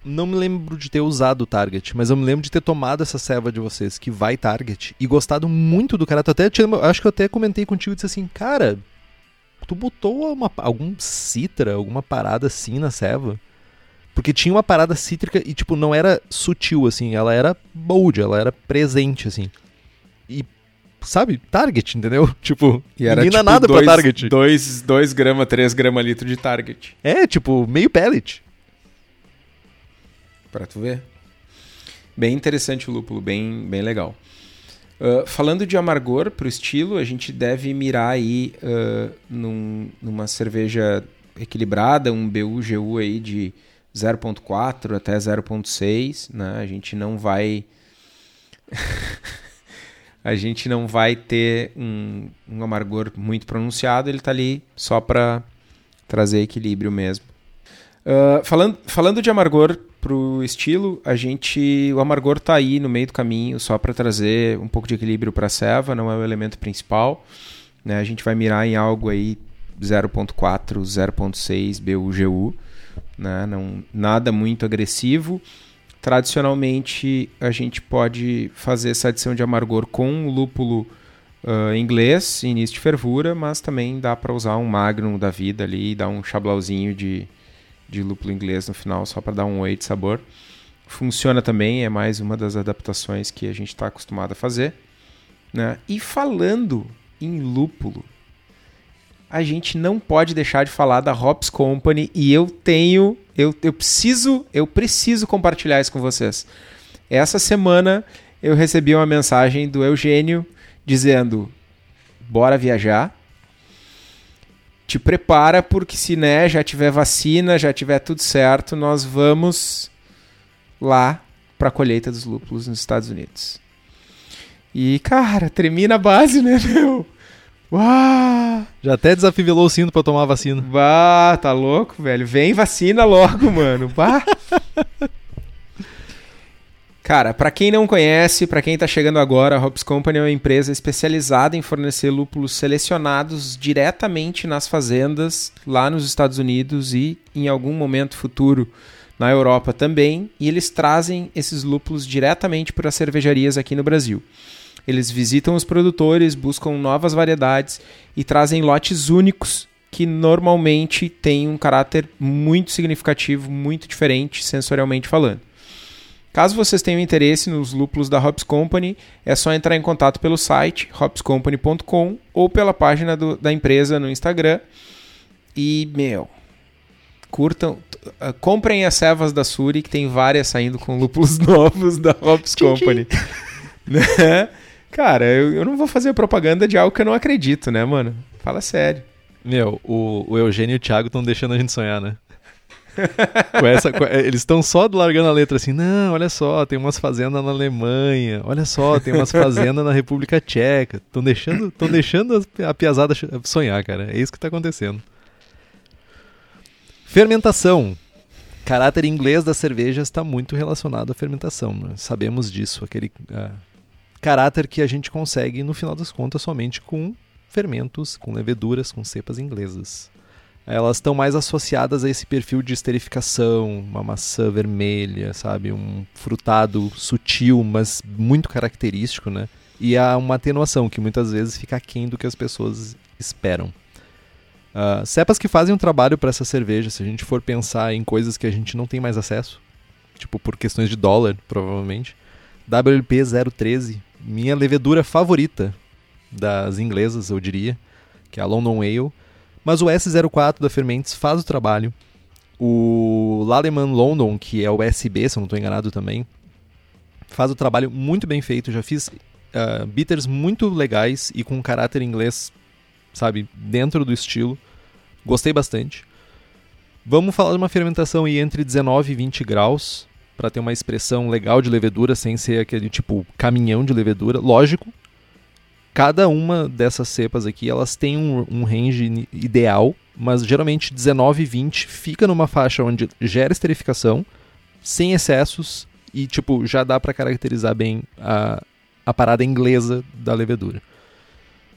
não 0.04 0.28
me 0.28 0.36
lembro 0.36 0.78
de 0.78 0.90
ter 0.90 1.02
usado 1.02 1.42
o 1.42 1.46
Target, 1.48 1.98
mas 1.98 2.10
eu 2.10 2.16
me 2.16 2.24
lembro 2.24 2.44
de 2.44 2.52
ter 2.52 2.62
tomado 2.62 3.02
essa 3.02 3.18
serva 3.18 3.52
de 3.52 3.60
vocês, 3.60 3.98
que 3.98 4.12
vai 4.12 4.38
Target, 4.38 4.96
e 5.00 5.08
gostado 5.08 5.50
muito 5.50 5.98
do 5.98 6.06
caráter. 6.06 6.32
Até, 6.32 6.46
acho 6.84 7.02
que 7.02 7.08
eu 7.08 7.10
até 7.10 7.28
comentei 7.28 7.66
contigo 7.66 7.94
e 7.94 7.96
disse 7.96 8.06
assim, 8.06 8.30
cara, 8.32 8.78
tu 9.66 9.74
botou 9.74 10.32
uma, 10.32 10.52
algum 10.58 10.94
citra, 11.00 11.74
alguma 11.74 12.04
parada 12.04 12.48
assim 12.48 12.78
na 12.78 12.92
serva? 12.92 13.40
Porque 14.14 14.32
tinha 14.32 14.54
uma 14.54 14.64
parada 14.64 14.96
cítrica 14.96 15.42
e, 15.46 15.54
tipo, 15.54 15.76
não 15.76 15.94
era 15.94 16.22
sutil, 16.30 16.86
assim, 16.86 17.16
ela 17.16 17.34
era 17.34 17.58
bold, 17.74 18.22
ela 18.22 18.40
era 18.40 18.52
presente, 18.52 19.28
assim. 19.28 19.50
E 20.30 20.46
sabe, 21.06 21.38
Target, 21.38 21.98
entendeu? 21.98 22.30
Tipo, 22.42 22.84
e 23.00 23.08
era 23.08 23.24
tipo, 23.24 23.44
nada 23.44 23.68
dois, 23.68 23.86
pra 23.86 23.96
Target. 23.96 24.30
2 24.30 25.14
gramas, 25.14 25.48
3 25.48 25.74
gramas 25.74 26.06
litro 26.06 26.28
de 26.28 26.38
Target. 26.38 26.98
É, 27.04 27.26
tipo, 27.26 27.66
meio 27.68 27.90
pellet. 27.90 28.44
Pra 30.52 30.66
tu 30.66 30.80
ver. 30.80 31.02
Bem 32.16 32.34
interessante 32.34 32.90
o 32.90 32.94
lúpulo, 32.94 33.20
bem, 33.20 33.68
bem 33.70 33.82
legal. 33.82 34.16
Uh, 35.00 35.28
falando 35.28 35.68
de 35.68 35.76
amargor 35.76 36.32
para 36.32 36.46
o 36.46 36.48
estilo, 36.48 36.98
a 36.98 37.04
gente 37.04 37.34
deve 37.34 37.74
mirar 37.74 38.12
aí 38.12 38.54
uh, 38.64 39.14
num, 39.30 39.90
numa 40.02 40.26
cerveja 40.26 41.04
equilibrada, 41.38 42.14
um 42.14 42.30
BU-GU 42.30 42.98
aí 42.98 43.20
de 43.20 43.54
0.4 43.94 44.96
até 44.96 45.18
0.6, 45.18 46.34
né? 46.34 46.60
A 46.60 46.66
gente 46.66 46.96
não 46.96 47.18
vai 47.18 47.66
a 50.26 50.34
gente 50.34 50.68
não 50.68 50.88
vai 50.88 51.16
ter 51.16 51.72
um, 51.78 52.28
um 52.50 52.64
amargor 52.64 53.12
muito 53.16 53.46
pronunciado, 53.46 54.10
ele 54.10 54.18
está 54.18 54.32
ali 54.32 54.64
só 54.76 55.00
para 55.00 55.44
trazer 56.08 56.42
equilíbrio 56.42 56.92
mesmo. 56.92 57.24
Uh, 58.04 58.44
falando, 58.44 58.76
falando 58.88 59.22
de 59.22 59.30
amargor 59.30 59.78
pro 60.02 60.44
estilo, 60.44 61.00
a 61.06 61.16
gente 61.16 61.92
o 61.94 62.00
amargor 62.00 62.40
tá 62.40 62.56
aí 62.56 62.80
no 62.80 62.90
meio 62.90 63.06
do 63.06 63.14
caminho 63.14 63.60
só 63.60 63.78
para 63.78 63.94
trazer 63.94 64.58
um 64.58 64.68
pouco 64.68 64.88
de 64.88 64.96
equilíbrio 64.96 65.32
para 65.32 65.46
a 65.46 65.50
ceva, 65.50 65.94
não 65.94 66.12
é 66.12 66.18
o 66.18 66.24
elemento 66.24 66.58
principal. 66.58 67.24
Né? 67.84 68.00
A 68.00 68.04
gente 68.04 68.24
vai 68.24 68.34
mirar 68.34 68.68
em 68.68 68.76
algo 68.76 69.10
aí 69.10 69.38
0.4, 69.80 70.34
0.6 70.82 71.80
BUGU, 71.80 72.56
né? 73.16 73.46
não, 73.46 73.84
nada 73.94 74.32
muito 74.32 74.66
agressivo. 74.66 75.40
Tradicionalmente, 76.06 77.32
a 77.42 77.50
gente 77.50 77.82
pode 77.82 78.52
fazer 78.54 78.92
essa 78.92 79.08
adição 79.08 79.34
de 79.34 79.42
amargor 79.42 79.88
com 79.88 80.30
lúpulo 80.30 80.86
uh, 81.44 81.74
inglês, 81.76 82.44
início 82.44 82.76
de 82.76 82.80
fervura, 82.80 83.34
mas 83.34 83.60
também 83.60 84.00
dá 84.00 84.16
para 84.16 84.32
usar 84.32 84.56
um 84.58 84.68
magnum 84.68 85.18
da 85.18 85.32
vida 85.32 85.64
ali 85.64 85.94
e 85.94 85.96
dar 85.96 86.08
um 86.08 86.24
chablauzinho 86.24 86.94
de, 86.94 87.28
de 87.90 88.04
lúpulo 88.04 88.32
inglês 88.32 88.68
no 88.68 88.74
final, 88.76 89.04
só 89.08 89.20
para 89.20 89.34
dar 89.34 89.46
um 89.46 89.62
oi 89.62 89.76
de 89.76 89.84
sabor. 89.84 90.22
Funciona 90.86 91.42
também, 91.42 91.84
é 91.84 91.90
mais 91.90 92.20
uma 92.20 92.38
das 92.38 92.56
adaptações 92.56 93.32
que 93.32 93.48
a 93.48 93.52
gente 93.52 93.70
está 93.70 93.88
acostumado 93.88 94.34
a 94.34 94.36
fazer. 94.36 94.76
Né? 95.52 95.80
E 95.90 96.00
falando 96.00 96.86
em 97.20 97.40
lúpulo, 97.40 98.06
a 99.28 99.42
gente 99.42 99.76
não 99.76 100.00
pode 100.00 100.36
deixar 100.36 100.66
de 100.66 100.72
falar 100.72 101.02
da 101.02 101.14
Hops 101.14 101.50
Company 101.50 102.12
e 102.14 102.32
eu 102.32 102.46
tenho, 102.46 103.18
eu, 103.38 103.54
eu 103.62 103.74
preciso, 103.74 104.46
eu 104.54 104.66
preciso 104.66 105.28
compartilhar 105.28 105.82
isso 105.82 105.92
com 105.92 106.00
vocês. 106.00 106.46
Essa 107.10 107.40
semana 107.40 108.04
eu 108.42 108.56
recebi 108.56 108.96
uma 108.96 109.06
mensagem 109.06 109.68
do 109.68 109.84
Eugênio 109.84 110.46
dizendo: 110.86 111.52
"Bora 112.30 112.58
viajar" 112.58 113.16
te 114.88 115.00
prepara 115.00 115.64
porque 115.64 115.98
se 115.98 116.16
né, 116.16 116.48
já 116.48 116.64
tiver 116.64 116.92
vacina, 116.92 117.58
já 117.58 117.74
tiver 117.74 118.00
tudo 118.00 118.22
certo, 118.22 118.76
nós 118.76 119.04
vamos 119.04 119.90
lá 120.80 121.22
para 121.58 121.70
a 121.70 121.72
colheita 121.72 122.12
dos 122.12 122.26
lúpulos 122.26 122.68
nos 122.68 122.80
Estados 122.80 123.10
Unidos. 123.10 123.60
E, 124.74 125.00
cara, 125.00 125.50
tremi 125.50 125.88
na 125.88 125.98
base, 125.98 126.42
né, 126.42 126.60
meu? 126.68 127.06
Uau! 127.76 128.66
Já 128.82 128.94
até 128.94 129.14
desafivelou 129.14 129.66
o 129.66 129.70
cinto 129.70 129.92
para 129.92 130.02
tomar 130.02 130.22
a 130.22 130.28
vacina. 130.28 130.62
Bah, 130.62 131.38
tá 131.42 131.52
louco, 131.52 132.02
velho? 132.02 132.26
Vem 132.26 132.54
vacina 132.54 133.04
logo, 133.04 133.52
mano. 133.52 133.90
Bah! 133.90 134.24
Cara, 137.04 137.34
para 137.34 137.52
quem 137.52 137.72
não 137.72 137.86
conhece, 137.86 138.48
para 138.48 138.62
quem 138.62 138.76
está 138.76 138.88
chegando 138.88 139.20
agora, 139.20 139.58
a 139.58 139.64
Hops 139.64 139.84
Company 139.84 140.20
é 140.20 140.22
uma 140.22 140.32
empresa 140.32 140.72
especializada 140.72 141.58
em 141.58 141.62
fornecer 141.62 142.10
lúpulos 142.10 142.54
selecionados 142.54 143.58
diretamente 143.58 144.48
nas 144.48 144.70
fazendas 144.70 145.52
lá 145.68 145.90
nos 145.90 146.06
Estados 146.06 146.40
Unidos 146.40 146.94
e 146.94 147.18
em 147.36 147.50
algum 147.50 147.74
momento 147.74 148.16
futuro 148.16 148.68
na 149.20 149.30
Europa 149.30 149.74
também, 149.74 150.30
e 150.40 150.48
eles 150.48 150.70
trazem 150.70 151.30
esses 151.36 151.64
lúpulos 151.64 152.08
diretamente 152.08 152.74
para 152.74 152.90
as 152.90 152.96
cervejarias 152.96 153.58
aqui 153.58 153.76
no 153.76 153.84
Brasil. 153.84 154.24
Eles 154.88 155.10
visitam 155.10 155.56
os 155.56 155.64
produtores, 155.64 156.36
buscam 156.36 156.78
novas 156.78 157.14
variedades 157.14 157.82
e 158.16 158.24
trazem 158.24 158.62
lotes 158.62 159.10
únicos 159.10 159.68
que 159.90 160.06
normalmente 160.06 161.08
têm 161.10 161.48
um 161.48 161.58
caráter 161.58 162.10
muito 162.20 162.72
significativo, 162.72 163.50
muito 163.50 163.88
diferente 163.88 164.44
sensorialmente 164.44 165.08
falando. 165.08 165.40
Caso 166.34 166.54
vocês 166.54 166.82
tenham 166.82 167.00
interesse 167.00 167.50
nos 167.50 167.72
lúpulos 167.72 168.10
da 168.10 168.20
Hops 168.20 168.44
Company, 168.44 168.98
é 169.26 169.34
só 169.36 169.54
entrar 169.54 169.74
em 169.74 169.82
contato 169.82 170.20
pelo 170.20 170.38
site 170.38 170.90
hopscompany.com 171.00 172.18
ou 172.34 172.50
pela 172.50 172.74
página 172.74 173.16
do, 173.16 173.38
da 173.38 173.54
empresa 173.54 174.02
no 174.02 174.10
Instagram. 174.10 174.60
E, 175.56 175.90
meu, 175.96 176.28
curtam, 177.32 177.78
uh, 178.06 178.34
comprem 178.42 178.84
as 178.84 178.96
cevas 178.96 179.32
da 179.32 179.46
Suri, 179.46 179.82
que 179.82 179.90
tem 179.90 180.10
várias 180.10 180.50
saindo 180.50 180.78
com 180.78 181.00
lúpulos 181.00 181.40
novos 181.40 181.98
da 181.98 182.14
Hops 182.20 182.54
Company. 182.54 183.08
né? 183.88 184.50
Cara, 184.96 185.26
eu, 185.26 185.54
eu 185.54 185.66
não 185.66 185.76
vou 185.76 185.88
fazer 185.88 186.14
propaganda 186.14 186.66
de 186.66 186.78
algo 186.78 186.96
que 186.96 187.02
eu 187.02 187.06
não 187.06 187.14
acredito, 187.14 187.70
né, 187.70 187.84
mano? 187.84 188.16
Fala 188.40 188.62
sério. 188.62 189.04
Meu, 189.44 189.78
o, 189.84 190.26
o 190.26 190.38
Eugênio 190.38 190.74
e 190.74 190.78
o 190.78 190.80
Thiago 190.80 191.08
estão 191.08 191.22
deixando 191.22 191.54
a 191.54 191.58
gente 191.58 191.70
sonhar, 191.70 192.00
né? 192.00 192.16
com 193.60 193.68
essa, 193.68 193.92
com, 193.92 194.06
é, 194.06 194.22
eles 194.22 194.40
estão 194.40 194.64
só 194.64 194.88
largando 194.90 195.28
a 195.28 195.34
letra 195.34 195.58
assim, 195.58 195.74
não, 195.74 196.14
olha 196.14 196.30
só, 196.30 196.66
tem 196.66 196.80
umas 196.80 196.98
fazendas 196.98 197.44
na 197.44 197.52
Alemanha, 197.52 198.40
olha 198.46 198.64
só, 198.64 198.98
tem 198.98 199.14
umas 199.14 199.30
fazendas 199.30 199.84
na 199.84 199.92
República 199.92 200.40
Tcheca. 200.40 200.96
Estão 200.96 201.22
deixando, 201.22 201.70
tão 201.72 201.90
deixando 201.90 202.48
a 202.66 202.74
piazada 202.74 203.14
sonhar, 203.44 203.84
cara. 203.84 204.10
É 204.14 204.18
isso 204.18 204.32
que 204.32 204.38
está 204.38 204.48
acontecendo. 204.48 205.04
Fermentação. 207.06 207.98
Caráter 208.64 209.04
inglês 209.04 209.44
das 209.44 209.58
cervejas 209.58 210.08
está 210.08 210.24
muito 210.24 210.56
relacionado 210.56 211.12
à 211.12 211.14
fermentação. 211.14 211.74
Né? 211.74 211.96
Sabemos 211.98 212.50
disso. 212.50 212.86
Aquele 212.86 213.12
uh, 213.30 213.52
caráter 214.26 214.68
que 214.68 214.82
a 214.82 214.88
gente 214.88 215.12
consegue, 215.12 215.62
no 215.62 215.74
final 215.74 215.96
das 215.96 216.12
contas, 216.12 216.42
somente 216.42 216.82
com 216.82 217.16
fermentos, 217.48 218.18
com 218.18 218.34
leveduras, 218.34 218.92
com 218.92 219.04
cepas 219.04 219.38
inglesas 219.38 220.10
elas 220.68 220.98
estão 220.98 221.14
mais 221.14 221.36
associadas 221.36 222.04
a 222.04 222.10
esse 222.10 222.26
perfil 222.26 222.62
de 222.64 222.74
esterificação, 222.74 223.80
uma 223.80 224.04
maçã 224.04 224.50
vermelha, 224.50 225.32
sabe, 225.34 225.72
um 225.72 226.06
frutado 226.16 226.92
sutil, 226.96 227.64
mas 227.64 228.02
muito 228.18 228.50
característico, 228.50 229.30
né? 229.30 229.48
E 229.80 229.96
há 229.96 230.18
uma 230.18 230.36
atenuação 230.36 230.90
que 230.90 231.00
muitas 231.00 231.32
vezes 231.32 231.58
fica 231.58 231.76
aquém 231.76 232.08
do 232.08 232.18
que 232.18 232.26
as 232.26 232.34
pessoas 232.34 232.98
esperam. 233.20 233.72
Uh, 234.74 235.06
cepas 235.06 235.38
que 235.38 235.48
fazem 235.48 235.74
um 235.74 235.78
trabalho 235.78 236.18
para 236.18 236.32
essa 236.32 236.44
cerveja, 236.44 236.90
se 236.90 237.04
a 237.04 237.06
gente 237.06 237.24
for 237.24 237.42
pensar 237.42 237.94
em 237.94 238.04
coisas 238.04 238.36
que 238.36 238.48
a 238.48 238.52
gente 238.52 238.76
não 238.76 238.88
tem 238.88 239.00
mais 239.00 239.18
acesso, 239.18 239.62
tipo 240.18 240.40
por 240.40 240.58
questões 240.58 240.90
de 240.90 240.96
dólar, 240.96 241.38
provavelmente. 241.48 242.16
WLP 242.68 243.22
013, 243.56 244.02
minha 244.26 244.56
levedura 244.56 245.04
favorita 245.04 245.74
das 246.32 246.80
inglesas, 246.80 247.30
eu 247.30 247.40
diria, 247.40 247.78
que 248.32 248.40
é 248.40 248.44
a 248.44 248.46
London 248.46 248.82
Ale 248.82 249.12
mas 249.66 249.82
o 249.82 249.88
S04 249.88 250.62
da 250.62 250.70
Fermentes 250.70 251.16
faz 251.16 251.42
o 251.42 251.44
trabalho. 251.44 251.92
O 252.60 253.44
Laleman 253.48 253.92
London, 253.92 254.38
que 254.38 254.64
é 254.64 254.70
o 254.70 254.82
SB, 254.82 255.28
se 255.28 255.38
eu 255.38 255.42
não 255.42 255.46
estou 255.46 255.58
enganado 255.58 255.90
também, 255.90 256.26
faz 257.28 257.50
o 257.50 257.56
trabalho 257.56 257.90
muito 257.90 258.28
bem 258.28 258.44
feito. 258.44 258.72
Já 258.72 258.84
fiz 258.84 259.08
uh, 259.08 259.88
bitters 259.88 260.28
muito 260.28 260.70
legais 260.70 261.32
e 261.34 261.44
com 261.44 261.62
caráter 261.64 262.04
inglês, 262.04 262.54
sabe, 263.12 263.50
dentro 263.56 264.06
do 264.06 264.14
estilo. 264.14 264.56
Gostei 265.26 265.52
bastante. 265.52 266.06
Vamos 267.04 267.36
falar 267.36 267.50
de 267.50 267.58
uma 267.58 267.70
fermentação 267.70 268.26
aí 268.26 268.38
entre 268.38 268.64
19 268.64 269.12
e 269.12 269.16
20 269.16 269.44
graus, 269.44 270.08
para 270.36 270.50
ter 270.50 270.60
uma 270.60 270.74
expressão 270.74 271.30
legal 271.30 271.62
de 271.62 271.70
levedura, 271.70 272.16
sem 272.16 272.38
ser 272.38 272.60
aquele 272.60 272.90
tipo 272.90 273.26
caminhão 273.38 273.84
de 273.84 273.94
levedura. 273.94 274.40
Lógico, 274.40 274.92
cada 275.94 276.28
uma 276.28 276.68
dessas 276.68 277.08
cepas 277.08 277.46
aqui, 277.46 277.70
elas 277.70 277.96
têm 277.96 278.18
um, 278.18 278.46
um 278.50 278.64
range 278.64 279.28
ideal, 279.32 279.96
mas 280.16 280.46
geralmente 280.46 280.94
19 280.94 281.44
e 281.44 281.46
20 281.46 281.88
fica 281.88 282.28
numa 282.28 282.48
faixa 282.48 282.84
onde 282.84 283.10
gera 283.22 283.54
esterificação, 283.54 284.26
sem 284.82 285.14
excessos 285.14 285.88
e 286.14 286.28
tipo 286.28 286.66
já 286.66 286.84
dá 286.84 287.00
para 287.00 287.14
caracterizar 287.14 287.74
bem 287.74 288.04
a, 288.18 288.62
a 289.06 289.14
parada 289.14 289.44
inglesa 289.44 290.04
da 290.14 290.34
levedura. 290.34 290.82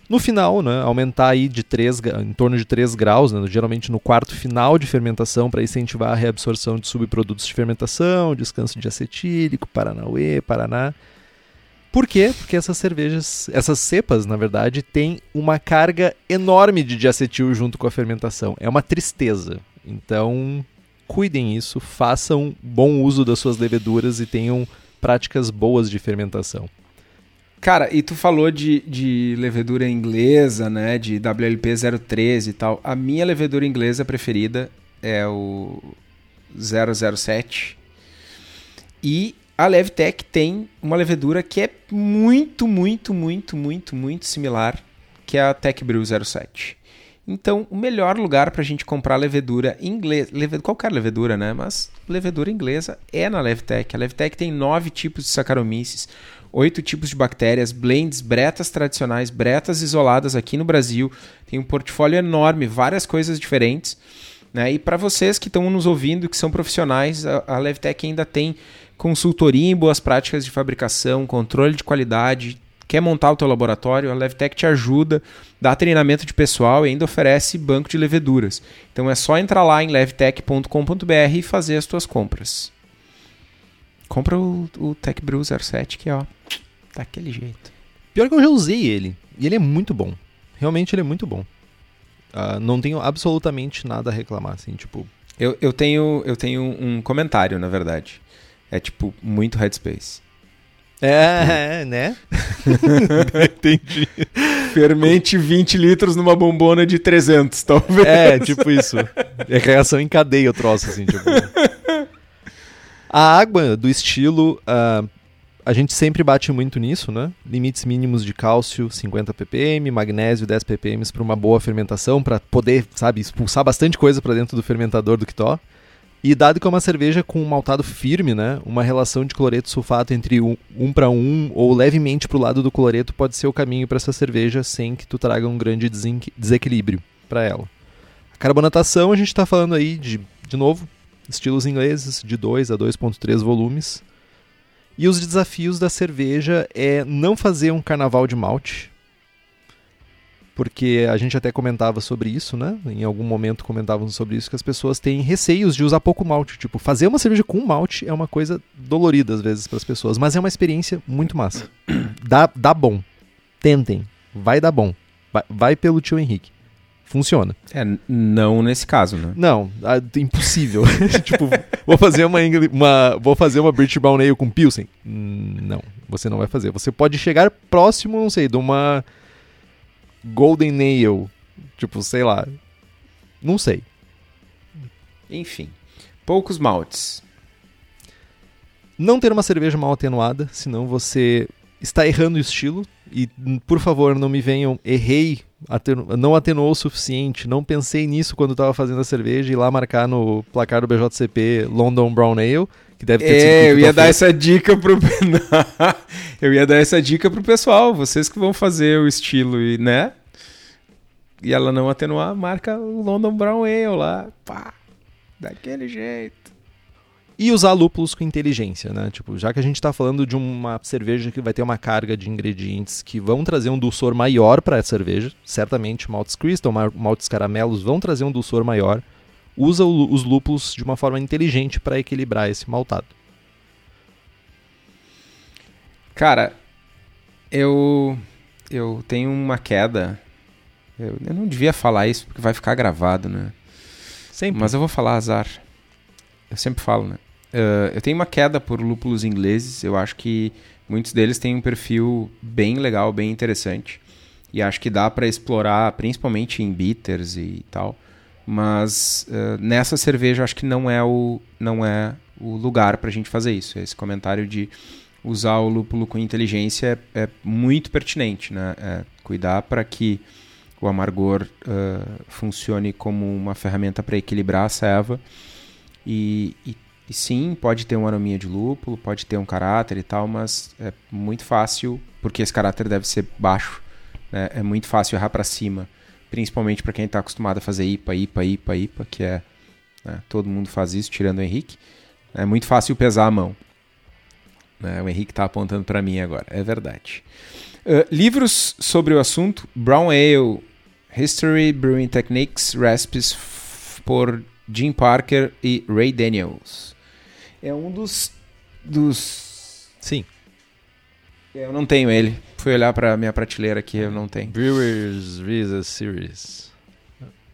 No 0.08 0.18
final, 0.18 0.62
né, 0.62 0.80
aumentar 0.80 1.28
aí 1.28 1.48
de 1.48 1.62
3, 1.62 2.00
em 2.22 2.32
torno 2.32 2.56
de 2.56 2.64
3 2.64 2.94
graus, 2.94 3.30
né, 3.30 3.46
geralmente 3.46 3.92
no 3.92 4.00
quarto 4.00 4.34
final 4.34 4.78
de 4.78 4.86
fermentação, 4.86 5.50
para 5.50 5.62
incentivar 5.62 6.12
a 6.12 6.14
reabsorção 6.14 6.76
de 6.76 6.88
subprodutos 6.88 7.46
de 7.46 7.52
fermentação, 7.52 8.34
descanso 8.34 8.78
de 8.78 8.88
acetílico, 8.88 9.68
Paranauê, 9.68 10.40
Paraná. 10.40 10.94
Por 11.92 12.06
quê? 12.06 12.32
Porque 12.38 12.56
essas 12.56 12.78
cervejas, 12.78 13.50
essas 13.52 13.78
cepas, 13.80 14.24
na 14.24 14.36
verdade, 14.36 14.82
têm 14.82 15.20
uma 15.34 15.58
carga 15.58 16.14
enorme 16.28 16.82
de 16.82 16.96
diacetil 16.96 17.52
junto 17.54 17.76
com 17.76 17.86
a 17.86 17.90
fermentação. 17.90 18.56
É 18.58 18.68
uma 18.68 18.82
tristeza. 18.82 19.60
Então, 19.84 20.64
cuidem 21.06 21.56
isso, 21.56 21.80
façam 21.80 22.54
bom 22.62 23.02
uso 23.02 23.24
das 23.24 23.38
suas 23.38 23.58
leveduras 23.58 24.20
e 24.20 24.26
tenham 24.26 24.66
práticas 25.00 25.50
boas 25.50 25.90
de 25.90 25.98
fermentação. 25.98 26.68
Cara, 27.60 27.92
e 27.92 28.02
tu 28.02 28.14
falou 28.14 28.50
de, 28.50 28.80
de 28.80 29.34
levedura 29.38 29.88
inglesa, 29.88 30.70
né? 30.70 30.98
De 30.98 31.18
WLP 31.18 31.74
013 32.06 32.50
e 32.50 32.52
tal. 32.52 32.80
A 32.84 32.94
minha 32.94 33.24
levedura 33.24 33.66
inglesa 33.66 34.04
preferida 34.04 34.70
é 35.02 35.26
o 35.26 35.82
007 36.56 37.76
E 39.02 39.34
a 39.56 39.66
Levtech 39.66 40.24
tem 40.24 40.68
uma 40.80 40.96
levedura 40.96 41.42
que 41.42 41.60
é 41.60 41.70
muito, 41.90 42.68
muito, 42.68 43.12
muito, 43.12 43.56
muito, 43.56 43.96
muito 43.96 44.24
similar, 44.24 44.78
que 45.26 45.36
é 45.36 45.42
a 45.42 45.52
Tech 45.52 45.82
Brew 45.82 46.02
07. 46.04 46.78
Então, 47.30 47.66
o 47.68 47.76
melhor 47.76 48.16
lugar 48.16 48.50
para 48.50 48.62
a 48.62 48.64
gente 48.64 48.86
comprar 48.86 49.16
levedura 49.16 49.76
inglesa, 49.80 50.30
leve, 50.32 50.60
qualquer 50.60 50.90
levedura, 50.90 51.36
né? 51.36 51.52
Mas 51.52 51.90
levedura 52.08 52.50
inglesa 52.50 52.98
é 53.12 53.28
na 53.28 53.38
Levtech. 53.40 53.94
A 53.94 53.98
Levtech 53.98 54.34
tem 54.34 54.50
nove 54.50 54.88
tipos 54.88 55.24
de 55.24 55.30
Saccharomyces, 55.30 56.08
oito 56.52 56.82
tipos 56.82 57.08
de 57.08 57.16
bactérias, 57.16 57.72
blends, 57.72 58.20
bretas 58.20 58.70
tradicionais, 58.70 59.30
bretas 59.30 59.82
isoladas 59.82 60.34
aqui 60.34 60.56
no 60.56 60.64
Brasil. 60.64 61.10
Tem 61.46 61.58
um 61.58 61.62
portfólio 61.62 62.18
enorme, 62.18 62.66
várias 62.66 63.06
coisas 63.06 63.38
diferentes. 63.38 63.96
Né? 64.52 64.72
E 64.72 64.78
para 64.78 64.96
vocês 64.96 65.38
que 65.38 65.48
estão 65.48 65.68
nos 65.70 65.86
ouvindo, 65.86 66.28
que 66.28 66.36
são 66.36 66.50
profissionais, 66.50 67.26
a, 67.26 67.58
Levtech 67.58 68.06
ainda 68.06 68.24
tem 68.24 68.56
consultoria 68.96 69.70
em 69.70 69.76
boas 69.76 70.00
práticas 70.00 70.44
de 70.44 70.50
fabricação, 70.50 71.26
controle 71.26 71.74
de 71.74 71.84
qualidade. 71.84 72.58
Quer 72.86 73.00
montar 73.00 73.30
o 73.30 73.36
teu 73.36 73.46
laboratório? 73.46 74.10
A 74.10 74.14
Levtech 74.14 74.56
te 74.56 74.66
ajuda, 74.66 75.22
dá 75.60 75.76
treinamento 75.76 76.24
de 76.24 76.32
pessoal 76.32 76.86
e 76.86 76.90
ainda 76.90 77.04
oferece 77.04 77.58
banco 77.58 77.88
de 77.88 77.98
leveduras. 77.98 78.62
Então 78.92 79.10
é 79.10 79.14
só 79.14 79.36
entrar 79.36 79.62
lá 79.62 79.82
em 79.84 79.88
levtech.com.br 79.88 81.34
e 81.34 81.42
fazer 81.42 81.76
as 81.76 81.86
tuas 81.86 82.06
compras. 82.06 82.72
Compra 84.08 84.38
o, 84.38 84.68
o 84.78 84.94
Tech 84.94 85.22
Brew 85.22 85.42
07 85.44 85.98
que 85.98 86.10
ó, 86.10 86.24
daquele 86.98 87.30
jeito. 87.32 87.72
Pior 88.12 88.28
que 88.28 88.34
eu 88.34 88.42
já 88.42 88.48
usei 88.48 88.86
ele. 88.86 89.16
E 89.38 89.46
ele 89.46 89.54
é 89.54 89.58
muito 89.58 89.94
bom. 89.94 90.12
Realmente 90.58 90.94
ele 90.94 91.00
é 91.00 91.04
muito 91.04 91.26
bom. 91.26 91.44
Uh, 92.34 92.60
não 92.60 92.80
tenho 92.80 93.00
absolutamente 93.00 93.86
nada 93.86 94.10
a 94.10 94.12
reclamar, 94.12 94.54
assim, 94.54 94.72
tipo. 94.72 95.06
Eu, 95.38 95.56
eu, 95.60 95.72
tenho, 95.72 96.22
eu 96.26 96.36
tenho 96.36 96.62
um 96.62 97.00
comentário, 97.00 97.58
na 97.58 97.68
verdade. 97.68 98.20
É 98.70 98.80
tipo, 98.80 99.14
muito 99.22 99.56
Headspace. 99.56 100.20
É, 101.00 101.84
né? 101.84 102.16
Entendi. 103.44 104.08
Fermente 104.74 105.38
20 105.38 105.78
litros 105.78 106.16
numa 106.16 106.34
bombona 106.34 106.84
de 106.84 106.98
300, 106.98 107.62
talvez. 107.62 108.04
É, 108.04 108.38
tipo 108.40 108.68
isso. 108.68 108.96
É 109.48 109.58
reação 109.58 110.00
em 110.00 110.08
cadeia 110.08 110.50
o 110.50 110.52
troço, 110.52 110.90
assim, 110.90 111.06
tipo. 111.06 111.22
A 113.10 113.38
água 113.38 113.74
do 113.74 113.88
estilo, 113.88 114.60
uh, 114.68 115.08
a 115.68 115.74
gente 115.74 115.92
sempre 115.92 116.24
bate 116.24 116.50
muito 116.50 116.80
nisso, 116.80 117.12
né? 117.12 117.30
Limites 117.44 117.84
mínimos 117.84 118.24
de 118.24 118.32
cálcio, 118.32 118.90
50 118.90 119.34
ppm, 119.34 119.90
magnésio, 119.90 120.46
10 120.46 120.64
ppm 120.64 121.02
para 121.12 121.22
uma 121.22 121.36
boa 121.36 121.60
fermentação, 121.60 122.22
para 122.22 122.40
poder, 122.40 122.86
sabe, 122.94 123.20
expulsar 123.20 123.62
bastante 123.62 123.98
coisa 123.98 124.22
para 124.22 124.32
dentro 124.32 124.56
do 124.56 124.62
fermentador 124.62 125.18
do 125.18 125.26
Kitó. 125.26 125.60
E 126.24 126.34
dado 126.34 126.58
que 126.58 126.66
é 126.66 126.70
uma 126.70 126.80
cerveja 126.80 127.22
com 127.22 127.42
um 127.42 127.44
maltado 127.44 127.82
firme, 127.82 128.34
né, 128.34 128.58
uma 128.64 128.82
relação 128.82 129.26
de 129.26 129.34
cloreto 129.34 129.68
sulfato 129.68 130.14
entre 130.14 130.40
um, 130.40 130.56
um 130.74 130.90
para 130.90 131.10
um 131.10 131.50
ou 131.54 131.74
levemente 131.74 132.26
para 132.26 132.38
o 132.38 132.40
lado 132.40 132.62
do 132.62 132.70
cloreto 132.70 133.12
pode 133.12 133.36
ser 133.36 133.46
o 133.46 133.52
caminho 133.52 133.86
para 133.86 133.96
essa 133.96 134.10
cerveja 134.10 134.62
sem 134.62 134.96
que 134.96 135.06
tu 135.06 135.18
traga 135.18 135.46
um 135.46 135.58
grande 135.58 135.90
desequilíbrio 136.34 137.02
para 137.28 137.44
ela. 137.44 137.68
A 138.32 138.38
carbonatação 138.38 139.12
a 139.12 139.16
gente 139.16 139.28
está 139.28 139.44
falando 139.44 139.74
aí 139.74 139.98
de, 139.98 140.18
de 140.48 140.56
novo, 140.56 140.88
estilos 141.28 141.66
ingleses 141.66 142.22
de 142.24 142.38
2 142.38 142.70
a 142.70 142.78
2.3 142.78 143.44
volumes. 143.44 144.02
E 144.98 145.06
os 145.06 145.20
desafios 145.20 145.78
da 145.78 145.88
cerveja 145.88 146.68
é 146.74 147.04
não 147.04 147.36
fazer 147.36 147.70
um 147.70 147.80
carnaval 147.80 148.26
de 148.26 148.34
malte, 148.34 148.90
porque 150.56 151.06
a 151.08 151.16
gente 151.16 151.36
até 151.36 151.52
comentava 151.52 152.00
sobre 152.00 152.30
isso, 152.30 152.56
né? 152.56 152.76
Em 152.84 153.04
algum 153.04 153.22
momento 153.22 153.64
comentávamos 153.64 154.16
sobre 154.16 154.34
isso, 154.34 154.50
que 154.50 154.56
as 154.56 154.62
pessoas 154.62 154.98
têm 154.98 155.20
receios 155.20 155.76
de 155.76 155.84
usar 155.84 156.00
pouco 156.00 156.24
malte. 156.24 156.58
Tipo, 156.58 156.80
fazer 156.80 157.06
uma 157.06 157.20
cerveja 157.20 157.44
com 157.44 157.64
malte 157.64 158.08
é 158.08 158.12
uma 158.12 158.26
coisa 158.26 158.60
dolorida 158.74 159.34
às 159.34 159.40
vezes 159.40 159.68
para 159.68 159.76
as 159.76 159.84
pessoas, 159.84 160.18
mas 160.18 160.34
é 160.34 160.40
uma 160.40 160.48
experiência 160.48 161.00
muito 161.06 161.36
massa. 161.36 161.70
Dá, 162.26 162.50
dá 162.56 162.74
bom. 162.74 163.00
Tentem. 163.60 164.04
Vai 164.34 164.60
dar 164.60 164.72
bom. 164.72 164.92
Vai, 165.32 165.44
vai 165.48 165.76
pelo 165.76 166.00
tio 166.00 166.18
Henrique. 166.18 166.50
Funciona. 167.08 167.56
É, 167.72 167.86
não 168.06 168.62
nesse 168.62 168.86
caso, 168.86 169.16
né? 169.16 169.32
Não, 169.34 169.72
impossível. 170.14 170.84
tipo, 171.24 171.48
vou 171.86 171.96
fazer 171.96 172.26
uma, 172.26 172.38
uma 172.70 173.18
vou 173.18 173.34
fazer 173.34 173.60
uma 173.60 173.72
British 173.72 173.96
Brown 173.96 174.16
Ale 174.16 174.36
com 174.36 174.50
Pilsen. 174.50 174.86
Hum, 175.06 175.56
não, 175.62 175.82
você 176.06 176.28
não 176.28 176.36
vai 176.36 176.46
fazer. 176.46 176.70
Você 176.70 176.92
pode 176.92 177.16
chegar 177.16 177.50
próximo, 177.50 178.20
não 178.20 178.28
sei, 178.28 178.46
de 178.46 178.58
uma 178.58 179.02
Golden 180.22 180.70
Nail. 180.70 181.30
Tipo, 181.78 182.02
sei 182.02 182.22
lá. 182.22 182.46
Não 183.40 183.56
sei. 183.56 183.82
Enfim. 185.30 185.70
Poucos 186.26 186.58
maltes. 186.58 187.22
Não 188.98 189.18
ter 189.18 189.32
uma 189.32 189.42
cerveja 189.42 189.78
mal 189.78 189.92
atenuada, 189.92 190.46
senão 190.52 190.86
você 190.86 191.48
está 191.80 192.06
errando 192.06 192.36
o 192.36 192.40
estilo. 192.40 192.84
E, 193.12 193.28
por 193.66 193.78
favor, 193.78 194.14
não 194.14 194.28
me 194.28 194.40
venham, 194.40 194.78
errei, 194.84 195.40
atenu 195.68 196.16
não 196.16 196.34
atenuou 196.34 196.70
o 196.70 196.74
suficiente, 196.74 197.48
não 197.48 197.64
pensei 197.64 198.06
nisso 198.06 198.36
quando 198.36 198.52
estava 198.52 198.72
fazendo 198.74 199.00
a 199.00 199.04
cerveja 199.04 199.52
e 199.52 199.56
lá 199.56 199.70
marcar 199.70 200.06
no 200.06 200.44
placar 200.52 200.80
do 200.80 200.86
BJCP 200.86 201.68
London 201.70 202.12
Brown 202.12 202.32
Ale, 202.32 202.68
que 202.98 203.06
deve 203.06 203.24
ter 203.24 203.30
é, 203.30 203.72
eu 203.72 203.78
ia 203.78 203.92
dar 203.92 204.06
essa 204.06 204.32
dica 204.32 204.76
pro 204.76 204.98
eu 206.42 206.52
ia 206.52 206.66
dar 206.66 206.76
essa 206.76 207.00
dica 207.00 207.30
pro 207.30 207.42
pessoal, 207.42 207.94
vocês 207.94 208.28
que 208.28 208.38
vão 208.38 208.52
fazer 208.52 208.98
o 208.98 209.08
estilo 209.08 209.60
e, 209.60 209.78
né? 209.78 210.12
E 211.42 211.52
ela 211.52 211.70
não 211.70 211.88
atenuar, 211.88 212.34
marca 212.34 212.76
o 212.76 213.02
London 213.02 213.32
Brown 213.32 213.62
Ale 213.64 213.96
lá, 213.96 214.28
pá, 214.44 214.74
daquele 215.38 215.88
jeito. 215.88 216.47
E 217.38 217.52
usar 217.52 217.72
lúpulos 217.72 218.16
com 218.16 218.24
inteligência, 218.24 218.92
né? 218.92 219.10
Tipo, 219.12 219.38
já 219.38 219.52
que 219.52 219.60
a 219.60 219.62
gente 219.62 219.76
está 219.76 219.92
falando 219.92 220.26
de 220.26 220.34
uma 220.34 220.80
cerveja 220.82 221.30
que 221.30 221.40
vai 221.40 221.54
ter 221.54 221.62
uma 221.62 221.78
carga 221.78 222.16
de 222.16 222.28
ingredientes 222.28 223.00
que 223.00 223.20
vão 223.20 223.44
trazer 223.44 223.70
um 223.70 223.78
dulçor 223.78 224.12
maior 224.12 224.60
para 224.60 224.76
a 224.76 224.82
cerveja, 224.82 225.30
certamente 225.44 226.10
maltes 226.10 226.34
crystal, 226.34 226.72
maltes 226.92 227.28
caramelos 227.28 227.80
vão 227.80 228.00
trazer 228.00 228.24
um 228.24 228.32
dulçor 228.32 228.64
maior. 228.64 229.00
Usa 229.56 229.84
o, 229.84 230.12
os 230.12 230.24
lúpulos 230.24 230.74
de 230.74 230.82
uma 230.82 230.96
forma 230.96 231.20
inteligente 231.20 231.78
para 231.78 231.96
equilibrar 231.96 232.50
esse 232.50 232.68
maltado. 232.68 233.06
Cara, 236.16 236.52
eu 237.52 238.18
eu 238.68 239.04
tenho 239.06 239.30
uma 239.30 239.58
queda. 239.58 240.20
Eu, 240.98 241.16
eu 241.24 241.34
não 241.34 241.46
devia 241.46 241.72
falar 241.72 242.08
isso 242.08 242.26
porque 242.26 242.40
vai 242.40 242.52
ficar 242.52 242.74
gravado, 242.74 243.28
né? 243.28 243.52
Sempre. 244.32 244.60
Mas 244.60 244.74
eu 244.74 244.80
vou 244.80 244.88
falar 244.88 245.14
azar. 245.14 245.46
Eu 246.50 246.56
sempre 246.56 246.82
falo, 246.82 247.06
né? 247.06 247.18
Uh, 247.52 247.94
eu 247.94 248.00
tenho 248.00 248.16
uma 248.16 248.26
queda 248.26 248.60
por 248.60 248.80
lúpulos 248.80 249.24
ingleses. 249.24 249.82
Eu 249.82 249.96
acho 249.96 250.16
que 250.16 250.52
muitos 250.88 251.12
deles 251.12 251.38
têm 251.38 251.54
um 251.54 251.60
perfil 251.60 252.30
bem 252.42 252.76
legal, 252.78 253.12
bem 253.12 253.30
interessante. 253.30 254.00
E 254.52 254.62
acho 254.62 254.80
que 254.80 254.90
dá 254.90 255.10
para 255.10 255.26
explorar, 255.26 255.92
principalmente 255.92 256.62
em 256.62 256.72
bitters 256.72 257.36
e 257.36 257.64
tal. 257.70 257.96
Mas 258.46 259.26
uh, 259.28 259.60
nessa 259.60 259.96
cerveja 259.96 260.44
acho 260.44 260.56
que 260.56 260.64
não 260.64 260.90
é 260.90 261.02
o, 261.02 261.40
não 261.60 261.84
é 261.84 262.14
o 262.40 262.56
lugar 262.56 262.96
para 262.96 263.10
a 263.10 263.12
gente 263.12 263.28
fazer 263.28 263.52
isso. 263.52 263.78
Esse 263.78 263.94
comentário 263.94 264.46
de 264.46 264.68
usar 265.22 265.58
o 265.58 265.68
lúpulo 265.68 266.06
com 266.06 266.18
inteligência 266.18 266.98
é, 267.14 267.22
é 267.22 267.28
muito 267.44 267.90
pertinente. 267.90 268.52
Né? 268.52 268.74
É 268.78 269.04
cuidar 269.22 269.62
para 269.62 269.84
que 269.84 270.20
o 270.80 270.86
amargor 270.86 271.46
uh, 271.66 272.24
funcione 272.28 272.92
como 272.92 273.26
uma 273.36 273.54
ferramenta 273.54 274.02
para 274.02 274.16
equilibrar 274.16 274.64
a 274.64 274.68
ceva. 274.68 275.20
E, 276.06 276.56
e 276.64 276.74
e 277.08 277.14
sim, 277.14 277.56
pode 277.58 277.86
ter 277.86 277.96
uma 277.96 278.08
arominha 278.08 278.38
de 278.38 278.46
lúpulo, 278.46 278.98
pode 278.98 279.24
ter 279.24 279.38
um 279.38 279.44
caráter 279.44 279.96
e 279.96 280.02
tal, 280.02 280.28
mas 280.28 280.74
é 280.78 280.92
muito 281.10 281.42
fácil, 281.42 281.98
porque 282.20 282.42
esse 282.42 282.52
caráter 282.52 282.86
deve 282.86 283.08
ser 283.08 283.26
baixo, 283.38 283.80
né? 284.30 284.50
é 284.52 284.62
muito 284.62 284.86
fácil 284.86 285.16
errar 285.16 285.30
para 285.30 285.42
cima, 285.42 285.88
principalmente 286.30 286.82
para 286.82 286.92
quem 286.92 287.06
está 287.06 287.20
acostumado 287.20 287.58
a 287.58 287.60
fazer 287.62 287.86
IPA, 287.86 288.14
IPA, 288.14 288.44
IPA, 288.44 288.76
IPA, 288.76 289.06
que 289.10 289.22
é. 289.22 289.42
Né? 290.04 290.22
todo 290.28 290.48
mundo 290.50 290.68
faz 290.68 290.92
isso, 290.92 291.10
tirando 291.10 291.38
o 291.38 291.42
Henrique. 291.42 291.78
É 292.34 292.44
muito 292.44 292.66
fácil 292.66 292.94
pesar 292.94 293.26
a 293.26 293.30
mão. 293.30 293.56
Né? 294.78 295.00
O 295.00 295.08
Henrique 295.08 295.32
está 295.32 295.44
apontando 295.44 295.84
para 295.84 296.02
mim 296.02 296.20
agora, 296.20 296.44
é 296.48 296.62
verdade. 296.62 297.24
Uh, 297.86 298.06
livros 298.12 298.76
sobre 298.78 299.14
o 299.14 299.18
assunto: 299.18 299.66
Brown 299.74 300.10
Ale, 300.10 300.62
History, 301.16 301.72
Brewing 301.72 302.08
Techniques, 302.08 302.74
Recipes 302.74 303.34
por 304.04 304.44
Jim 304.70 304.92
Parker 304.92 305.52
e 305.64 305.82
Ray 305.88 306.12
Daniels 306.12 306.97
é 307.62 307.72
um 307.72 307.90
dos. 307.90 308.32
dos... 308.84 309.88
Sim. 310.00 310.24
Eu 311.54 311.72
não 311.72 311.84
tenho 311.84 312.10
ele. 312.10 312.38
Fui 312.56 312.72
olhar 312.72 312.92
pra 312.92 313.16
minha 313.16 313.32
prateleira 313.32 313.80
aqui, 313.80 313.98
eu 313.98 314.10
não 314.10 314.28
tenho. 314.28 314.50
Brewers 314.50 315.38
Visa 315.38 315.82
Series. 315.82 316.70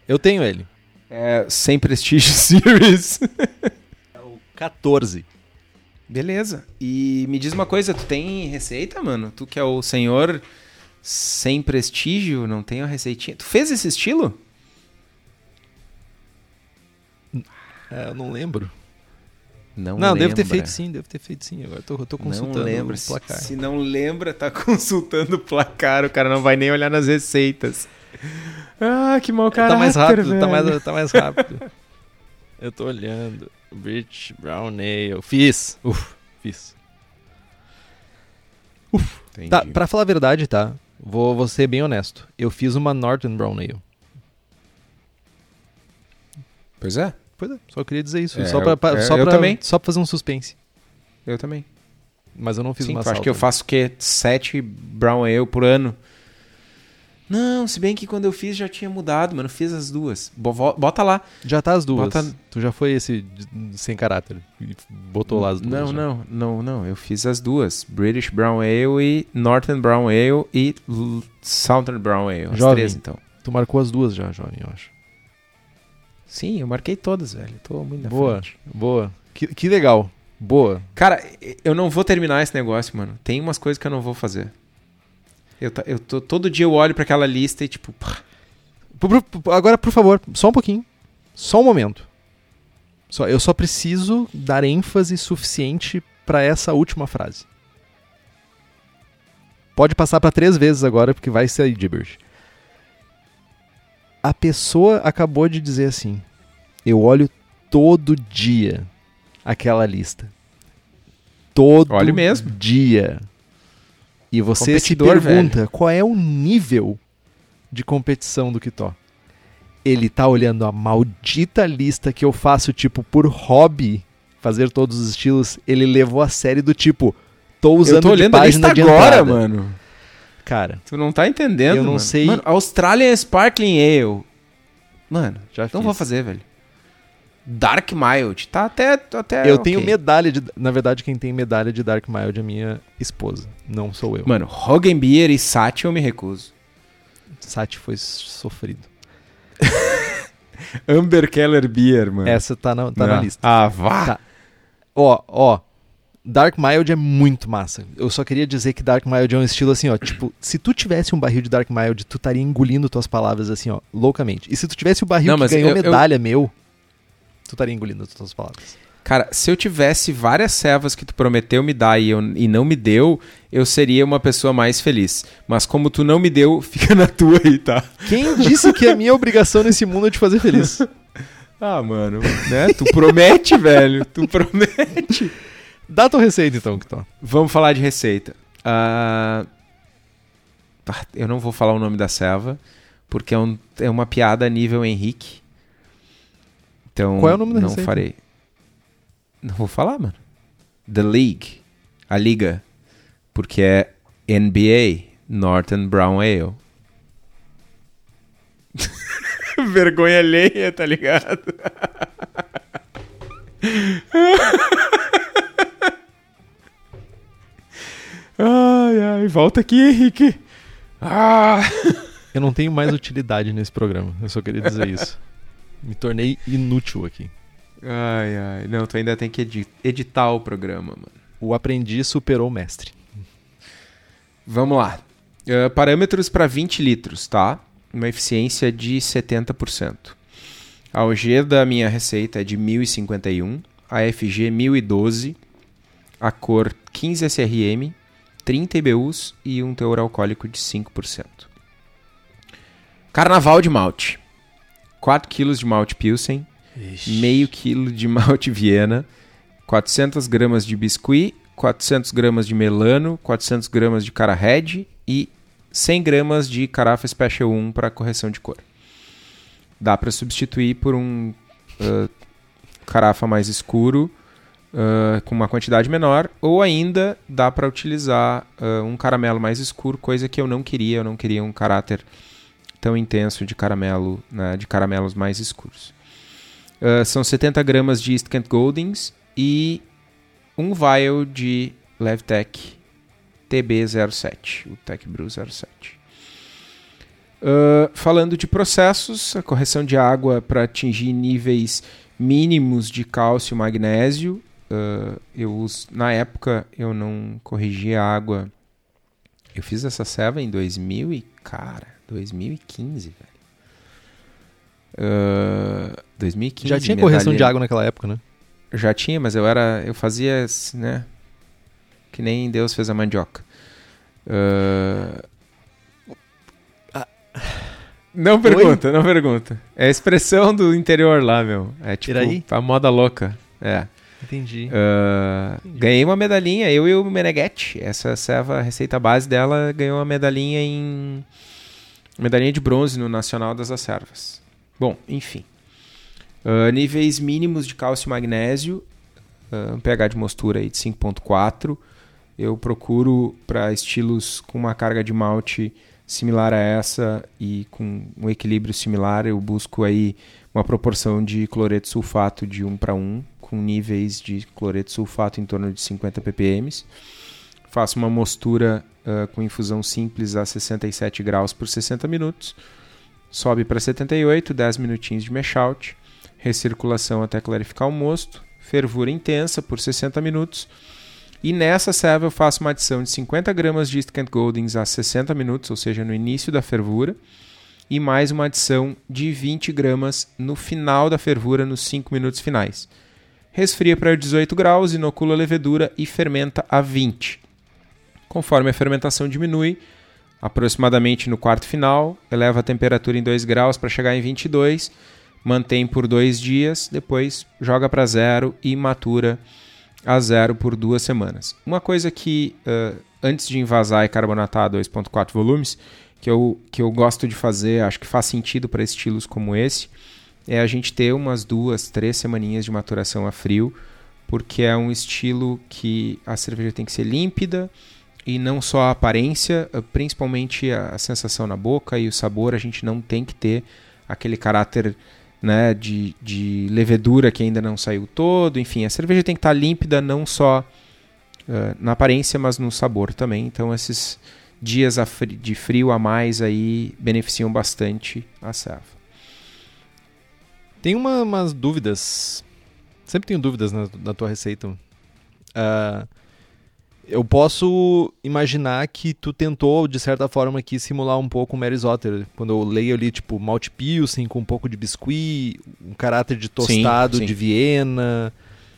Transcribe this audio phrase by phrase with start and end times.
[0.07, 0.67] Eu tenho ele.
[1.09, 3.19] É, sem Prestige Series.
[4.13, 5.25] é o 14.
[6.07, 6.65] Beleza.
[6.79, 9.31] E me diz uma coisa, tu tem receita, mano?
[9.35, 10.41] Tu que é o senhor
[11.01, 13.35] sem prestígio, não tem a receitinha.
[13.35, 14.39] Tu fez esse estilo?
[17.91, 18.69] É, eu não lembro.
[19.75, 20.55] Não, Não, devo ter lembra.
[20.57, 21.63] feito sim, devo ter feito sim.
[21.63, 22.95] Agora eu tô, tô consultando Não lembra.
[22.95, 23.37] o placar.
[23.37, 26.05] Se não lembra, tá consultando o placar.
[26.05, 27.87] O cara não vai nem olhar nas receitas.
[28.79, 30.49] Ah, que mau caráter, tá mais rápido, tá velho.
[30.65, 31.59] mais, tá mais rápido.
[32.61, 33.51] eu tô olhando.
[33.83, 35.21] Rich Brown Ale.
[35.21, 35.77] Fiz.
[35.83, 36.73] Uf, fiz.
[38.93, 39.49] Entendi.
[39.49, 40.73] Tá, pra falar a verdade, tá?
[40.97, 42.25] Vou, vou ser bem honesto.
[42.37, 43.75] Eu fiz uma Northern Brown Ale.
[46.79, 48.39] Pois é, Pois é, só queria dizer isso.
[48.39, 49.57] É, só, pra, pra- é, só, pra, também.
[49.61, 50.55] só pra fazer um suspense.
[51.27, 51.65] eu também.
[52.37, 53.91] Mas eu não fiz Sim, uma tu acha que eu faço o quê?
[53.97, 55.95] Sete Brown Ale por ano?
[57.27, 59.49] Não, se bem que quando eu fiz já tinha mudado, mano.
[59.49, 60.31] Fiz as duas.
[60.37, 61.21] Bota lá.
[61.43, 62.13] Já tá as duas.
[62.13, 63.25] Bota- Tu já foi esse
[63.73, 64.37] sem caráter.
[64.89, 65.73] Botou lá as duas.
[65.73, 65.93] Não, já.
[65.93, 66.85] não, não, não.
[66.85, 67.83] Eu fiz as duas.
[67.89, 70.75] British Brown Ale e Northern Brown Ale e
[71.41, 72.43] Southern Brown Ale.
[72.51, 72.75] As Jovem.
[72.75, 73.17] três, então.
[73.43, 74.91] Tu marcou as duas já, jovem, eu acho.
[76.25, 77.53] Sim, eu marquei todas, velho.
[77.63, 78.57] Tô muito na Boa, frente.
[78.65, 79.11] boa.
[79.33, 80.09] Que, que legal.
[80.39, 80.81] Boa.
[80.93, 81.23] Cara,
[81.63, 83.17] eu não vou terminar esse negócio, mano.
[83.23, 84.51] Tem umas coisas que eu não vou fazer.
[85.61, 88.17] Eu, eu tô, todo dia eu olho pra aquela lista e tipo, pá,
[89.53, 90.85] Agora, por favor, só um pouquinho.
[91.33, 92.07] Só um momento.
[93.09, 97.45] Só, eu só preciso dar ênfase suficiente pra essa última frase.
[99.75, 102.17] Pode passar pra três vezes agora, porque vai ser gibberish.
[104.25, 106.19] A pessoa acabou de dizer assim:
[106.83, 107.29] Eu olho
[107.69, 108.83] todo dia
[109.45, 110.27] aquela lista.
[111.53, 112.49] Todo Olho mesmo.
[112.49, 113.19] dia.
[114.31, 116.97] E você se pergunta qual é o nível
[117.71, 118.95] de competição do Kitó.
[119.85, 124.03] Ele tá olhando a maldita lista que eu faço, tipo, por hobby,
[124.41, 125.59] fazer todos os estilos.
[125.67, 127.15] Ele levou a série do tipo,
[127.61, 129.23] tô usando eu tô de olhando a lista agora, entrada.
[129.23, 129.84] mano.
[130.45, 131.99] Cara, Tu não tá entendendo, Eu não mano.
[131.99, 134.23] sei- Mano, Australian Sparkling Ale.
[135.09, 135.81] Mano, já não fiz.
[135.83, 136.41] vou fazer, velho.
[137.47, 138.47] Dark Mild.
[138.47, 138.93] Tá até.
[138.93, 139.63] até Eu ok.
[139.73, 140.43] tenho medalha de.
[140.55, 143.47] Na verdade, quem tem medalha de Dark Mild é minha esposa.
[143.67, 144.23] Não sou eu.
[144.25, 146.53] Mano, Hoggenbier e Sati eu me recuso.
[147.39, 148.79] Sati foi sofrido.
[150.87, 152.27] Amber Keller Beer, mano.
[152.29, 153.21] Essa tá na, tá na Ah.
[153.21, 153.39] lista.
[153.47, 154.05] Ah, vá.
[154.05, 154.19] Tá.
[154.95, 155.59] Ó, ó.
[156.25, 157.85] Dark Mild é muito massa.
[157.95, 159.97] Eu só queria dizer que Dark Mild é um estilo assim, ó.
[159.97, 163.69] Tipo, se tu tivesse um barril de Dark Mild, tu estaria engolindo tuas palavras assim,
[163.69, 164.51] ó, loucamente.
[164.51, 166.49] E se tu tivesse o barril Não, que ganhou eu- eu- medalha meu,
[167.47, 168.75] tu estaria engolindo tuas palavras.
[169.03, 172.65] Cara, se eu tivesse várias servas que tu prometeu me dar e, eu, e não
[172.65, 173.19] me deu,
[173.51, 175.23] eu seria uma pessoa mais feliz.
[175.47, 177.83] Mas como tu não me deu, fica na tua aí, tá?
[178.09, 180.81] Quem disse que a minha obrigação nesse mundo é te fazer feliz?
[181.67, 182.19] Ah, mano,
[182.49, 182.67] né?
[182.77, 184.03] Tu promete, velho.
[184.03, 185.31] Tu promete.
[185.87, 187.05] Dá tua receita então, que tá.
[187.21, 188.35] Vamos falar de receita.
[188.63, 189.45] Ah,
[191.15, 192.57] eu não vou falar o nome da serva,
[193.09, 195.41] porque é, um- é uma piada nível Henrique.
[196.91, 197.85] Então, Qual é o nome da não receita?
[197.85, 198.15] farei.
[199.41, 200.13] Não vou falar, mano.
[200.91, 201.61] The League.
[202.09, 202.63] A Liga.
[203.33, 203.91] Porque é
[204.27, 205.03] NBA.
[205.27, 206.53] Northern Brown Ale.
[209.71, 211.41] Vergonha alheia, tá ligado?
[218.37, 220.35] Ai, ai, volta aqui, Henrique.
[221.01, 221.59] Ah!
[222.33, 224.13] Eu não tenho mais utilidade nesse programa.
[224.21, 225.17] Eu só queria dizer isso.
[225.81, 227.29] Me tornei inútil aqui.
[227.81, 228.67] Ai, ai.
[228.67, 231.07] Não, tu ainda tem que edi- editar o programa, mano.
[231.39, 232.91] O aprendiz superou o mestre.
[234.45, 234.99] Vamos lá.
[235.47, 237.59] Ah, parâmetros para 20 litros, tá?
[237.93, 239.95] Uma eficiência de 70%.
[240.91, 245.35] A OG da minha receita é de 1051, a FG 1012,
[246.19, 247.93] a cor 15 SRM,
[248.45, 251.25] 30 IBUs e um teor alcoólico de 5%.
[253.11, 254.19] Carnaval de malte.
[255.01, 256.45] 4 kg de malte Pilsen,
[257.07, 259.05] meio quilo de malte Viena,
[259.65, 265.29] 400 gramas de biscuit, 400 gramas de melano, 400 gramas de cara red e
[265.71, 268.57] 100 gramas de carafa Special 1 para correção de cor.
[269.79, 271.33] Dá para substituir por um
[271.79, 272.07] ah,
[272.85, 274.09] carafa mais escuro
[274.75, 279.97] ah, com uma quantidade menor, ou ainda dá para utilizar ah, um caramelo mais escuro,
[279.97, 282.05] coisa que eu não queria, eu não queria um caráter
[282.81, 285.93] tão intenso de caramelo, né, de caramelos mais escuros.
[286.81, 289.81] Ah, são 70 gramas de East Kent Goldings e
[290.57, 292.77] um vial de Levtech
[293.49, 295.99] TB07, o Tech Brew 07.
[297.41, 301.81] Ah, falando de processos, a correção de água para atingir níveis
[302.19, 304.41] mínimos de cálcio e magnésio.
[304.69, 308.51] Ah, eu uso, na época eu não corrigi a água.
[309.53, 313.35] Eu fiz essa serva em 2000 e cara, 2015, velho.
[314.97, 316.67] Ah, 2015.
[316.67, 318.19] Já tinha correção de água naquela época, né?
[318.77, 319.83] já tinha, mas eu era.
[319.85, 321.05] Eu fazia, né?
[322.11, 323.43] Que nem Deus fez a mandioca.
[324.27, 325.23] Uh...
[328.13, 328.93] Não pergunta, Oi?
[328.93, 329.61] não pergunta.
[329.75, 331.73] É a expressão do interior lá, meu.
[331.83, 332.17] É tipo
[332.49, 333.37] a moda louca.
[333.59, 333.87] É.
[334.25, 334.69] Entendi.
[334.71, 335.79] Uh, Entendi.
[335.79, 337.81] Ganhei uma medalhinha, eu e o Meneghetti.
[337.81, 341.25] Essa serva, a receita base dela, ganhou uma medalhinha em.
[342.17, 344.41] Medalhinha de bronze no Nacional das Acervas.
[344.79, 345.43] Bom, enfim.
[346.43, 348.83] Uh, níveis mínimos de cálcio e magnésio.
[349.51, 351.77] Uh, um pH de mostura aí de 5.4.
[352.37, 355.73] Eu procuro para estilos com uma carga de malte
[356.05, 360.15] similar a essa e com um equilíbrio similar, eu busco aí
[360.53, 365.45] uma proporção de cloreto sulfato de 1 para 1, com níveis de cloreto sulfato em
[365.45, 366.69] torno de 50 ppm.
[367.69, 372.55] Faço uma mostura uh, com infusão simples a 67 graus por 60 minutos.
[373.29, 375.95] Sobe para 78, 10 minutinhos de mash out.
[376.37, 378.43] Recirculação até clarificar o mosto.
[378.59, 380.67] Fervura intensa por 60 minutos
[381.45, 385.31] e nessa serva eu faço uma adição de 50 gramas de Instant Goldings a 60
[385.35, 387.15] minutos, ou seja, no início da fervura,
[387.87, 392.89] e mais uma adição de 20 gramas no final da fervura, nos 5 minutos finais.
[393.55, 397.39] Resfria para 18 graus, inocula a levedura e fermenta a 20.
[398.27, 399.79] Conforme a fermentação diminui,
[400.41, 404.91] aproximadamente no quarto final, eleva a temperatura em 2 graus para chegar em 22,
[405.41, 409.39] mantém por dois dias, depois joga para zero e matura
[410.05, 411.55] a zero por duas semanas.
[411.65, 415.77] Uma coisa que, uh, antes de envasar e carbonatar 2.4 volumes,
[416.19, 419.87] que eu, que eu gosto de fazer, acho que faz sentido para estilos como esse,
[420.47, 423.73] é a gente ter umas duas, três semaninhas de maturação a frio,
[424.27, 427.69] porque é um estilo que a cerveja tem que ser límpida
[428.25, 432.83] e não só a aparência, principalmente a, sensação na boca e o sabor, a gente
[432.83, 433.63] não tem que ter
[434.09, 434.95] aquele caráter
[435.41, 438.59] né, de, de levedura que ainda não saiu todo.
[438.59, 440.67] Enfim, a cerveja tem que estar límpida não só
[441.47, 443.45] uh, na aparência, mas no sabor também.
[443.45, 444.19] Então, esses
[444.59, 444.97] dias
[445.39, 448.94] de frio a mais aí beneficiam bastante a serva.
[450.85, 452.43] Tem uma, umas dúvidas.
[453.07, 454.67] Sempre tenho dúvidas na, na tua receita.
[454.67, 456.07] Uh,
[457.07, 461.75] eu posso imaginar que tu tentou, de certa forma, aqui simular um pouco o Mary
[461.75, 462.27] Zotter.
[462.35, 466.49] Quando eu leio ali, tipo, malte pilsen com um pouco de biscuit, um caráter de
[466.49, 467.25] tostado sim, sim.
[467.25, 468.31] de Viena...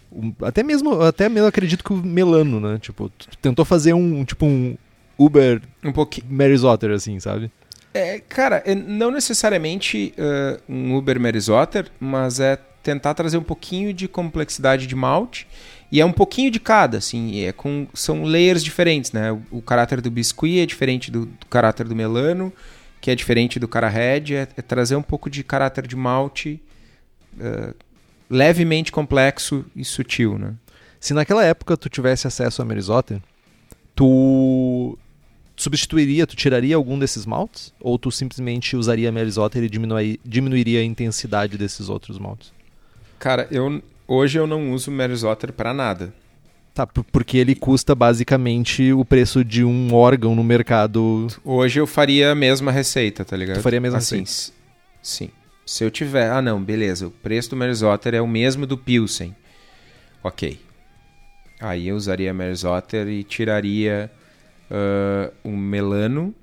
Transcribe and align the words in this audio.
Um, 0.10 0.32
até 0.44 0.64
mesmo, 0.64 1.02
até 1.02 1.28
mesmo 1.28 1.50
acredito 1.50 1.84
que 1.84 1.92
o 1.92 1.98
Melano, 1.98 2.62
né? 2.62 2.80
Tipo, 2.80 3.10
tu 3.10 3.38
tentou 3.40 3.66
fazer 3.66 3.92
um, 3.92 4.24
tipo, 4.24 4.46
um 4.46 4.78
Uber 5.20 5.62
um 5.84 5.92
pouquinho 5.92 6.26
Mary 6.30 6.56
Zotter, 6.56 6.92
assim, 6.92 7.20
sabe? 7.20 7.52
É, 7.98 8.20
cara, 8.20 8.62
é, 8.66 8.76
não 8.76 9.10
necessariamente 9.10 10.14
uh, 10.18 10.62
um 10.72 10.96
Uber 10.96 11.20
Mary 11.20 11.40
Zotter, 11.40 11.90
mas 12.00 12.40
é 12.40 12.58
tentar 12.84 13.14
trazer 13.14 13.38
um 13.38 13.44
pouquinho 13.44 13.94
de 13.94 14.08
complexidade 14.08 14.86
de 14.86 14.96
malte 14.96 15.48
e 15.92 16.00
é 16.00 16.06
um 16.06 16.12
pouquinho 16.12 16.52
de 16.52 16.60
cada, 16.60 16.98
assim, 16.98 17.44
é 17.44 17.52
com, 17.52 17.88
são 17.94 18.24
layers 18.24 18.64
diferentes, 18.64 19.12
né? 19.12 19.32
O, 19.32 19.42
o 19.52 19.62
caráter 19.62 20.00
do 20.00 20.12
biscuit 20.12 20.60
é 20.60 20.66
diferente 20.66 21.10
do, 21.10 21.26
do, 21.26 21.46
caráter 21.48 21.88
do 21.88 21.96
melano, 21.96 22.54
que 23.02 23.10
é 23.10 23.16
diferente 23.16 23.60
do 23.60 23.68
cara 23.68 23.88
red, 23.88 24.36
é, 24.36 24.48
é 24.56 24.62
trazer 24.62 24.96
um 24.96 25.02
pouco 25.02 25.30
de 25.30 25.44
caráter 25.44 25.88
de 25.88 25.96
malte 25.96 26.62
uh, 27.40 27.74
levemente 28.30 28.92
complexo 28.92 29.66
e 29.76 29.84
sutil, 29.84 30.38
né? 30.38 30.54
Se 31.00 31.14
naquela 31.14 31.44
época 31.44 31.78
tu 31.78 31.90
tivesse 31.90 32.28
acesso 32.28 32.62
a 32.62 32.66
Merisotter, 32.66 33.22
tu 33.96 34.98
substituiria, 35.58 36.26
tu 36.26 36.36
tiraria 36.36 36.76
algum 36.76 36.98
desses 36.98 37.26
maltes? 37.26 37.74
Ou 37.82 38.00
tu 38.00 38.12
simplesmente 38.12 38.78
usaria 38.78 39.12
Merisotter 39.12 39.64
e 39.64 39.70
diminuiria 40.24 40.80
a 40.80 40.84
intensidade 40.84 41.58
desses 41.58 41.90
outros 41.90 42.18
maltes? 42.18 42.54
Cara, 43.20 43.48
eu, 43.52 43.82
Hoje 44.08 44.40
eu 44.40 44.48
não 44.48 44.72
uso 44.72 44.90
Merisotter 44.90 45.52
para 45.52 45.74
nada. 45.74 46.14
Tá, 46.74 46.88
porque 46.88 47.38
ele 47.38 47.56
custa 47.56 47.94
basicamente 47.94 48.94
o 48.94 49.04
preço 49.04 49.44
de 49.44 49.66
um 49.66 49.94
órgão 49.94 50.34
no 50.34 50.44
mercado. 50.44 51.28
Hoje 51.44 51.80
eu 51.80 51.88
faria 51.88 52.32
a 52.32 52.36
mesma 52.36 52.72
receita, 52.72 53.26
tá 53.26 53.36
ligado? 53.36 53.58
Tu 53.58 53.62
faria 53.62 53.80
a 53.80 53.82
mesma 53.82 53.98
assim, 53.98 54.20
receita. 54.20 54.58
Sim. 55.02 55.30
Se 55.66 55.84
eu 55.84 55.92
tiver. 55.92 56.32
Ah, 56.32 56.42
não, 56.42 56.64
beleza. 56.64 57.08
O 57.08 57.12
preço 57.12 57.50
do 57.50 57.56
Merisotter 57.58 58.14
é 58.14 58.22
o 58.22 58.28
mesmo 58.28 58.66
do 58.66 58.78
Pilsen. 58.78 59.36
Ok. 60.24 60.58
Aí 61.60 61.90
eu 61.90 61.96
usaria 61.98 62.34
Merisotter 62.34 63.08
e 63.08 63.24
tiraria 63.24 64.10
uh, 64.72 65.34
um 65.44 65.56
melano 65.56 66.34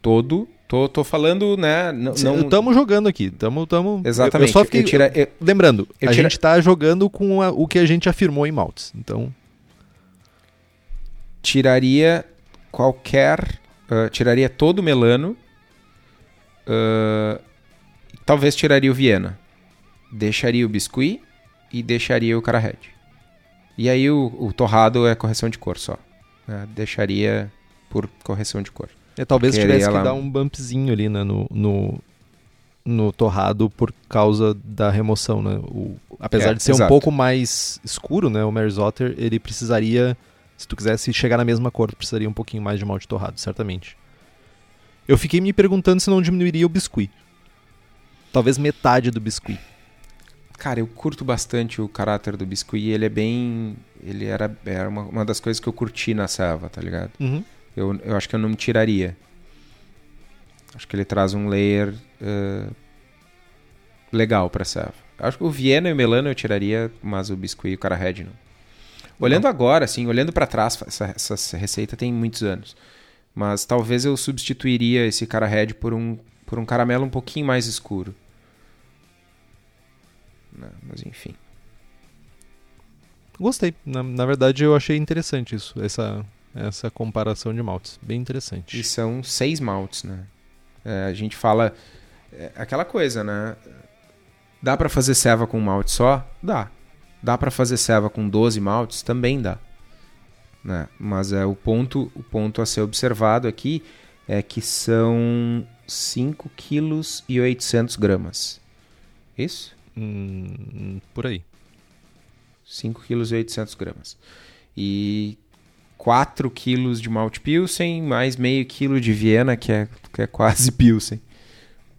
todo 0.00 0.48
Tô, 0.72 0.88
tô 0.88 1.04
falando, 1.04 1.54
né? 1.54 1.92
Não, 1.92 2.14
Estamos 2.14 2.74
jogando 2.74 3.06
aqui. 3.06 3.30
Tamo, 3.30 3.66
tamo... 3.66 4.00
Exatamente. 4.06 4.48
Eu, 4.48 4.52
só 4.54 4.64
fiquei, 4.64 4.80
eu 4.80 4.84
tira, 4.86 5.12
eu, 5.14 5.28
lembrando, 5.38 5.86
a 5.96 5.98
tira... 5.98 6.12
gente 6.14 6.32
está 6.32 6.58
jogando 6.62 7.10
com 7.10 7.42
a, 7.42 7.50
o 7.50 7.68
que 7.68 7.78
a 7.78 7.84
gente 7.84 8.08
afirmou 8.08 8.46
em 8.46 8.52
Maltes. 8.52 8.90
Então. 8.96 9.30
Tiraria 11.42 12.24
qualquer. 12.70 13.60
Uh, 13.84 14.08
tiraria 14.08 14.48
todo 14.48 14.78
o 14.78 14.82
Melano. 14.82 15.36
Uh, 16.66 17.38
talvez 18.24 18.56
tiraria 18.56 18.90
o 18.90 18.94
Viena. 18.94 19.38
Deixaria 20.10 20.64
o 20.64 20.70
Biscuit 20.70 21.20
e 21.70 21.82
deixaria 21.82 22.38
o 22.38 22.40
Cara 22.40 22.74
E 23.76 23.90
aí 23.90 24.10
o, 24.10 24.34
o 24.38 24.54
torrado 24.54 25.06
é 25.06 25.14
correção 25.14 25.50
de 25.50 25.58
cor 25.58 25.76
só. 25.76 25.98
Uh, 26.48 26.66
deixaria 26.68 27.50
por 27.88 28.08
correção 28.24 28.62
de 28.62 28.70
cor. 28.70 28.88
É, 29.16 29.24
talvez 29.24 29.54
tivesse 29.54 29.84
ela... 29.84 29.98
que 29.98 30.04
dar 30.04 30.14
um 30.14 30.28
bumpzinho 30.28 30.92
ali 30.92 31.08
né, 31.08 31.22
no, 31.22 31.46
no, 31.50 32.00
no, 32.84 33.12
torrado 33.12 33.68
por 33.68 33.92
causa 34.08 34.56
da 34.64 34.90
remoção. 34.90 35.42
Né? 35.42 35.56
O, 35.64 35.96
apesar 36.18 36.50
é, 36.50 36.54
de 36.54 36.62
ser 36.62 36.72
exato. 36.72 36.86
um 36.86 36.88
pouco 36.88 37.10
mais 37.10 37.78
escuro, 37.84 38.30
né, 38.30 38.44
o 38.44 38.50
Merzotter, 38.50 39.14
ele 39.18 39.38
precisaria, 39.38 40.16
se 40.56 40.66
tu 40.66 40.74
quisesse 40.74 41.12
chegar 41.12 41.36
na 41.36 41.44
mesma 41.44 41.70
cor, 41.70 41.94
precisaria 41.94 42.28
um 42.28 42.32
pouquinho 42.32 42.62
mais 42.62 42.78
de 42.78 42.84
malte 42.84 43.06
torrado, 43.06 43.38
certamente. 43.38 43.96
Eu 45.06 45.18
fiquei 45.18 45.40
me 45.40 45.52
perguntando 45.52 46.00
se 46.00 46.08
não 46.08 46.22
diminuiria 46.22 46.64
o 46.64 46.68
biscuit. 46.68 47.10
Talvez 48.32 48.56
metade 48.56 49.10
do 49.10 49.20
biscuit. 49.20 49.60
Cara, 50.62 50.78
eu 50.78 50.86
curto 50.86 51.24
bastante 51.24 51.82
o 51.82 51.88
caráter 51.88 52.36
do 52.36 52.46
biscuit. 52.46 52.88
Ele 52.88 53.04
é 53.04 53.08
bem. 53.08 53.76
Ele 54.00 54.26
era, 54.26 54.56
era 54.64 54.88
uma, 54.88 55.02
uma 55.02 55.24
das 55.24 55.40
coisas 55.40 55.58
que 55.58 55.68
eu 55.68 55.72
curti 55.72 56.14
na 56.14 56.28
selva, 56.28 56.68
tá 56.68 56.80
ligado? 56.80 57.10
Uhum 57.18 57.42
eu, 57.76 57.98
eu 58.04 58.16
acho 58.16 58.28
que 58.28 58.34
eu 58.34 58.40
não 58.40 58.48
me 58.48 58.56
tiraria. 58.56 59.16
Acho 60.74 60.86
que 60.86 60.96
ele 60.96 61.04
traz 61.04 61.34
um 61.34 61.48
layer 61.48 61.94
uh, 62.20 62.74
legal 64.12 64.48
para 64.48 64.64
serva. 64.64 64.94
Acho 65.18 65.38
que 65.38 65.44
o 65.44 65.50
Viena 65.50 65.88
e 65.88 65.92
o 65.92 65.96
Melano 65.96 66.28
eu 66.28 66.34
tiraria, 66.34 66.90
mas 67.02 67.30
o 67.30 67.36
biscuit 67.36 67.72
e 67.72 67.74
o 67.74 67.78
cara 67.78 67.94
red 67.94 68.24
não. 68.24 68.32
Olhando 69.20 69.44
não. 69.44 69.50
agora, 69.50 69.84
assim, 69.84 70.06
olhando 70.06 70.32
para 70.32 70.46
trás, 70.46 70.78
essa, 70.86 71.14
essa, 71.14 71.56
receita 71.56 71.96
tem 71.96 72.12
muitos 72.12 72.42
anos. 72.42 72.76
Mas 73.34 73.64
talvez 73.64 74.04
eu 74.04 74.16
substituiria 74.16 75.06
esse 75.06 75.26
cara 75.26 75.46
red 75.46 75.74
por 75.74 75.94
um, 75.94 76.18
por 76.44 76.58
um 76.58 76.64
caramelo 76.64 77.04
um 77.04 77.10
pouquinho 77.10 77.46
mais 77.46 77.66
escuro. 77.66 78.14
Não, 80.56 80.70
mas 80.82 81.04
enfim. 81.04 81.34
Gostei. 83.38 83.74
Na, 83.84 84.02
na 84.02 84.26
verdade, 84.26 84.62
eu 84.64 84.76
achei 84.76 84.96
interessante 84.96 85.54
isso, 85.54 85.82
essa, 85.82 86.24
essa 86.54 86.90
comparação 86.90 87.54
de 87.54 87.62
maltes. 87.62 87.98
Bem 88.02 88.20
interessante. 88.20 88.78
E 88.78 88.84
são 88.84 89.22
seis 89.22 89.58
maltes, 89.60 90.04
né? 90.04 90.26
É, 90.84 91.04
a 91.04 91.12
gente 91.12 91.36
fala 91.36 91.74
é, 92.32 92.52
aquela 92.56 92.84
coisa, 92.84 93.22
né? 93.24 93.56
Dá 94.62 94.76
para 94.76 94.88
fazer 94.88 95.14
ceva 95.14 95.46
com 95.46 95.58
malte 95.60 95.90
só? 95.90 96.26
Dá. 96.42 96.70
Dá 97.22 97.36
para 97.36 97.50
fazer 97.50 97.76
ceva 97.76 98.08
com 98.10 98.28
12 98.28 98.60
maltes? 98.60 99.02
Também 99.02 99.40
dá. 99.40 99.58
Né? 100.62 100.88
Mas 100.98 101.32
é 101.32 101.44
o 101.44 101.54
ponto, 101.54 102.10
o 102.14 102.22
ponto 102.22 102.62
a 102.62 102.66
ser 102.66 102.80
observado 102.80 103.48
aqui 103.48 103.82
é 104.28 104.40
que 104.42 104.60
são 104.60 105.66
5 105.86 106.48
quilos 106.56 107.24
e 107.28 107.40
800 107.40 107.96
gramas. 107.96 108.60
Isso? 109.36 109.76
Hum, 109.96 111.00
por 111.14 111.26
aí. 111.26 111.42
5 112.64 113.02
quilos 113.02 113.32
e 113.32 113.34
800 113.36 113.74
gramas. 113.74 114.16
E 114.76 115.36
4 115.98 116.50
quilos 116.50 117.00
de 117.00 117.10
malte 117.10 117.40
Pilsen, 117.40 118.02
mais 118.02 118.36
meio 118.36 118.64
quilo 118.64 119.00
de 119.00 119.12
Viena, 119.12 119.56
que 119.56 119.72
é, 119.72 119.88
que 120.12 120.22
é 120.22 120.26
quase 120.26 120.70
Pilsen. 120.72 121.20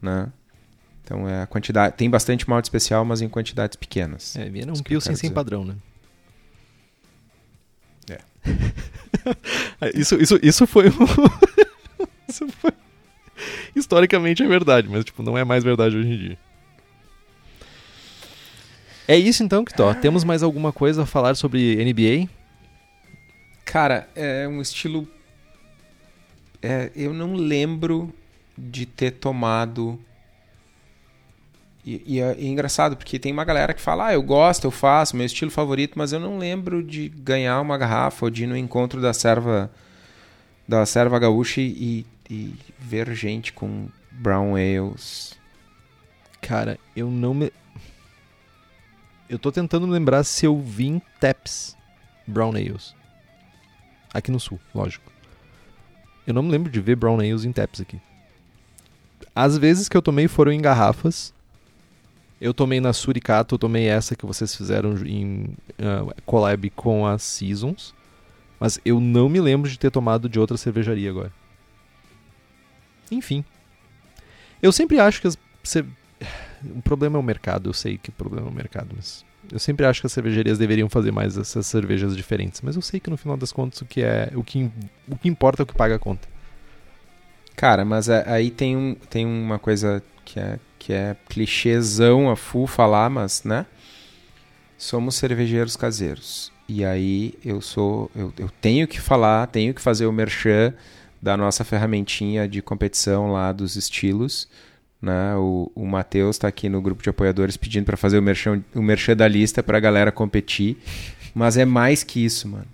Né? 0.01 0.31
Então 1.03 1.27
é 1.27 1.43
a 1.43 1.47
quantidade. 1.47 1.95
Tem 1.95 2.09
bastante 2.09 2.49
malte 2.49 2.65
especial, 2.65 3.05
mas 3.05 3.21
em 3.21 3.29
quantidades 3.29 3.75
pequenas. 3.75 4.35
É, 4.35 4.49
Viena 4.49 4.71
é 4.71 4.73
um 4.73 4.81
Pilsen 4.81 5.15
sem 5.15 5.31
padrão, 5.31 5.63
né? 5.63 5.75
É. 9.79 9.97
isso, 9.97 10.15
isso, 10.15 10.39
isso 10.41 10.67
foi 10.67 10.87
isso 12.27 12.47
foi. 12.59 12.71
Historicamente 13.75 14.43
é 14.43 14.47
verdade, 14.47 14.87
mas 14.89 15.05
tipo, 15.05 15.23
não 15.23 15.37
é 15.37 15.43
mais 15.43 15.63
verdade 15.63 15.95
hoje 15.95 16.09
em 16.09 16.17
dia. 16.17 16.37
É 19.07 19.17
isso 19.17 19.43
então, 19.43 19.65
Kitó. 19.65 19.93
Temos 19.93 20.23
mais 20.23 20.43
alguma 20.43 20.71
coisa 20.71 21.03
a 21.03 21.05
falar 21.05 21.35
sobre 21.35 21.75
NBA? 21.83 22.29
Cara, 23.65 24.07
é 24.15 24.47
um 24.47 24.61
estilo. 24.61 25.07
É, 26.61 26.91
eu 26.95 27.13
não 27.13 27.33
lembro 27.33 28.13
de 28.57 28.85
ter 28.85 29.11
tomado. 29.11 29.99
E, 31.85 32.01
e, 32.05 32.19
é, 32.21 32.35
e, 32.37 32.45
é, 32.45 32.47
engraçado, 32.47 32.95
porque 32.95 33.19
tem 33.19 33.33
uma 33.33 33.43
galera 33.43 33.73
que 33.73 33.81
fala, 33.81 34.07
ah, 34.07 34.13
eu 34.13 34.23
gosto, 34.23 34.65
eu 34.65 34.71
faço, 34.71 35.17
meu 35.17 35.25
estilo 35.25 35.51
favorito, 35.51 35.93
mas 35.97 36.13
eu 36.13 36.19
não 36.19 36.37
lembro 36.37 36.81
de 36.81 37.09
ganhar 37.09 37.59
uma 37.59 37.77
garrafa 37.77 38.25
ou 38.25 38.29
de 38.29 38.43
ir 38.43 38.47
no 38.47 38.55
encontro 38.55 39.01
da 39.01 39.13
serva 39.13 39.69
da 40.65 40.85
serva 40.85 41.19
gaúcha 41.19 41.59
e, 41.59 42.05
e 42.29 42.55
ver 42.79 43.13
gente 43.13 43.51
com 43.51 43.87
brown 44.11 44.55
ales. 44.55 45.37
Cara, 46.41 46.77
eu 46.95 47.09
não 47.09 47.33
me. 47.33 47.51
Eu 49.29 49.39
tô 49.39 49.51
tentando 49.51 49.87
lembrar 49.87 50.23
se 50.23 50.45
eu 50.45 50.59
vi 50.59 50.87
em 50.87 51.01
Taps 51.19 51.75
Brown 52.27 52.51
Ales. 52.51 52.95
Aqui 54.13 54.31
no 54.31 54.39
sul, 54.39 54.59
lógico. 54.73 55.11
Eu 56.25 56.33
não 56.33 56.43
me 56.43 56.51
lembro 56.51 56.71
de 56.71 56.79
ver 56.79 56.95
Brown 56.95 57.19
Ales 57.19 57.45
em 57.45 57.51
Taps 57.51 57.81
aqui. 57.81 57.99
As 59.35 59.57
vezes 59.57 59.89
que 59.89 59.97
eu 59.97 60.01
tomei 60.01 60.27
foram 60.27 60.51
em 60.51 60.61
garrafas. 60.61 61.33
Eu 62.39 62.53
tomei 62.53 62.79
na 62.79 62.93
Suricato, 62.93 63.55
eu 63.55 63.59
tomei 63.59 63.87
essa 63.87 64.15
que 64.15 64.25
vocês 64.25 64.55
fizeram 64.55 64.95
em 65.05 65.55
uh, 65.79 66.13
collab 66.25 66.69
com 66.71 67.07
a 67.07 67.17
Seasons. 67.17 67.93
Mas 68.59 68.79
eu 68.85 68.99
não 68.99 69.27
me 69.27 69.41
lembro 69.41 69.69
de 69.69 69.79
ter 69.79 69.89
tomado 69.89 70.29
de 70.29 70.39
outra 70.39 70.57
cervejaria 70.57 71.09
agora. 71.09 71.31
Enfim. 73.09 73.43
Eu 74.61 74.71
sempre 74.71 74.99
acho 74.99 75.21
que 75.21 75.27
as, 75.27 75.37
o 76.75 76.81
problema 76.81 77.17
é 77.17 77.19
o 77.19 77.23
mercado, 77.23 77.69
eu 77.69 77.73
sei 77.73 77.97
que 77.97 78.09
o 78.09 78.13
problema 78.13 78.47
é 78.47 78.49
o 78.49 78.53
mercado, 78.53 78.89
mas 78.95 79.25
eu 79.51 79.59
sempre 79.59 79.85
acho 79.85 80.01
que 80.01 80.07
as 80.07 80.13
cervejarias 80.13 80.57
deveriam 80.57 80.89
fazer 80.89 81.11
mais 81.11 81.37
essas 81.37 81.65
cervejas 81.65 82.15
diferentes, 82.15 82.61
mas 82.61 82.75
eu 82.75 82.81
sei 82.81 82.99
que 82.99 83.09
no 83.09 83.17
final 83.17 83.37
das 83.37 83.51
contas 83.51 83.81
o 83.81 83.85
que 83.85 84.01
é 84.01 84.31
o 84.35 84.43
que, 84.43 84.71
o 85.07 85.17
que 85.17 85.27
importa 85.27 85.61
é 85.61 85.63
o 85.63 85.65
que 85.65 85.75
paga 85.75 85.95
a 85.95 85.99
conta. 85.99 86.27
Cara, 87.55 87.85
mas 87.85 88.09
é, 88.09 88.23
aí 88.27 88.49
tem, 88.49 88.75
um, 88.75 88.95
tem 89.09 89.25
uma 89.25 89.59
coisa 89.59 90.03
que 90.25 90.39
é, 90.39 90.59
que 90.79 90.91
é 90.91 91.15
clichêzão 91.29 92.29
a 92.29 92.35
full 92.35 92.67
falar, 92.67 93.09
mas, 93.09 93.43
né? 93.43 93.65
Somos 94.77 95.15
cervejeiros 95.15 95.75
caseiros. 95.75 96.51
E 96.67 96.83
aí 96.83 97.35
eu 97.43 97.61
sou. 97.61 98.09
Eu, 98.15 98.33
eu 98.37 98.49
tenho 98.61 98.87
que 98.87 98.99
falar, 98.99 99.47
tenho 99.47 99.73
que 99.73 99.81
fazer 99.81 100.05
o 100.05 100.11
merchan 100.11 100.73
da 101.21 101.37
nossa 101.37 101.63
ferramentinha 101.63 102.47
de 102.47 102.61
competição 102.61 103.31
lá 103.31 103.51
dos 103.51 103.75
estilos. 103.75 104.47
Né? 105.03 105.35
O, 105.35 105.69
o 105.75 105.85
Matheus 105.85 106.37
está 106.37 106.47
aqui 106.47 106.69
no 106.69 106.81
grupo 106.81 107.03
de 107.03 107.09
apoiadores 107.09 107.57
pedindo 107.57 107.83
para 107.83 107.97
fazer 107.97 108.17
o 108.17 108.21
merchan, 108.21 108.63
o 108.73 108.81
merchan 108.81 109.17
da 109.17 109.27
lista 109.27 109.61
para 109.61 109.77
a 109.77 109.81
galera 109.81 110.13
competir. 110.13 110.77
Mas 111.35 111.57
é 111.57 111.65
mais 111.65 112.05
que 112.05 112.23
isso, 112.23 112.47
mano. 112.47 112.67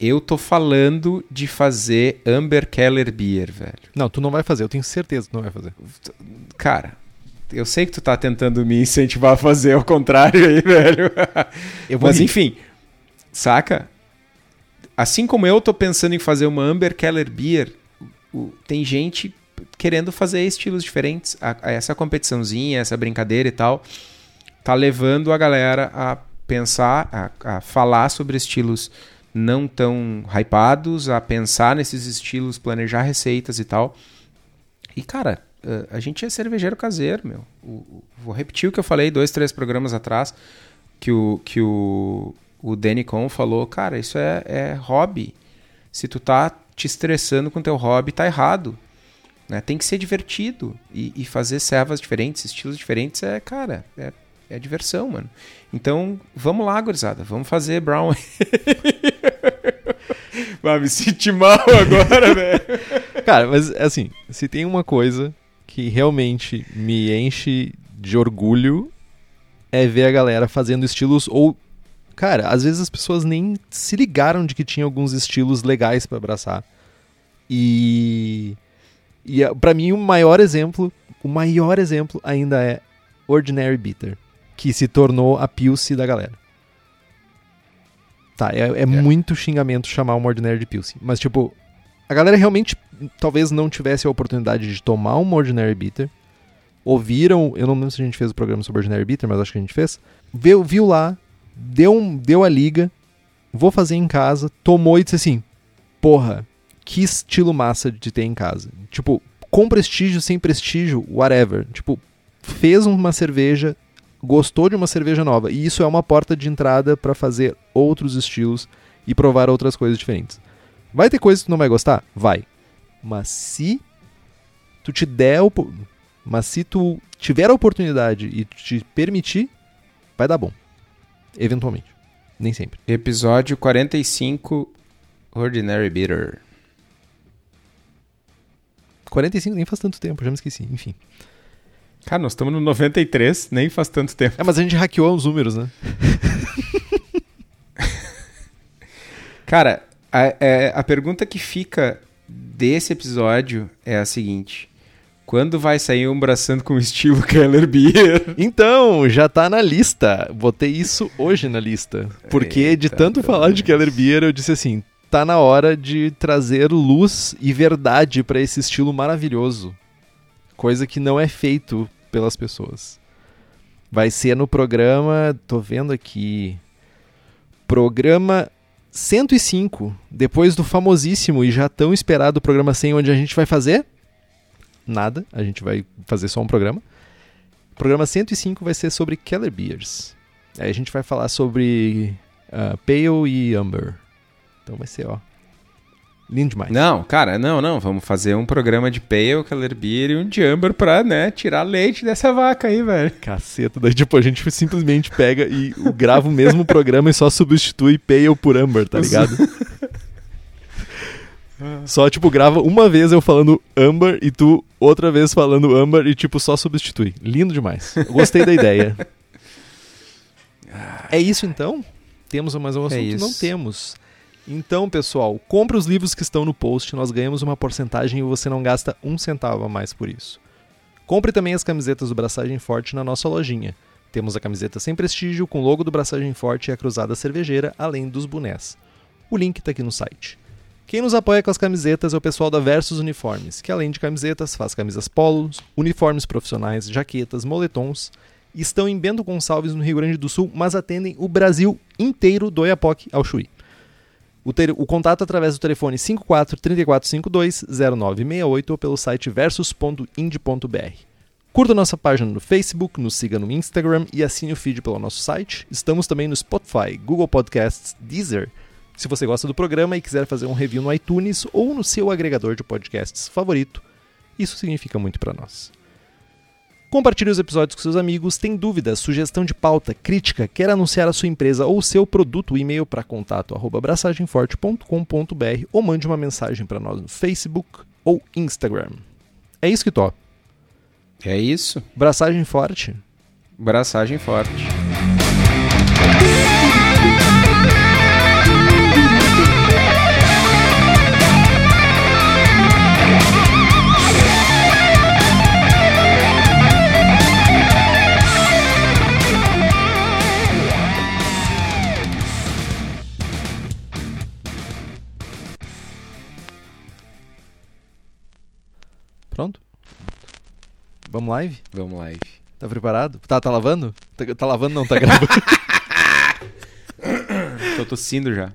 Eu 0.00 0.18
tô 0.18 0.38
falando 0.38 1.22
de 1.30 1.46
fazer 1.46 2.22
Amber 2.24 2.66
Keller 2.66 3.12
Beer, 3.12 3.52
velho. 3.52 3.74
Não, 3.94 4.08
tu 4.08 4.18
não 4.18 4.30
vai 4.30 4.42
fazer, 4.42 4.64
eu 4.64 4.68
tenho 4.68 4.82
certeza 4.82 5.26
que 5.26 5.32
tu 5.32 5.34
não 5.34 5.42
vai 5.42 5.50
fazer. 5.50 5.74
Cara, 6.56 6.96
eu 7.52 7.66
sei 7.66 7.84
que 7.84 7.92
tu 7.92 8.00
tá 8.00 8.16
tentando 8.16 8.64
me 8.64 8.80
incentivar 8.80 9.34
a 9.34 9.36
fazer 9.36 9.72
ao 9.72 9.84
contrário 9.84 10.48
aí, 10.48 10.60
velho. 10.64 11.12
Mas 12.00 12.18
rir. 12.18 12.24
enfim, 12.24 12.56
saca? 13.30 13.90
Assim 14.96 15.26
como 15.26 15.46
eu 15.46 15.60
tô 15.60 15.74
pensando 15.74 16.14
em 16.14 16.18
fazer 16.18 16.46
uma 16.46 16.62
Amber 16.62 16.96
Keller 16.96 17.30
Beer, 17.30 17.74
tem 18.66 18.82
gente 18.86 19.34
querendo 19.78 20.12
fazer 20.12 20.44
estilos 20.46 20.82
diferentes. 20.82 21.36
A, 21.40 21.56
a 21.62 21.70
essa 21.70 21.94
competiçãozinha, 21.94 22.80
essa 22.80 22.96
brincadeira 22.96 23.48
e 23.48 23.52
tal, 23.52 23.82
tá 24.62 24.74
levando 24.74 25.32
a 25.32 25.38
galera 25.38 25.90
a 25.94 26.16
pensar, 26.46 27.08
a, 27.12 27.56
a 27.56 27.60
falar 27.60 28.08
sobre 28.08 28.36
estilos 28.36 28.90
não 29.34 29.66
tão 29.66 30.24
hypados, 30.28 31.08
a 31.08 31.20
pensar 31.20 31.74
nesses 31.74 32.06
estilos, 32.06 32.58
planejar 32.58 33.02
receitas 33.02 33.58
e 33.58 33.64
tal. 33.64 33.96
E, 34.94 35.02
cara, 35.02 35.42
a 35.90 36.00
gente 36.00 36.24
é 36.24 36.30
cervejeiro 36.30 36.76
caseiro, 36.76 37.26
meu. 37.26 37.44
vou 38.18 38.34
repetir 38.34 38.68
o 38.68 38.72
que 38.72 38.80
eu 38.80 38.84
falei 38.84 39.10
dois, 39.10 39.30
três 39.30 39.52
programas 39.52 39.94
atrás, 39.94 40.34
que 41.00 41.10
o, 41.10 41.40
que 41.44 41.60
o, 41.60 42.34
o 42.60 42.76
Danny 42.76 43.04
Con 43.04 43.28
falou, 43.28 43.66
cara, 43.66 43.98
isso 43.98 44.18
é, 44.18 44.42
é 44.44 44.74
hobby. 44.74 45.34
Se 45.90 46.08
tu 46.08 46.18
tá 46.20 46.50
te 46.74 46.86
estressando 46.86 47.50
com 47.50 47.62
teu 47.62 47.76
hobby, 47.76 48.12
tá 48.12 48.26
errado. 48.26 48.76
Né? 49.48 49.60
Tem 49.60 49.76
que 49.78 49.84
ser 49.84 49.98
divertido. 49.98 50.78
E, 50.92 51.12
e 51.16 51.24
fazer 51.24 51.60
servas 51.60 52.00
diferentes, 52.00 52.44
estilos 52.44 52.76
diferentes, 52.78 53.22
é, 53.22 53.40
cara, 53.40 53.84
é, 53.96 54.12
é 54.48 54.58
diversão, 54.58 55.08
mano. 55.10 55.30
Então, 55.72 56.20
vamos 56.34 56.66
lá, 56.66 56.80
gurizada. 56.80 57.24
Vamos 57.24 57.48
fazer 57.48 57.80
Brown. 57.80 58.12
Vai 60.62 60.78
me 60.80 60.88
sentir 60.88 61.32
mal 61.32 61.58
agora, 61.60 62.32
velho. 62.34 62.60
Cara, 63.24 63.46
mas 63.46 63.70
assim, 63.76 64.10
se 64.30 64.48
tem 64.48 64.64
uma 64.64 64.84
coisa 64.84 65.34
que 65.66 65.88
realmente 65.88 66.66
me 66.74 67.12
enche 67.12 67.72
de 67.98 68.16
orgulho 68.16 68.92
é 69.70 69.86
ver 69.86 70.04
a 70.04 70.12
galera 70.12 70.48
fazendo 70.48 70.84
estilos 70.84 71.28
ou 71.28 71.56
cara, 72.14 72.48
às 72.48 72.62
vezes 72.62 72.80
as 72.80 72.90
pessoas 72.90 73.24
nem 73.24 73.56
se 73.70 73.96
ligaram 73.96 74.44
de 74.44 74.54
que 74.54 74.64
tinha 74.64 74.84
alguns 74.84 75.12
estilos 75.12 75.62
legais 75.62 76.06
para 76.06 76.18
abraçar. 76.18 76.62
E 77.48 78.56
e 79.24 79.42
para 79.60 79.74
mim 79.74 79.92
o 79.92 79.96
maior 79.96 80.40
exemplo, 80.40 80.92
o 81.22 81.28
maior 81.28 81.78
exemplo 81.78 82.20
ainda 82.24 82.62
é 82.62 82.80
Ordinary 83.26 83.76
Bitter, 83.76 84.18
que 84.56 84.72
se 84.72 84.88
tornou 84.88 85.38
a 85.38 85.46
Pilce 85.46 85.94
da 85.94 86.06
galera. 86.06 86.32
Tá, 88.36 88.50
é, 88.52 88.60
é, 88.60 88.82
é, 88.82 88.86
muito 88.86 89.36
xingamento 89.36 89.86
chamar 89.86 90.14
uma 90.14 90.28
Ordinary 90.28 90.58
de 90.58 90.66
Pilsen. 90.66 90.96
Mas, 91.00 91.20
tipo, 91.20 91.52
a 92.08 92.14
galera 92.14 92.36
realmente 92.36 92.76
talvez 93.20 93.50
não 93.50 93.68
tivesse 93.68 94.06
a 94.06 94.10
oportunidade 94.10 94.72
de 94.72 94.82
tomar 94.82 95.16
uma 95.16 95.36
Ordinary 95.36 95.74
Bitter. 95.74 96.10
Ouviram, 96.84 97.52
eu 97.56 97.66
não 97.66 97.74
lembro 97.74 97.90
se 97.90 98.02
a 98.02 98.04
gente 98.04 98.18
fez 98.18 98.30
o 98.30 98.34
programa 98.34 98.62
sobre 98.62 98.80
Ordinary 98.80 99.04
Bitter, 99.04 99.28
mas 99.28 99.38
acho 99.38 99.52
que 99.52 99.58
a 99.58 99.60
gente 99.60 99.74
fez. 99.74 100.00
Viu, 100.34 100.64
viu 100.64 100.86
lá, 100.86 101.16
deu, 101.54 102.18
deu 102.20 102.42
a 102.42 102.48
liga, 102.48 102.90
vou 103.52 103.70
fazer 103.70 103.94
em 103.94 104.08
casa, 104.08 104.50
tomou 104.64 104.98
e 104.98 105.04
disse 105.04 105.16
assim: 105.16 105.42
Porra, 106.00 106.44
que 106.84 107.02
estilo 107.02 107.52
massa 107.52 107.90
de 107.90 108.10
ter 108.10 108.22
em 108.22 108.34
casa. 108.34 108.70
Tipo, 108.90 109.22
com 109.50 109.68
prestígio, 109.68 110.20
sem 110.20 110.38
prestígio, 110.38 111.04
whatever. 111.08 111.66
Tipo, 111.72 111.98
fez 112.42 112.86
uma 112.86 113.12
cerveja, 113.12 113.76
gostou 114.22 114.68
de 114.68 114.76
uma 114.76 114.86
cerveja 114.86 115.24
nova. 115.24 115.50
E 115.50 115.64
isso 115.64 115.82
é 115.82 115.86
uma 115.86 116.02
porta 116.02 116.36
de 116.36 116.48
entrada 116.48 116.96
para 116.96 117.14
fazer 117.14 117.56
outros 117.74 118.14
estilos 118.14 118.68
e 119.06 119.14
provar 119.14 119.50
outras 119.50 119.76
coisas 119.76 119.98
diferentes. 119.98 120.40
Vai 120.92 121.08
ter 121.08 121.18
coisas 121.18 121.42
que 121.42 121.46
tu 121.46 121.50
não 121.50 121.58
vai 121.58 121.68
gostar? 121.68 122.04
Vai. 122.14 122.44
Mas 123.02 123.28
se 123.28 123.80
tu 124.82 124.92
te 124.92 125.06
der. 125.06 125.40
Mas 126.24 126.46
se 126.46 126.62
tu 126.64 127.00
tiver 127.18 127.50
a 127.50 127.54
oportunidade 127.54 128.26
e 128.26 128.44
te 128.44 128.84
permitir, 128.94 129.48
vai 130.16 130.28
dar 130.28 130.38
bom. 130.38 130.52
Eventualmente. 131.38 131.86
Nem 132.38 132.52
sempre. 132.52 132.78
Episódio 132.86 133.56
45 133.56 134.68
Ordinary 135.34 135.88
Bitter. 135.88 136.40
45 139.12 139.54
nem 139.54 139.64
faz 139.66 139.78
tanto 139.78 140.00
tempo, 140.00 140.24
já 140.24 140.30
me 140.30 140.34
esqueci. 140.34 140.66
Enfim. 140.70 140.94
Cara, 142.06 142.20
nós 142.20 142.32
estamos 142.32 142.52
no 142.52 142.60
93, 142.60 143.48
nem 143.50 143.68
faz 143.68 143.88
tanto 143.88 144.16
tempo. 144.16 144.34
É, 144.38 144.42
mas 144.42 144.58
a 144.58 144.62
gente 144.62 144.74
hackeou 144.74 145.14
os 145.14 145.24
números, 145.24 145.56
né? 145.56 145.68
Cara, 149.46 149.82
a, 150.10 150.34
é, 150.40 150.72
a 150.74 150.82
pergunta 150.82 151.26
que 151.26 151.38
fica 151.38 152.00
desse 152.26 152.92
episódio 152.92 153.70
é 153.84 153.98
a 153.98 154.06
seguinte. 154.06 154.68
Quando 155.26 155.60
vai 155.60 155.78
sair 155.78 156.08
um 156.08 156.18
braçando 156.18 156.64
com 156.64 156.78
estilo 156.78 157.22
Keller 157.28 157.66
Beer? 157.66 158.34
Então, 158.36 159.08
já 159.08 159.28
tá 159.28 159.48
na 159.48 159.60
lista. 159.62 160.30
Botei 160.34 160.70
isso 160.70 161.10
hoje 161.18 161.48
na 161.48 161.60
lista. 161.60 162.08
Porque 162.30 162.76
de 162.76 162.86
Eita, 162.86 162.96
tanto 162.96 163.22
falar 163.22 163.52
de. 163.52 163.62
Keller 163.62 163.92
Beer, 163.92 164.24
eu 164.24 164.32
disse 164.32 164.52
assim: 164.52 164.82
tá 165.12 165.26
na 165.26 165.38
hora 165.38 165.76
de 165.76 166.10
trazer 166.12 166.72
luz 166.72 167.34
e 167.38 167.52
verdade 167.52 168.22
pra 168.22 168.40
esse 168.40 168.58
estilo 168.58 168.94
maravilhoso. 168.94 169.76
Coisa 170.56 170.86
que 170.86 170.98
não 170.98 171.20
é 171.20 171.28
feito 171.28 171.86
pelas 172.10 172.34
pessoas. 172.34 172.98
Vai 173.90 174.10
ser 174.10 174.34
no 174.34 174.48
programa, 174.48 175.38
tô 175.46 175.60
vendo 175.60 175.92
aqui. 175.92 176.58
Programa 177.68 178.50
105, 178.90 179.94
depois 180.10 180.56
do 180.56 180.64
famosíssimo 180.64 181.44
e 181.44 181.52
já 181.52 181.68
tão 181.68 181.92
esperado 181.92 182.40
programa 182.40 182.72
100, 182.72 182.94
onde 182.94 183.10
a 183.10 183.14
gente 183.14 183.36
vai 183.36 183.44
fazer 183.44 183.84
nada, 184.86 185.26
a 185.30 185.42
gente 185.42 185.62
vai 185.62 185.84
fazer 186.06 186.28
só 186.28 186.40
um 186.40 186.46
programa. 186.46 186.82
Programa 187.74 188.06
105 188.06 188.64
vai 188.64 188.72
ser 188.72 188.88
sobre 188.88 189.14
Keller 189.14 189.52
Beers. 189.52 190.16
Aí 190.58 190.70
a 190.70 190.74
gente 190.74 190.90
vai 190.90 191.02
falar 191.02 191.28
sobre 191.28 192.14
ah, 192.50 192.78
Pale 192.86 193.28
e 193.28 193.54
Amber. 193.54 194.01
Então 194.62 194.76
vai 194.76 194.86
ser, 194.86 195.06
ó. 195.06 195.18
Lindo 196.30 196.50
demais. 196.50 196.70
Não, 196.70 197.02
cara, 197.04 197.38
não, 197.38 197.60
não. 197.60 197.78
Vamos 197.78 198.02
fazer 198.04 198.34
um 198.34 198.46
programa 198.46 198.90
de 198.90 199.00
Pale, 199.00 199.44
Keller 199.46 199.74
Beer 199.74 200.10
e 200.12 200.16
um 200.16 200.26
de 200.26 200.42
Amber 200.42 200.72
pra, 200.72 201.04
né, 201.04 201.30
tirar 201.30 201.62
leite 201.62 202.04
dessa 202.06 202.32
vaca 202.32 202.68
aí, 202.68 202.82
velho. 202.82 203.10
Caceta, 203.20 203.78
daí 203.78 203.92
tipo, 203.92 204.16
a 204.16 204.22
gente 204.22 204.50
simplesmente 204.50 205.10
pega 205.10 205.44
e 205.44 205.74
grava 205.94 206.28
o 206.28 206.32
mesmo 206.32 206.64
programa 206.64 207.10
e 207.10 207.14
só 207.14 207.28
substitui 207.28 207.98
Pale 207.98 208.34
por 208.34 208.56
Amber, 208.56 208.88
tá 208.88 208.98
ligado? 208.98 209.36
Só, 211.86 212.10
tipo, 212.10 212.28
grava 212.28 212.60
uma 212.60 212.88
vez 212.88 213.12
eu 213.12 213.20
falando 213.20 213.62
Amber 213.76 214.18
e 214.20 214.32
tu 214.32 214.64
outra 214.80 215.12
vez 215.12 215.32
falando 215.32 215.76
Amber 215.76 216.06
e, 216.06 216.14
tipo, 216.14 216.40
só 216.40 216.56
substitui. 216.56 217.14
Lindo 217.22 217.54
demais. 217.54 217.94
Eu 217.96 218.12
gostei 218.12 218.44
da 218.44 218.52
ideia. 218.52 218.96
É 221.10 221.18
isso 221.18 221.44
então? 221.44 221.84
Temos 222.30 222.54
mais 222.54 222.76
um 222.76 222.86
assunto? 222.86 222.98
isso. 222.98 223.22
Não 223.22 223.30
temos. 223.30 223.94
Então, 224.46 224.90
pessoal, 224.90 225.38
compre 225.46 225.76
os 225.76 225.86
livros 225.86 226.14
que 226.14 226.22
estão 226.22 226.44
no 226.44 226.52
post, 226.52 226.96
nós 226.96 227.12
ganhamos 227.12 227.42
uma 227.42 227.56
porcentagem 227.56 228.18
e 228.18 228.22
você 228.22 228.48
não 228.48 228.62
gasta 228.62 228.96
um 229.02 229.16
centavo 229.16 229.64
a 229.64 229.68
mais 229.68 229.92
por 229.92 230.08
isso. 230.08 230.40
Compre 231.06 231.30
também 231.30 231.54
as 231.54 231.62
camisetas 231.62 232.08
do 232.08 232.14
Braçagem 232.14 232.58
Forte 232.58 232.96
na 232.96 233.04
nossa 233.04 233.28
lojinha. 233.28 233.74
Temos 234.10 234.34
a 234.34 234.40
camiseta 234.40 234.80
sem 234.80 234.94
prestígio 234.94 235.46
com 235.46 235.60
o 235.60 235.64
logo 235.64 235.84
do 235.84 235.90
Braçagem 235.90 236.34
Forte 236.34 236.68
e 236.68 236.72
a 236.72 236.76
cruzada 236.76 237.14
cervejeira, 237.14 237.72
além 237.78 238.08
dos 238.08 238.26
bonés. 238.26 238.76
O 239.30 239.36
link 239.36 239.58
está 239.58 239.70
aqui 239.70 239.82
no 239.82 239.92
site. 239.92 240.38
Quem 240.86 241.00
nos 241.00 241.14
apoia 241.14 241.42
com 241.42 241.50
as 241.50 241.56
camisetas 241.56 242.12
é 242.12 242.16
o 242.16 242.20
pessoal 242.20 242.50
da 242.50 242.58
Versus 242.58 242.98
Uniformes, 242.98 243.62
que 243.62 243.70
além 243.70 243.90
de 243.90 244.00
camisetas 244.00 244.56
faz 244.56 244.74
camisas 244.74 245.06
polos, 245.06 245.60
uniformes 245.76 246.26
profissionais, 246.26 246.90
jaquetas, 246.90 247.44
moletons 247.44 248.10
estão 248.54 248.88
em 248.88 248.98
Bento 248.98 249.24
Gonçalves, 249.24 249.74
no 249.74 249.82
Rio 249.82 249.96
Grande 249.96 250.18
do 250.18 250.28
Sul, 250.28 250.50
mas 250.52 250.74
atendem 250.74 251.14
o 251.18 251.28
Brasil 251.28 251.78
inteiro 251.98 252.50
do 252.50 252.62
Oiapoque 252.62 253.08
ao 253.12 253.24
Chuí. 253.24 253.48
O, 254.44 254.52
tele- 254.52 254.74
o 254.76 254.84
contato 254.86 255.22
através 255.22 255.54
do 255.54 255.60
telefone 255.60 255.96
54 255.96 256.60
3452 256.60 257.64
0968 257.68 258.70
ou 258.70 258.78
pelo 258.78 258.96
site 258.96 259.30
versus.ind.br. 259.30 260.92
Curta 261.52 261.74
nossa 261.74 261.96
página 261.98 262.30
no 262.30 262.40
Facebook, 262.40 263.00
nos 263.00 263.14
siga 263.14 263.38
no 263.38 263.50
Instagram 263.50 264.06
e 264.12 264.22
assine 264.24 264.52
o 264.52 264.56
feed 264.56 264.80
pelo 264.80 264.98
nosso 264.98 265.18
site. 265.18 265.66
Estamos 265.70 266.06
também 266.06 266.26
no 266.26 266.34
Spotify, 266.34 266.96
Google 266.96 267.28
Podcasts, 267.28 267.94
Deezer. 268.00 268.50
Se 268.96 269.06
você 269.06 269.26
gosta 269.26 269.46
do 269.46 269.54
programa 269.54 269.96
e 269.96 270.00
quiser 270.00 270.26
fazer 270.26 270.46
um 270.46 270.52
review 270.54 270.82
no 270.82 270.92
iTunes 270.92 271.46
ou 271.52 271.74
no 271.74 271.84
seu 271.84 272.10
agregador 272.10 272.54
de 272.56 272.62
podcasts 272.62 273.28
favorito, 273.28 273.82
isso 274.38 274.56
significa 274.56 274.98
muito 274.98 275.20
para 275.20 275.34
nós. 275.34 275.70
Compartilhe 276.92 277.30
os 277.30 277.38
episódios 277.38 277.74
com 277.74 277.80
seus 277.80 277.96
amigos. 277.96 278.36
Tem 278.36 278.54
dúvidas, 278.54 278.98
sugestão 278.98 279.46
de 279.46 279.54
pauta, 279.54 279.94
crítica, 279.94 280.46
quer 280.46 280.68
anunciar 280.68 281.08
a 281.08 281.12
sua 281.14 281.26
empresa 281.26 281.64
ou 281.64 281.80
seu 281.80 282.06
produto, 282.06 282.54
e-mail 282.54 282.84
para 282.84 283.02
contato 283.02 283.54
arroba 283.54 283.78
abraçagemforte.com.br 283.78 285.64
ou 285.72 285.80
mande 285.80 286.06
uma 286.06 286.18
mensagem 286.18 286.66
para 286.66 286.78
nós 286.78 287.00
no 287.00 287.08
Facebook 287.08 287.80
ou 288.04 288.20
Instagram. 288.36 288.90
É 289.62 289.70
isso 289.70 289.82
que 289.82 289.90
tô. 289.90 290.12
É 291.24 291.38
isso. 291.38 291.82
Braçagem 291.96 292.44
forte. 292.44 292.94
Braçagem 293.58 294.18
forte. 294.18 294.52
Pronto? 319.34 319.60
Vamos 321.10 321.30
live? 321.30 321.58
Vamos 321.72 321.98
live. 321.98 322.20
Tá 322.58 322.68
preparado? 322.68 323.18
Tá, 323.26 323.40
tá 323.40 323.50
lavando? 323.50 323.94
Tá, 324.16 324.24
tá 324.34 324.46
lavando 324.46 324.74
não, 324.74 324.86
tá 324.86 324.98
gravando. 324.98 325.26
Tô 327.76 327.84
tossindo 327.84 328.34
já. 328.34 328.52